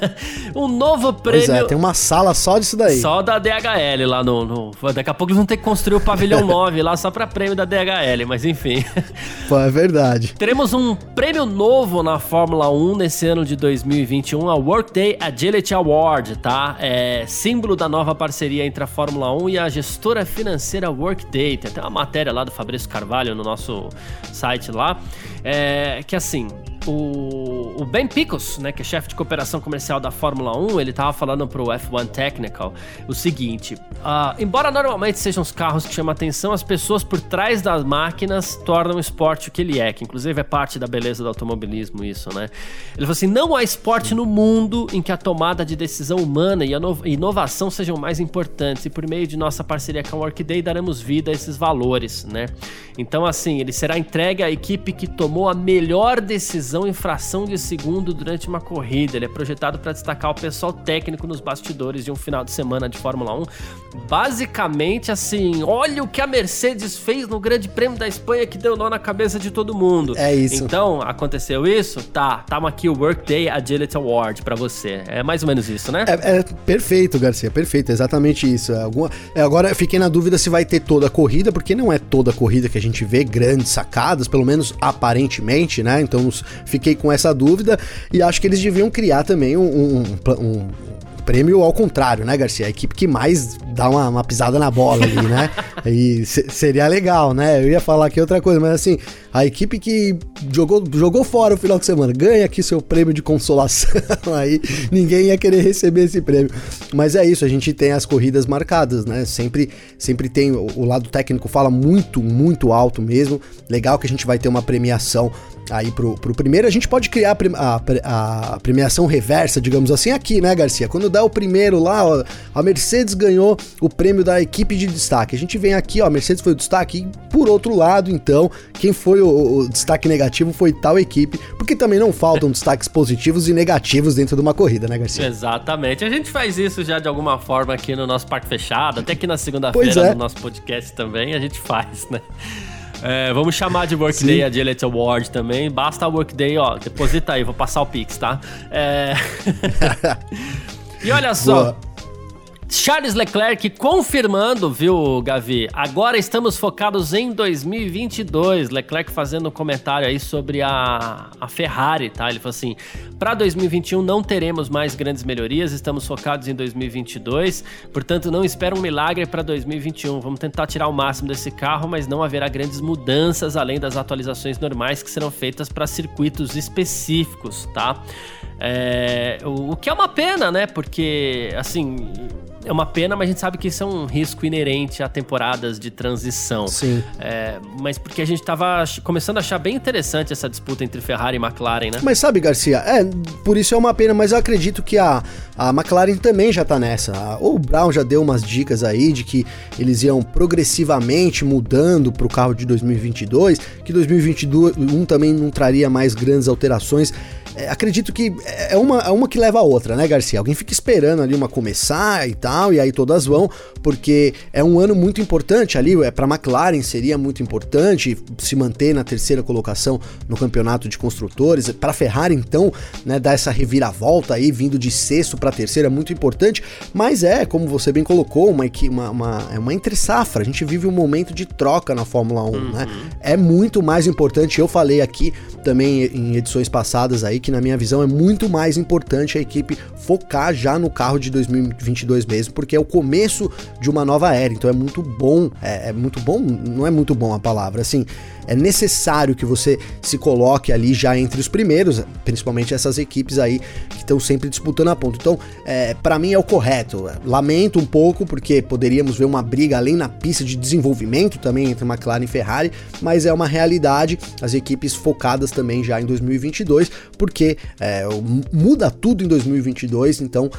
um 0.54 0.68
novo 0.68 1.14
prêmio. 1.14 1.48
Pois 1.48 1.58
é, 1.58 1.64
tem 1.64 1.78
uma 1.78 1.94
sala 1.94 2.34
só 2.34 2.60
disso 2.60 2.76
daí. 2.76 3.00
Só 3.00 3.22
da 3.22 3.40
DHL 3.40 4.08
lá 4.08 4.22
no. 4.22 4.44
no... 4.44 4.72
Daqui 4.94 5.10
a 5.10 5.14
pouco 5.14 5.32
eles 5.32 5.38
vão 5.38 5.46
ter 5.46 5.56
que 5.56 5.64
construir 5.64 5.96
o 5.96 6.02
pavilhão 6.02 6.44
9 6.46 6.82
lá 6.82 6.98
só 6.98 7.10
pra 7.10 7.26
prêmio 7.26 7.56
da 7.56 7.64
DHL, 7.64 8.28
mas 8.28 8.44
enfim. 8.44 8.84
Pô, 9.48 9.58
é 9.58 9.70
verdade. 9.72 10.36
Teremos 10.38 10.74
um 10.74 10.96
prêmio 10.96 11.46
novo 11.46 12.04
na 12.04 12.20
Fórmula 12.20 12.70
1 12.70 12.98
nesse 12.98 13.26
ano 13.26 13.46
de 13.46 13.56
2021, 13.56 14.50
a 14.50 14.56
Workday 14.56 15.16
Agility 15.30 15.76
Award, 15.76 16.40
tá? 16.40 16.76
É 16.80 17.24
símbolo 17.28 17.76
da 17.76 17.88
nova 17.88 18.16
parceria 18.16 18.66
entre 18.66 18.84
a 18.84 18.88
Fórmula 18.88 19.32
1 19.32 19.50
e 19.50 19.60
a 19.60 19.70
gestora 19.70 20.26
financeira 20.26 20.90
Workday. 20.90 21.56
Tem 21.56 21.70
até 21.70 21.80
uma 21.82 21.92
matéria 21.92 22.34
lá 22.34 22.44
do 22.44 22.50
Fabrício 22.50 22.90
Carvalho 22.90 23.36
no 23.36 23.44
nosso 23.44 23.90
site 24.34 24.72
lá. 24.72 25.00
É, 25.44 26.02
que 26.08 26.16
assim, 26.16 26.48
o, 26.86 27.82
o 27.82 27.86
Ben 27.86 28.08
Picos, 28.08 28.58
né, 28.58 28.72
que 28.72 28.82
é 28.82 28.86
chefe 28.86 29.10
de 29.10 29.16
cooperação 29.16 29.60
comercial 29.60 30.00
da 30.00 30.12
Fórmula 30.12 30.58
1, 30.58 30.80
ele 30.80 30.94
tava 30.94 31.14
falando 31.14 31.48
pro 31.48 31.66
F1 31.66 32.08
Technical 32.08 32.74
o 33.08 33.14
seguinte: 33.14 33.76
uh, 33.76 34.40
embora 34.40 34.72
normalmente 34.72 35.20
sejam 35.20 35.42
os 35.42 35.52
carros 35.52 35.86
que 35.86 35.94
chamam 35.94 36.12
atenção, 36.12 36.52
as 36.52 36.64
pessoas 36.64 37.04
por 37.04 37.20
trás 37.20 37.62
das 37.62 37.84
máquinas 37.84 38.56
tornam 38.66 38.98
o 38.98 39.00
esporte 39.00 39.50
o 39.50 39.52
que 39.52 39.62
ele 39.62 39.80
é, 39.80 39.92
que 39.92 40.04
inclusive 40.04 40.40
é 40.40 40.44
parte 40.44 40.80
da 40.80 40.88
beleza 40.88 41.24
do 41.24 41.28
automobilismo, 41.28 42.04
isso, 42.04 42.34
né? 42.34 42.50
Ele 42.96 43.06
falou 43.06 43.12
assim: 43.12 43.28
não 43.28 43.56
há 43.56 43.64
esporte 43.64 44.16
no 44.16 44.26
mundo 44.26 44.88
em 44.94 45.02
que 45.02 45.12
a 45.12 45.18
tomada 45.18 45.66
de 45.66 45.76
decisão 45.76 46.18
humana 46.18 46.66
e 46.66 46.74
a 46.74 46.80
inovação 47.06 47.70
sejam 47.70 47.98
mais 47.98 48.20
importantes, 48.20 48.86
e 48.86 48.90
por 48.90 49.08
meio 49.08 49.28
de 49.28 49.38
nossa 49.38 49.64
parceria 49.64 50.04
com 50.04 50.18
a 50.18 50.20
Workday 50.20 50.62
daremos 50.62 51.02
vida 51.02 51.32
a 51.32 51.34
esses 51.34 51.58
valores, 51.58 52.26
né? 52.26 52.48
Então, 52.98 53.26
assim, 53.26 53.60
ele 53.60 53.72
será 53.72 53.98
entregue 53.98 54.44
à 54.44 54.52
equipe 54.52 54.92
que 54.92 55.08
tomou 55.08 55.48
a 55.50 55.54
melhor 55.54 56.20
decisão 56.20 56.69
decisão 56.70 56.88
em 56.88 56.94
fração 56.94 57.46
de 57.46 57.58
segundo 57.58 58.14
durante 58.14 58.48
uma 58.48 58.62
corrida. 58.62 59.18
Ele 59.18 59.26
é 59.26 59.28
projetado 59.28 59.80
para 59.80 59.92
destacar 59.92 60.32
o 60.32 60.36
pessoal 60.36 60.72
técnico 60.72 61.26
nos 61.26 61.40
bastidores 61.40 62.06
de 62.06 62.12
um 62.12 62.16
final 62.16 62.44
de 62.44 62.52
semana 62.52 62.88
de 62.88 62.98
Fórmula 62.98 63.34
1. 63.34 63.44
Basicamente, 64.08 65.12
assim, 65.12 65.64
olha 65.64 66.04
o 66.04 66.08
que 66.08 66.22
a 66.22 66.28
Mercedes 66.28 66.96
fez 66.96 67.28
no 67.28 67.40
Grande 67.40 67.68
Prêmio 67.68 67.98
da 67.98 68.08
Espanha 68.08 68.46
que 68.46 68.58
deu 68.58 68.78
nó 68.78 68.88
na 68.88 69.00
cabeça 69.00 69.40
de 69.40 69.50
todo 69.50 69.74
mundo. 69.74 70.16
É 70.16 70.34
isso. 70.34 70.64
Então, 70.64 71.02
aconteceu 71.02 71.66
isso? 71.66 72.04
Tá, 72.04 72.44
tamo 72.48 72.68
aqui 72.68 72.88
o 72.88 72.94
Workday 72.94 73.50
Agility 73.50 73.98
Award 73.98 74.44
para 74.44 74.56
você. 74.56 75.02
É 75.08 75.24
mais 75.24 75.42
ou 75.42 75.48
menos 75.48 75.70
isso, 75.70 75.92
né? 75.92 76.06
É, 76.08 76.38
é 76.38 76.44
perfeito, 76.66 77.18
Garcia, 77.18 77.50
perfeito, 77.50 77.92
exatamente 77.92 78.52
isso. 78.52 78.74
É 78.74 78.84
alguma, 78.84 79.10
é, 79.34 79.42
agora, 79.42 79.74
fiquei 79.74 79.98
na 79.98 80.08
dúvida 80.08 80.38
se 80.38 80.50
vai 80.50 80.64
ter 80.66 80.82
toda 80.82 81.08
a 81.08 81.10
corrida, 81.10 81.52
porque 81.52 81.74
não 81.74 81.92
é 81.92 81.98
toda 81.98 82.30
a 82.30 82.34
corrida 82.34 82.70
que 82.70 82.78
a 82.78 82.82
gente 82.82 83.04
vê 83.04 83.24
grandes 83.24 83.70
sacadas, 83.70 84.28
pelo 84.28 84.46
menos 84.46 84.76
aparentemente, 84.80 85.82
né? 85.82 86.00
Então, 86.00 86.30
Fiquei 86.66 86.96
com 86.96 87.12
essa 87.12 87.34
dúvida 87.34 87.78
e 88.12 88.22
acho 88.22 88.40
que 88.40 88.48
eles 88.48 88.62
deviam 88.62 88.90
criar 88.90 89.24
também 89.24 89.58
um, 89.58 89.64
um, 89.64 90.04
um 90.40 90.70
prêmio 91.30 91.62
ao 91.62 91.72
contrário, 91.72 92.26
né, 92.26 92.36
Garcia? 92.36 92.66
A 92.66 92.70
equipe 92.72 92.96
que 92.96 93.08
mais 93.08 93.56
dá 93.76 93.88
uma, 93.88 94.10
uma 94.10 94.24
pisada 94.24 94.58
na 94.58 94.72
bola 94.72 95.04
ali, 95.04 95.16
né? 95.16 95.52
e 95.86 96.26
seria 96.26 96.88
legal, 96.88 97.36
né? 97.36 97.64
Eu 97.64 97.70
ia 97.70 97.80
falar 97.80 98.08
aqui 98.08 98.20
outra 98.20 98.42
coisa, 98.42 98.60
mas 98.60 98.72
assim, 98.72 98.98
a 99.32 99.46
equipe 99.46 99.78
que 99.78 100.18
jogou, 100.52 100.84
jogou 100.92 101.24
fora 101.24 101.54
o 101.54 101.58
final 101.58 101.78
de 101.78 101.86
semana, 101.86 102.12
ganha 102.12 102.44
aqui 102.44 102.64
seu 102.64 102.82
prêmio 102.82 103.14
de 103.14 103.22
consolação, 103.22 104.02
aí 104.34 104.60
ninguém 104.92 105.28
ia 105.28 105.38
querer 105.38 105.62
receber 105.62 106.06
esse 106.06 106.20
prêmio. 106.20 106.50
Mas 106.96 107.14
é 107.16 107.24
isso, 107.24 107.46
a 107.46 107.48
gente 107.48 107.74
tem 107.74 107.92
as 107.92 108.08
corridas 108.08 108.48
marcadas, 108.48 109.06
né? 109.06 109.24
Sempre, 109.24 109.70
sempre 110.00 110.30
tem, 110.30 110.52
o, 110.52 110.66
o 110.76 110.84
lado 110.84 111.12
técnico 111.12 111.48
fala 111.48 111.70
muito, 111.70 112.24
muito 112.24 112.74
alto 112.74 113.04
mesmo. 113.04 113.40
Legal 113.70 114.00
que 114.00 114.08
a 114.08 114.10
gente 114.10 114.26
vai 114.26 114.40
ter 114.40 114.50
uma 114.50 114.64
premiação 114.64 115.32
aí 115.70 115.92
pro, 115.92 116.16
pro 116.16 116.34
primeiro, 116.34 116.68
a 116.68 116.72
gente 116.72 116.88
pode 116.88 117.10
criar 117.10 117.38
a, 117.56 117.82
a, 118.04 118.54
a, 118.56 118.60
premiação 118.60 119.06
reversa, 119.06 119.62
digamos 119.62 119.92
assim, 119.92 120.12
aqui, 120.12 120.42
né, 120.42 120.54
Garcia? 120.56 120.88
Quando 120.88 121.10
dá 121.10 121.19
o 121.22 121.30
primeiro 121.30 121.80
lá, 121.80 122.06
ó, 122.06 122.24
a 122.54 122.64
Mercedes 122.64 123.14
ganhou 123.14 123.58
o 123.82 123.90
prêmio 123.90 124.24
da 124.24 124.42
equipe 124.42 124.76
de 124.76 124.88
destaque. 124.88 125.36
A 125.36 125.40
gente 125.40 125.58
vem 125.58 125.74
aqui, 125.74 126.02
ó, 126.02 126.06
a 126.06 126.10
Mercedes 126.10 126.42
foi 126.42 126.54
o 126.54 126.56
destaque, 126.56 127.00
e 127.00 127.08
por 127.30 127.50
outro 127.50 127.76
lado, 127.76 128.12
então, 128.12 128.50
quem 128.74 128.94
foi 128.94 129.22
o, 129.22 129.60
o 129.60 129.70
destaque 129.70 130.08
negativo 130.08 130.54
foi 130.54 130.74
tal 130.74 130.98
equipe, 130.98 131.40
porque 131.58 131.76
também 131.76 132.00
não 132.00 132.12
faltam 132.12 132.52
destaques 132.52 132.88
positivos 132.88 133.48
e 133.48 133.54
negativos 133.54 134.16
dentro 134.16 134.36
de 134.36 134.42
uma 134.42 134.54
corrida, 134.54 134.88
né, 134.88 134.98
Garcia? 134.98 135.26
Exatamente. 135.26 136.04
A 136.04 136.10
gente 136.10 136.30
faz 136.30 136.58
isso 136.58 136.84
já 136.84 137.00
de 137.00 137.08
alguma 137.08 137.40
forma 137.40 137.74
aqui 137.74 137.96
no 137.96 138.06
nosso 138.06 138.28
Parque 138.28 138.48
Fechado, 138.48 139.00
até 139.00 139.14
aqui 139.14 139.28
na 139.28 139.38
segunda-feira 139.38 140.08
é. 140.08 140.10
no 140.12 140.20
nosso 140.20 140.36
podcast 140.38 140.94
também, 140.94 141.34
a 141.34 141.40
gente 141.40 141.60
faz, 141.60 142.08
né? 142.10 142.22
É, 143.02 143.32
vamos 143.34 143.56
chamar 143.56 143.88
de 143.88 143.96
Workday 143.96 144.38
Sim. 144.38 144.44
Agility 144.44 144.84
Award 144.84 145.32
também. 145.32 145.72
Basta 145.72 146.06
a 146.06 146.08
Workday, 146.08 146.58
ó. 146.58 146.78
Deposita 146.78 147.34
aí, 147.34 147.44
vou 147.44 147.54
passar 147.54 147.82
o 147.82 147.86
Pix, 147.86 148.18
tá? 148.18 148.40
É... 148.70 149.14
e 151.04 151.12
olha 151.12 151.34
só. 151.34 151.54
Boa. 151.54 151.78
Charles 152.72 153.16
Leclerc 153.16 153.68
confirmando, 153.72 154.70
viu, 154.70 155.24
Gavi? 155.24 155.68
Agora 155.74 156.20
estamos 156.20 156.56
focados 156.56 157.16
em 157.16 157.32
2022. 157.32 158.70
Leclerc 158.70 159.12
fazendo 159.12 159.50
um 159.50 159.52
comentário 159.52 160.08
aí 160.08 160.20
sobre 160.20 160.62
a, 160.62 161.32
a 161.42 161.48
Ferrari, 161.48 162.12
tá? 162.12 162.30
Ele 162.30 162.38
falou 162.38 162.52
assim: 162.52 162.76
para 163.18 163.34
2021 163.34 164.04
não 164.04 164.22
teremos 164.22 164.70
mais 164.70 164.94
grandes 164.94 165.24
melhorias, 165.24 165.72
estamos 165.72 166.06
focados 166.06 166.48
em 166.48 166.54
2022, 166.54 167.64
portanto 167.92 168.30
não 168.30 168.46
espera 168.46 168.76
um 168.76 168.80
milagre 168.80 169.26
para 169.26 169.42
2021. 169.42 170.20
Vamos 170.20 170.40
tentar 170.40 170.68
tirar 170.68 170.88
o 170.88 170.94
máximo 170.94 171.28
desse 171.28 171.50
carro, 171.50 171.90
mas 171.90 172.08
não 172.08 172.22
haverá 172.22 172.48
grandes 172.48 172.80
mudanças 172.80 173.58
além 173.58 173.80
das 173.80 173.98
atualizações 173.98 174.60
normais 174.60 175.02
que 175.02 175.10
serão 175.10 175.32
feitas 175.32 175.70
para 175.70 175.88
circuitos 175.88 176.56
específicos, 176.56 177.68
tá? 177.74 178.04
É, 178.60 179.40
o, 179.44 179.72
o 179.72 179.76
que 179.76 179.90
é 179.90 179.94
uma 179.94 180.08
pena, 180.08 180.52
né? 180.52 180.68
Porque, 180.68 181.50
assim, 181.58 182.08
é 182.66 182.72
uma 182.72 182.86
pena, 182.86 183.16
mas 183.16 183.28
a 183.28 183.32
gente 183.32 183.40
sabe 183.40 183.58
que 183.58 183.68
isso 183.68 183.84
é 183.84 183.86
um 183.86 184.06
risco 184.06 184.46
inerente 184.46 185.02
a 185.02 185.08
temporadas 185.08 185.80
de 185.80 185.90
transição. 185.90 186.68
Sim. 186.68 187.04
É, 187.20 187.58
mas 187.80 187.98
porque 187.98 188.22
a 188.22 188.26
gente 188.26 188.40
estava 188.40 188.84
começando 189.04 189.38
a 189.38 189.40
achar 189.40 189.58
bem 189.58 189.76
interessante 189.76 190.34
essa 190.34 190.50
disputa 190.50 190.84
entre 190.84 191.00
Ferrari 191.02 191.38
e 191.38 191.40
McLaren, 191.42 191.92
né? 191.92 192.00
Mas 192.02 192.20
sabe, 192.20 192.40
Garcia, 192.40 192.78
é, 192.80 193.04
por 193.44 193.58
isso 193.58 193.74
é 193.74 193.78
uma 193.78 193.94
pena, 193.94 194.14
mas 194.14 194.32
eu 194.32 194.38
acredito 194.38 194.84
que 194.84 194.98
a, 194.98 195.24
a 195.58 195.70
McLaren 195.70 196.18
também 196.18 196.52
já 196.52 196.66
tá 196.66 196.78
nessa. 196.78 197.38
O 197.40 197.58
Brown 197.58 197.92
já 197.92 198.04
deu 198.04 198.22
umas 198.22 198.44
dicas 198.44 198.84
aí 198.84 199.14
de 199.14 199.24
que 199.24 199.46
eles 199.78 200.04
iam 200.04 200.22
progressivamente 200.22 201.46
mudando 201.46 202.12
pro 202.12 202.28
carro 202.28 202.54
de 202.54 202.66
2022, 202.66 203.60
que 203.86 203.94
2021 203.94 205.06
também 205.06 205.34
não 205.34 205.50
traria 205.50 205.90
mais 205.90 206.14
grandes 206.14 206.48
alterações. 206.48 207.14
É, 207.56 207.70
acredito 207.70 208.14
que 208.14 208.34
é 208.46 208.78
uma, 208.78 209.00
é 209.00 209.10
uma 209.10 209.28
que 209.28 209.40
leva 209.40 209.60
a 209.60 209.62
outra, 209.62 209.96
né, 209.96 210.08
Garcia? 210.08 210.40
Alguém 210.40 210.56
fica 210.56 210.72
esperando 210.72 211.22
ali 211.22 211.36
uma 211.36 211.48
começar 211.48 212.28
e 212.28 212.34
tal, 212.34 212.74
e 212.74 212.80
aí 212.80 212.92
todas 212.92 213.26
vão, 213.26 213.50
porque 213.82 214.34
é 214.54 214.64
um 214.64 214.80
ano 214.80 214.96
muito 214.96 215.22
importante 215.22 215.78
ali, 215.78 216.02
é 216.04 216.12
para 216.12 216.28
McLaren 216.28 216.82
seria 216.82 217.18
muito 217.18 217.42
importante 217.42 218.18
se 218.38 218.56
manter 218.56 218.94
na 218.94 219.04
terceira 219.04 219.42
colocação 219.44 220.00
no 220.28 220.38
campeonato 220.38 220.88
de 220.88 220.98
construtores, 220.98 221.70
para 221.72 221.94
Ferrari 221.94 222.36
então, 222.36 222.72
né, 223.06 223.20
dar 223.20 223.34
essa 223.34 223.52
reviravolta 223.52 224.36
aí 224.36 224.52
vindo 224.52 224.78
de 224.78 224.92
sexto 224.92 225.38
para 225.38 225.52
terceira 225.52 225.88
é 225.88 225.90
muito 225.90 226.14
importante, 226.14 226.64
mas 226.94 227.24
é, 227.24 227.46
como 227.46 227.68
você 227.68 227.92
bem 227.92 228.04
colocou, 228.04 228.50
uma 228.50 228.66
uma, 228.90 229.10
uma, 229.10 229.48
é 229.54 229.60
uma 229.60 229.74
entre 229.74 229.96
safra, 229.96 230.42
a 230.42 230.46
gente 230.46 230.64
vive 230.64 230.88
um 230.88 230.92
momento 230.92 231.34
de 231.34 231.46
troca 231.46 231.96
na 231.96 232.06
Fórmula 232.06 232.44
1, 232.44 232.52
né? 232.52 232.58
uhum. 232.60 232.72
né? 232.72 232.88
É 233.20 233.38
muito 233.38 233.82
mais 233.82 234.08
importante, 234.08 234.60
eu 234.60 234.68
falei 234.68 235.02
aqui 235.02 235.34
também 235.64 236.06
em 236.06 236.36
edições 236.36 236.70
passadas 236.70 237.24
aí 237.24 237.39
que 237.40 237.50
que 237.50 237.52
na 237.52 237.60
minha 237.60 237.76
visão 237.76 238.04
é 238.04 238.06
muito 238.06 238.48
mais 238.48 238.78
importante 238.78 239.38
a 239.38 239.42
equipe 239.42 239.78
focar 239.96 240.54
já 240.54 240.78
no 240.78 240.90
carro 240.90 241.20
de 241.20 241.32
2022 241.32 242.26
mesmo, 242.26 242.54
porque 242.54 242.76
é 242.76 242.80
o 242.80 242.86
começo 242.86 243.52
de 243.82 243.90
uma 243.90 244.06
nova 244.06 244.34
era. 244.34 244.54
Então 244.54 244.70
é 244.70 244.74
muito 244.74 245.02
bom, 245.02 245.50
é, 245.62 245.90
é 245.90 245.94
muito 245.94 246.20
bom, 246.22 246.40
não 246.40 246.86
é 246.86 246.92
muito 246.92 247.16
bom 247.16 247.34
a 247.34 247.40
palavra, 247.40 247.82
assim, 247.82 248.06
é 248.50 248.56
necessário 248.56 249.36
que 249.36 249.46
você 249.46 249.78
se 250.02 250.18
coloque 250.18 250.74
ali 250.74 250.92
já 250.92 251.16
entre 251.16 251.40
os 251.40 251.48
primeiros, 251.48 252.04
principalmente 252.26 252.74
essas 252.74 252.98
equipes 252.98 253.38
aí 253.38 253.60
que 253.88 253.98
estão 253.98 254.20
sempre 254.20 254.50
disputando 254.50 254.88
a 254.88 254.96
ponta. 254.96 255.20
Então, 255.22 255.38
é, 255.68 255.94
para 255.94 256.18
mim 256.18 256.34
é 256.34 256.38
o 256.40 256.42
correto. 256.42 257.06
Lamento 257.24 257.78
um 257.78 257.86
pouco 257.86 258.26
porque 258.26 258.60
poderíamos 258.60 259.20
ver 259.20 259.26
uma 259.26 259.44
briga 259.44 259.78
além 259.78 259.96
na 259.96 260.10
pista 260.10 260.44
de 260.44 260.56
desenvolvimento 260.56 261.38
também 261.38 261.70
entre 261.70 261.86
McLaren 261.86 262.24
e 262.24 262.28
Ferrari, 262.28 262.72
mas 263.00 263.28
é 263.28 263.32
uma 263.32 263.46
realidade. 263.46 264.18
As 264.42 264.56
equipes 264.56 264.96
focadas 264.96 265.52
também 265.52 265.84
já 265.84 266.02
em 266.02 266.06
2022, 266.06 266.90
porque 267.20 267.56
é, 267.80 268.04
muda 268.52 268.90
tudo 268.90 269.24
em 269.24 269.28
2022, 269.28 270.22
então 270.22 270.50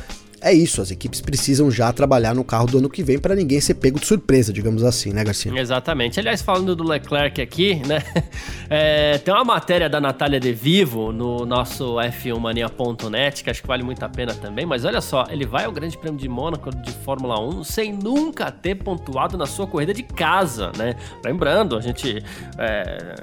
é 0.40 0.52
isso, 0.52 0.80
as 0.80 0.90
equipes 0.90 1.20
precisam 1.20 1.70
já 1.70 1.92
trabalhar 1.92 2.34
no 2.34 2.42
carro 2.42 2.66
do 2.66 2.78
ano 2.78 2.88
que 2.88 3.02
vem 3.02 3.18
para 3.18 3.34
ninguém 3.34 3.60
ser 3.60 3.74
pego 3.74 4.00
de 4.00 4.06
surpresa, 4.06 4.52
digamos 4.52 4.82
assim, 4.82 5.12
né, 5.12 5.22
Garcia? 5.22 5.52
Exatamente. 5.58 6.18
Aliás, 6.18 6.40
falando 6.40 6.74
do 6.74 6.82
Leclerc 6.84 7.40
aqui, 7.40 7.82
né? 7.86 8.02
É, 8.72 9.18
tem 9.18 9.34
uma 9.34 9.44
matéria 9.44 9.88
da 9.88 10.00
Natália 10.00 10.38
De 10.38 10.52
Vivo 10.52 11.10
no 11.10 11.44
nosso 11.44 11.96
F1mania.net, 11.96 13.42
que 13.42 13.50
acho 13.50 13.62
que 13.62 13.66
vale 13.66 13.82
muito 13.82 14.00
a 14.04 14.08
pena 14.08 14.32
também, 14.32 14.64
mas 14.64 14.84
olha 14.84 15.00
só, 15.00 15.26
ele 15.28 15.44
vai 15.44 15.64
ao 15.64 15.72
Grande 15.72 15.98
Prêmio 15.98 16.20
de 16.20 16.28
Mônaco 16.28 16.70
de 16.70 16.92
Fórmula 16.92 17.40
1 17.40 17.64
sem 17.64 17.92
nunca 17.92 18.48
ter 18.52 18.76
pontuado 18.76 19.36
na 19.36 19.44
sua 19.44 19.66
corrida 19.66 19.92
de 19.92 20.04
casa, 20.04 20.70
né? 20.78 20.94
Lembrando, 21.24 21.76
a 21.76 21.80
gente 21.80 22.22
é, 22.58 23.14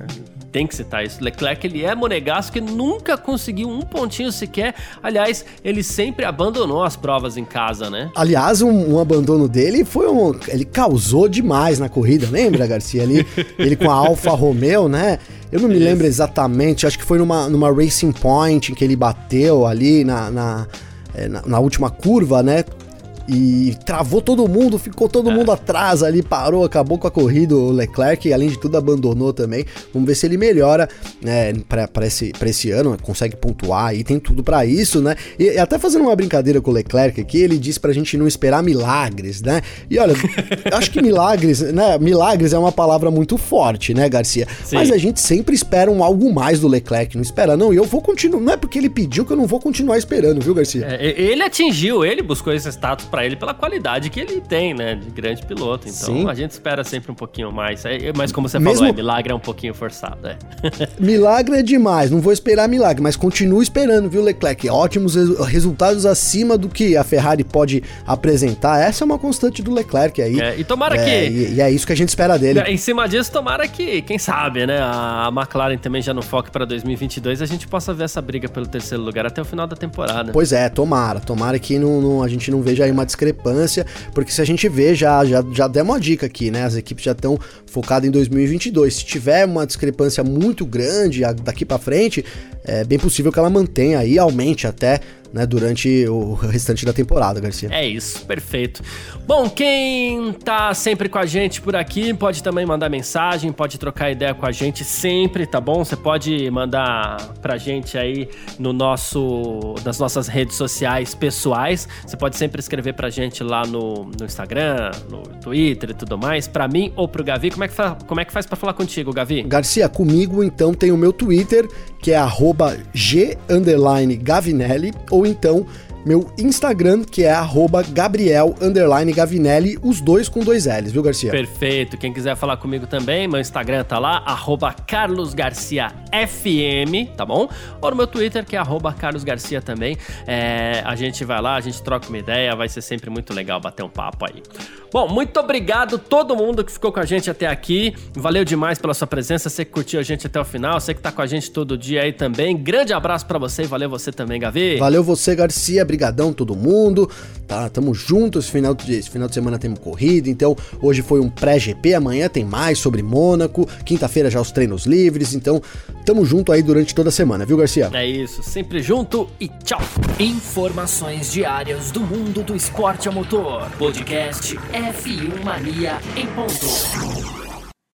tem 0.58 0.66
que 0.66 0.76
citar 0.76 1.06
isso. 1.06 1.24
Leclerc, 1.24 1.68
ele 1.68 1.86
é 1.86 1.94
monegasco 1.94 2.54
que 2.54 2.60
nunca 2.60 3.16
conseguiu 3.16 3.70
um 3.70 3.82
pontinho 3.82 4.32
sequer. 4.32 4.74
Aliás, 5.04 5.46
ele 5.64 5.84
sempre 5.84 6.26
abandonou 6.26 6.84
as 6.84 6.96
provas 6.96 7.38
em 7.38 7.46
casa, 7.46 7.92
né? 7.92 8.10
Aliás, 8.16 8.64
um, 8.64 8.96
um, 8.96 9.00
abandono 9.00 9.48
dele 9.48 9.86
foi 9.86 10.10
um. 10.10 10.34
Ele 10.48 10.66
causou 10.66 11.30
demais 11.30 11.78
na 11.78 11.88
corrida, 11.88 12.28
lembra, 12.32 12.66
Garcia? 12.66 13.04
Ali, 13.04 13.24
ele 13.60 13.76
com 13.76 13.92
a 13.92 13.94
Alfa 13.94 14.32
Romeo, 14.32 14.90
né? 14.90 15.20
Eu 15.52 15.60
não 15.60 15.70
me 15.70 15.78
lembro 15.78 16.08
exatamente, 16.08 16.88
acho 16.88 16.98
que 16.98 17.06
foi 17.06 17.20
numa, 17.20 17.48
numa 17.48 17.72
Racing 17.72 18.12
Point 18.12 18.72
em 18.72 18.76
que 18.76 18.84
ele 18.84 18.96
bateu 18.96 19.66
ali 19.66 20.04
na, 20.04 20.32
na, 20.32 20.68
na, 21.30 21.42
na 21.46 21.60
última 21.60 21.92
curva, 21.92 22.42
né? 22.42 22.66
E 23.28 23.76
travou 23.86 24.22
todo 24.22 24.48
mundo, 24.48 24.80
ficou 24.80 25.10
todo 25.10 25.30
é. 25.30 25.34
mundo 25.34 25.52
atrás 25.52 26.02
ali, 26.02 26.24
parou, 26.24 26.64
acabou 26.64 26.98
com 26.98 27.08
a 27.08 27.12
corrida. 27.12 27.56
O 27.56 27.72
Leclerc, 27.72 28.32
além 28.32 28.50
de 28.50 28.60
tudo, 28.60 28.78
abandonou 28.78 29.34
também. 29.34 29.66
Vamos 29.94 30.08
ver 30.08 30.16
se 30.16 30.26
ele 30.26 30.38
melhora 30.38 30.88
né, 31.22 31.54
para 31.68 32.06
esse, 32.06 32.32
pra 32.32 32.50
esse 32.50 32.72
ano, 32.72 32.98
consegue 33.02 33.36
pontuar 33.36 33.94
e 33.94 34.04
tem 34.04 34.20
tudo 34.20 34.44
para 34.44 34.66
isso, 34.66 35.02
né? 35.02 35.16
E, 35.38 35.58
até 35.58 35.78
fazendo 35.78 36.04
uma 36.04 36.16
brincadeira 36.16 36.62
com 36.62 36.72
o 36.72 36.74
Leclerc 36.74 37.20
aqui, 37.20 37.40
ele 37.40 37.58
disse 37.58 37.80
pra 37.80 37.92
gente 37.92 38.18
não 38.18 38.28
esperar 38.28 38.64
milagres, 38.64 39.42
né? 39.42 39.62
E 39.90 40.00
olha, 40.00 40.16
acho 40.74 40.92
que 40.92 41.02
milagres, 41.02 41.62
né? 41.62 41.98
Milagres 41.98 42.54
é 42.54 42.58
uma 42.58 42.72
palavra 42.72 43.12
muito 43.12 43.38
forte, 43.38 43.94
né, 43.94 44.08
Garcia? 44.08 44.48
Sim. 44.64 44.76
Mas 44.76 44.92
a 44.92 44.98
gente 44.98 45.20
sempre 45.20 45.54
espera 45.54 45.92
um 45.92 46.04
algo 46.04 46.34
mais 46.34 46.60
do 46.60 46.68
Leclerc, 46.68 47.16
não 47.16 47.24
espera, 47.24 47.58
não. 47.58 47.74
E 47.74 47.76
eu 47.76 47.84
vou 47.84 48.02
continuar, 48.02 48.42
não 48.42 48.54
é 48.54 48.58
porque 48.58 48.78
ele 48.78 48.90
pediu 48.90 49.26
que 49.26 49.34
eu 49.34 49.38
não 49.38 49.48
vou 49.48 49.60
continuar 49.60 49.98
esperando, 49.98 50.42
viu, 50.42 50.54
Garcia? 50.54 50.86
É, 50.88 51.20
ele 51.20 51.44
atingiu, 51.44 52.06
ele 52.06 52.22
buscou 52.22 52.54
esse 52.54 52.70
status 52.70 53.06
para 53.18 53.26
ele 53.26 53.36
pela 53.36 53.54
qualidade 53.56 54.12
que 54.12 54.20
ele 54.20 54.40
tem, 54.40 54.76
né? 54.76 54.94
De 54.94 55.10
grande 55.10 55.44
piloto. 55.44 55.88
Então 55.90 56.14
Sim. 56.14 56.30
a 56.30 56.36
gente 56.36 56.52
espera 56.52 56.84
sempre 56.84 57.12
um 57.12 57.16
pouquinho 57.16 57.52
mais. 57.52 57.84
É, 57.84 58.14
mas 58.16 58.32
como 58.32 58.48
você 58.48 58.60
Mesmo... 58.60 58.76
falou, 58.76 58.94
é, 58.94 58.96
milagre 58.96 59.32
é 59.34 59.36
um 59.36 59.40
pouquinho 59.40 59.74
forçado. 59.74 60.28
É. 60.28 60.38
milagre 61.00 61.58
é 61.58 61.64
demais, 61.64 62.12
não 62.12 62.22
vou 62.22 62.32
esperar 62.32 62.70
milagre, 62.70 63.02
mas 63.02 63.16
continuo 63.16 63.60
esperando, 63.60 64.08
viu, 64.08 64.22
Leclerc? 64.22 64.70
Ótimos 64.70 65.16
resultados 65.48 66.06
acima 66.06 66.60
do 66.60 66.70
que 66.70 66.96
a 66.96 67.04
Ferrari 67.04 67.44
pode 67.44 67.82
apresentar. 68.06 68.80
Essa 68.80 69.04
é 69.04 69.06
uma 69.06 69.18
constante 69.18 69.64
do 69.64 69.74
Leclerc 69.74 70.22
aí. 70.22 70.40
É, 70.40 70.56
e 70.60 70.64
tomara 70.64 70.96
é, 70.96 71.04
que. 71.04 71.34
E, 71.34 71.54
e, 71.56 71.62
é 71.62 71.72
isso 71.72 71.88
que 71.88 71.94
a 71.94 71.98
gente 71.98 72.10
espera 72.10 72.38
dele. 72.38 72.62
Em 72.68 72.78
cima 72.78 73.10
disso, 73.10 73.32
tomara 73.32 73.68
que, 73.68 74.04
quem 74.04 74.20
sabe, 74.20 74.68
né? 74.68 74.78
A 74.80 75.32
McLaren 75.36 75.80
também 75.80 76.04
já 76.04 76.14
no 76.14 76.22
foco 76.22 76.52
para 76.52 76.66
2022 76.66 77.42
a 77.42 77.48
gente 77.48 77.68
possa 77.68 77.96
ver 77.96 78.04
essa 78.04 78.22
briga 78.22 78.48
pelo 78.48 78.68
terceiro 78.68 79.04
lugar 79.04 79.26
até 79.26 79.42
o 79.42 79.46
final 79.46 79.66
da 79.66 79.76
temporada. 79.76 80.32
Pois 80.32 80.52
é, 80.52 80.70
tomara. 80.70 81.20
Tomara 81.20 81.58
que 81.58 81.80
não, 81.80 82.00
não 82.00 82.22
a 82.22 82.28
gente 82.28 82.52
não 82.52 82.62
veja 82.62 82.84
aí 82.84 82.92
uma 82.92 83.07
discrepância 83.08 83.88
porque 84.14 84.32
se 84.32 84.42
a 84.42 84.46
gente 84.46 84.70
vê, 84.70 84.94
já, 84.94 85.26
já, 85.26 85.44
já 85.52 85.68
deu 85.68 85.84
uma 85.84 86.00
dica 86.00 86.28
aqui, 86.28 86.52
né? 86.52 86.64
As 86.64 86.76
equipes 86.76 87.04
já 87.04 87.14
estão 87.14 87.40
focadas 87.66 88.08
em 88.08 88.12
2022. 88.12 88.96
Se 88.96 89.06
tiver 89.06 89.46
uma 89.46 89.66
discrepância 89.66 90.24
muito 90.24 90.66
grande 90.66 91.22
daqui 91.44 91.66
para 91.66 91.80
frente, 91.80 92.24
é 92.64 92.84
bem 92.84 93.00
possível 93.00 93.32
que 93.32 93.40
ela 93.40 93.50
mantenha 93.50 94.00
aí, 94.00 94.20
aumente 94.20 94.68
até 94.68 95.00
né, 95.34 95.46
durante 95.46 96.08
o 96.08 96.34
restante 96.36 96.86
da 96.86 96.94
temporada, 96.94 97.40
Garcia. 97.40 97.70
É 97.72 97.86
isso, 97.86 98.26
perfeito. 98.26 98.82
Bom, 99.26 99.50
quem 99.50 100.34
tá 100.34 100.74
sempre 100.74 101.10
com 101.10 101.18
a 101.18 101.26
gente 101.26 101.62
por 101.62 101.76
aqui 101.76 102.14
pode 102.14 102.42
também 102.42 102.66
mandar 102.66 102.90
mensagem, 102.90 103.52
pode 103.52 103.78
trocar 103.78 104.12
ideia 104.12 104.34
com 104.34 104.46
a 104.46 104.52
gente 104.52 104.84
sempre, 104.84 105.46
tá 105.46 105.60
bom? 105.60 105.84
Você 105.84 105.96
pode 105.96 106.50
mandar 106.50 107.34
pra 107.42 107.58
gente 107.58 107.98
aí 107.98 108.30
no 108.58 108.74
nosso 108.74 109.76
nas 109.84 110.00
nossas 110.00 110.28
redes 110.28 110.56
sociais 110.56 111.14
pessoais. 111.14 111.88
Você 112.06 112.16
pode 112.16 112.38
sempre 112.38 112.60
escrever 112.60 112.94
pra 112.94 113.10
gente 113.10 113.44
lá 113.44 113.66
no, 113.66 114.10
no 114.20 114.26
Instagram, 114.26 114.92
no 115.10 115.22
Twitter 115.40 115.92
e 115.92 115.94
tudo 115.94 116.18
mais, 116.18 116.48
pra 116.48 116.68
mim 116.68 116.92
ou 116.96 117.08
pro 117.08 117.24
Gavi. 117.24 117.52
Como 117.52 117.64
é 117.64 117.68
que, 117.68 117.74
fa, 117.74 117.98
como 118.08 118.22
é 118.22 118.26
que 118.26 118.32
faz 118.32 118.46
pra 118.46 118.56
falar 118.56 118.74
contigo, 118.74 119.14
Gavi? 119.14 119.44
Garcia, 119.44 119.90
comigo 119.90 120.44
então 120.44 120.74
tem 120.74 120.92
o 120.92 120.98
meu 120.98 121.12
Twitter, 121.12 121.68
que 122.02 122.12
é 122.12 122.28
g_gavinelli 122.94 124.94
ou 125.18 125.26
então 125.26 125.66
meu 126.08 126.32
Instagram, 126.38 127.04
que 127.04 127.26
é 127.26 127.34
Gabriel 127.92 128.56
Gavinelli, 129.12 129.78
os 129.84 130.00
dois 130.00 130.30
com 130.30 130.40
dois 130.40 130.66
L's, 130.66 130.94
viu, 130.94 131.04
Garcia? 131.04 131.32
Perfeito. 131.32 131.98
Quem 131.98 132.14
quiser 132.14 132.34
falar 132.38 132.56
comigo 132.56 132.88
também, 132.88 133.28
meu 133.28 133.42
Instagram 133.42 133.84
tá 133.84 134.00
lá, 134.00 134.24
carlosgarciafm, 134.72 135.92
tá 137.18 137.26
bom? 137.26 137.50
Ou 137.82 137.92
no 137.92 137.98
meu 137.98 138.08
Twitter, 138.08 138.46
que 138.46 138.56
é 138.56 138.60
carlosgarcia 138.94 139.62
também. 139.62 139.98
É, 140.26 140.82
a 140.86 140.96
gente 140.96 141.26
vai 141.26 141.42
lá, 141.42 141.56
a 141.56 141.62
gente 141.62 141.84
troca 141.84 142.08
uma 142.08 142.18
ideia, 142.18 142.56
vai 142.56 142.70
ser 142.70 142.82
sempre 142.82 143.10
muito 143.10 143.34
legal 143.34 143.60
bater 143.60 143.84
um 143.84 143.90
papo 143.90 144.26
aí. 144.26 144.42
Bom, 144.92 145.08
muito 145.08 145.40
obrigado 145.40 145.98
todo 145.98 146.36
mundo 146.36 146.64
que 146.64 146.72
ficou 146.72 146.92
com 146.92 147.00
a 147.00 147.06
gente 147.06 147.30
até 147.30 147.48
aqui. 147.48 147.94
Valeu 148.14 148.46
demais 148.46 148.80
pela 148.80 148.94
sua 148.94 149.08
presença, 149.08 149.50
você 149.50 149.66
que 149.66 149.72
curtiu 149.72 150.00
a 150.00 150.04
gente 150.04 150.28
até 150.28 150.40
o 150.40 150.46
final, 150.46 150.80
você 150.80 150.94
que 150.94 151.02
tá 151.02 151.12
com 151.12 151.22
a 151.22 151.26
gente 151.26 151.52
todo 151.52 151.78
dia 151.78 152.04
aí 152.04 152.14
também. 152.14 152.56
Grande 152.56 152.94
abraço 152.94 153.26
para 153.26 153.38
você 153.38 153.64
e 153.64 153.66
valeu 153.66 153.90
você 153.90 154.12
também, 154.12 154.40
Gavi. 154.40 154.78
Valeu 154.78 155.04
você, 155.04 155.36
Garcia. 155.36 155.84
Brigadão 155.84 156.32
todo 156.32 156.56
mundo. 156.56 157.10
Tá, 157.48 157.70
tamo 157.70 157.94
juntos, 157.94 158.44
esse 158.44 158.52
final, 158.52 158.76
de, 158.76 158.94
esse 158.94 159.10
final 159.10 159.28
de 159.28 159.34
semana 159.34 159.58
temos 159.58 159.80
corrida, 159.80 160.30
então 160.30 160.54
hoje 160.82 161.02
foi 161.02 161.22
um 161.22 161.30
pré-GP, 161.30 161.94
amanhã 161.94 162.28
tem 162.28 162.44
mais 162.44 162.78
sobre 162.78 163.02
Mônaco, 163.02 163.66
quinta-feira 163.86 164.30
já 164.30 164.42
os 164.42 164.52
treinos 164.52 164.86
livres, 164.86 165.34
então 165.34 165.62
tamo 166.06 166.26
junto 166.26 166.52
aí 166.52 166.62
durante 166.62 166.94
toda 166.94 167.08
a 167.08 167.12
semana, 167.12 167.46
viu 167.46 167.56
Garcia? 167.56 167.90
É 167.94 168.06
isso, 168.06 168.44
sempre 168.44 168.82
junto 168.82 169.30
e 169.40 169.48
tchau! 169.64 169.80
Informações 170.20 171.32
diárias 171.32 171.90
do 171.90 172.02
mundo 172.02 172.44
do 172.44 172.54
esporte 172.54 173.08
a 173.08 173.14
motor. 173.14 173.70
Podcast 173.78 174.60
F1 174.78 175.44
Mania 175.44 176.00
em 176.16 176.28
ponto. 176.28 177.47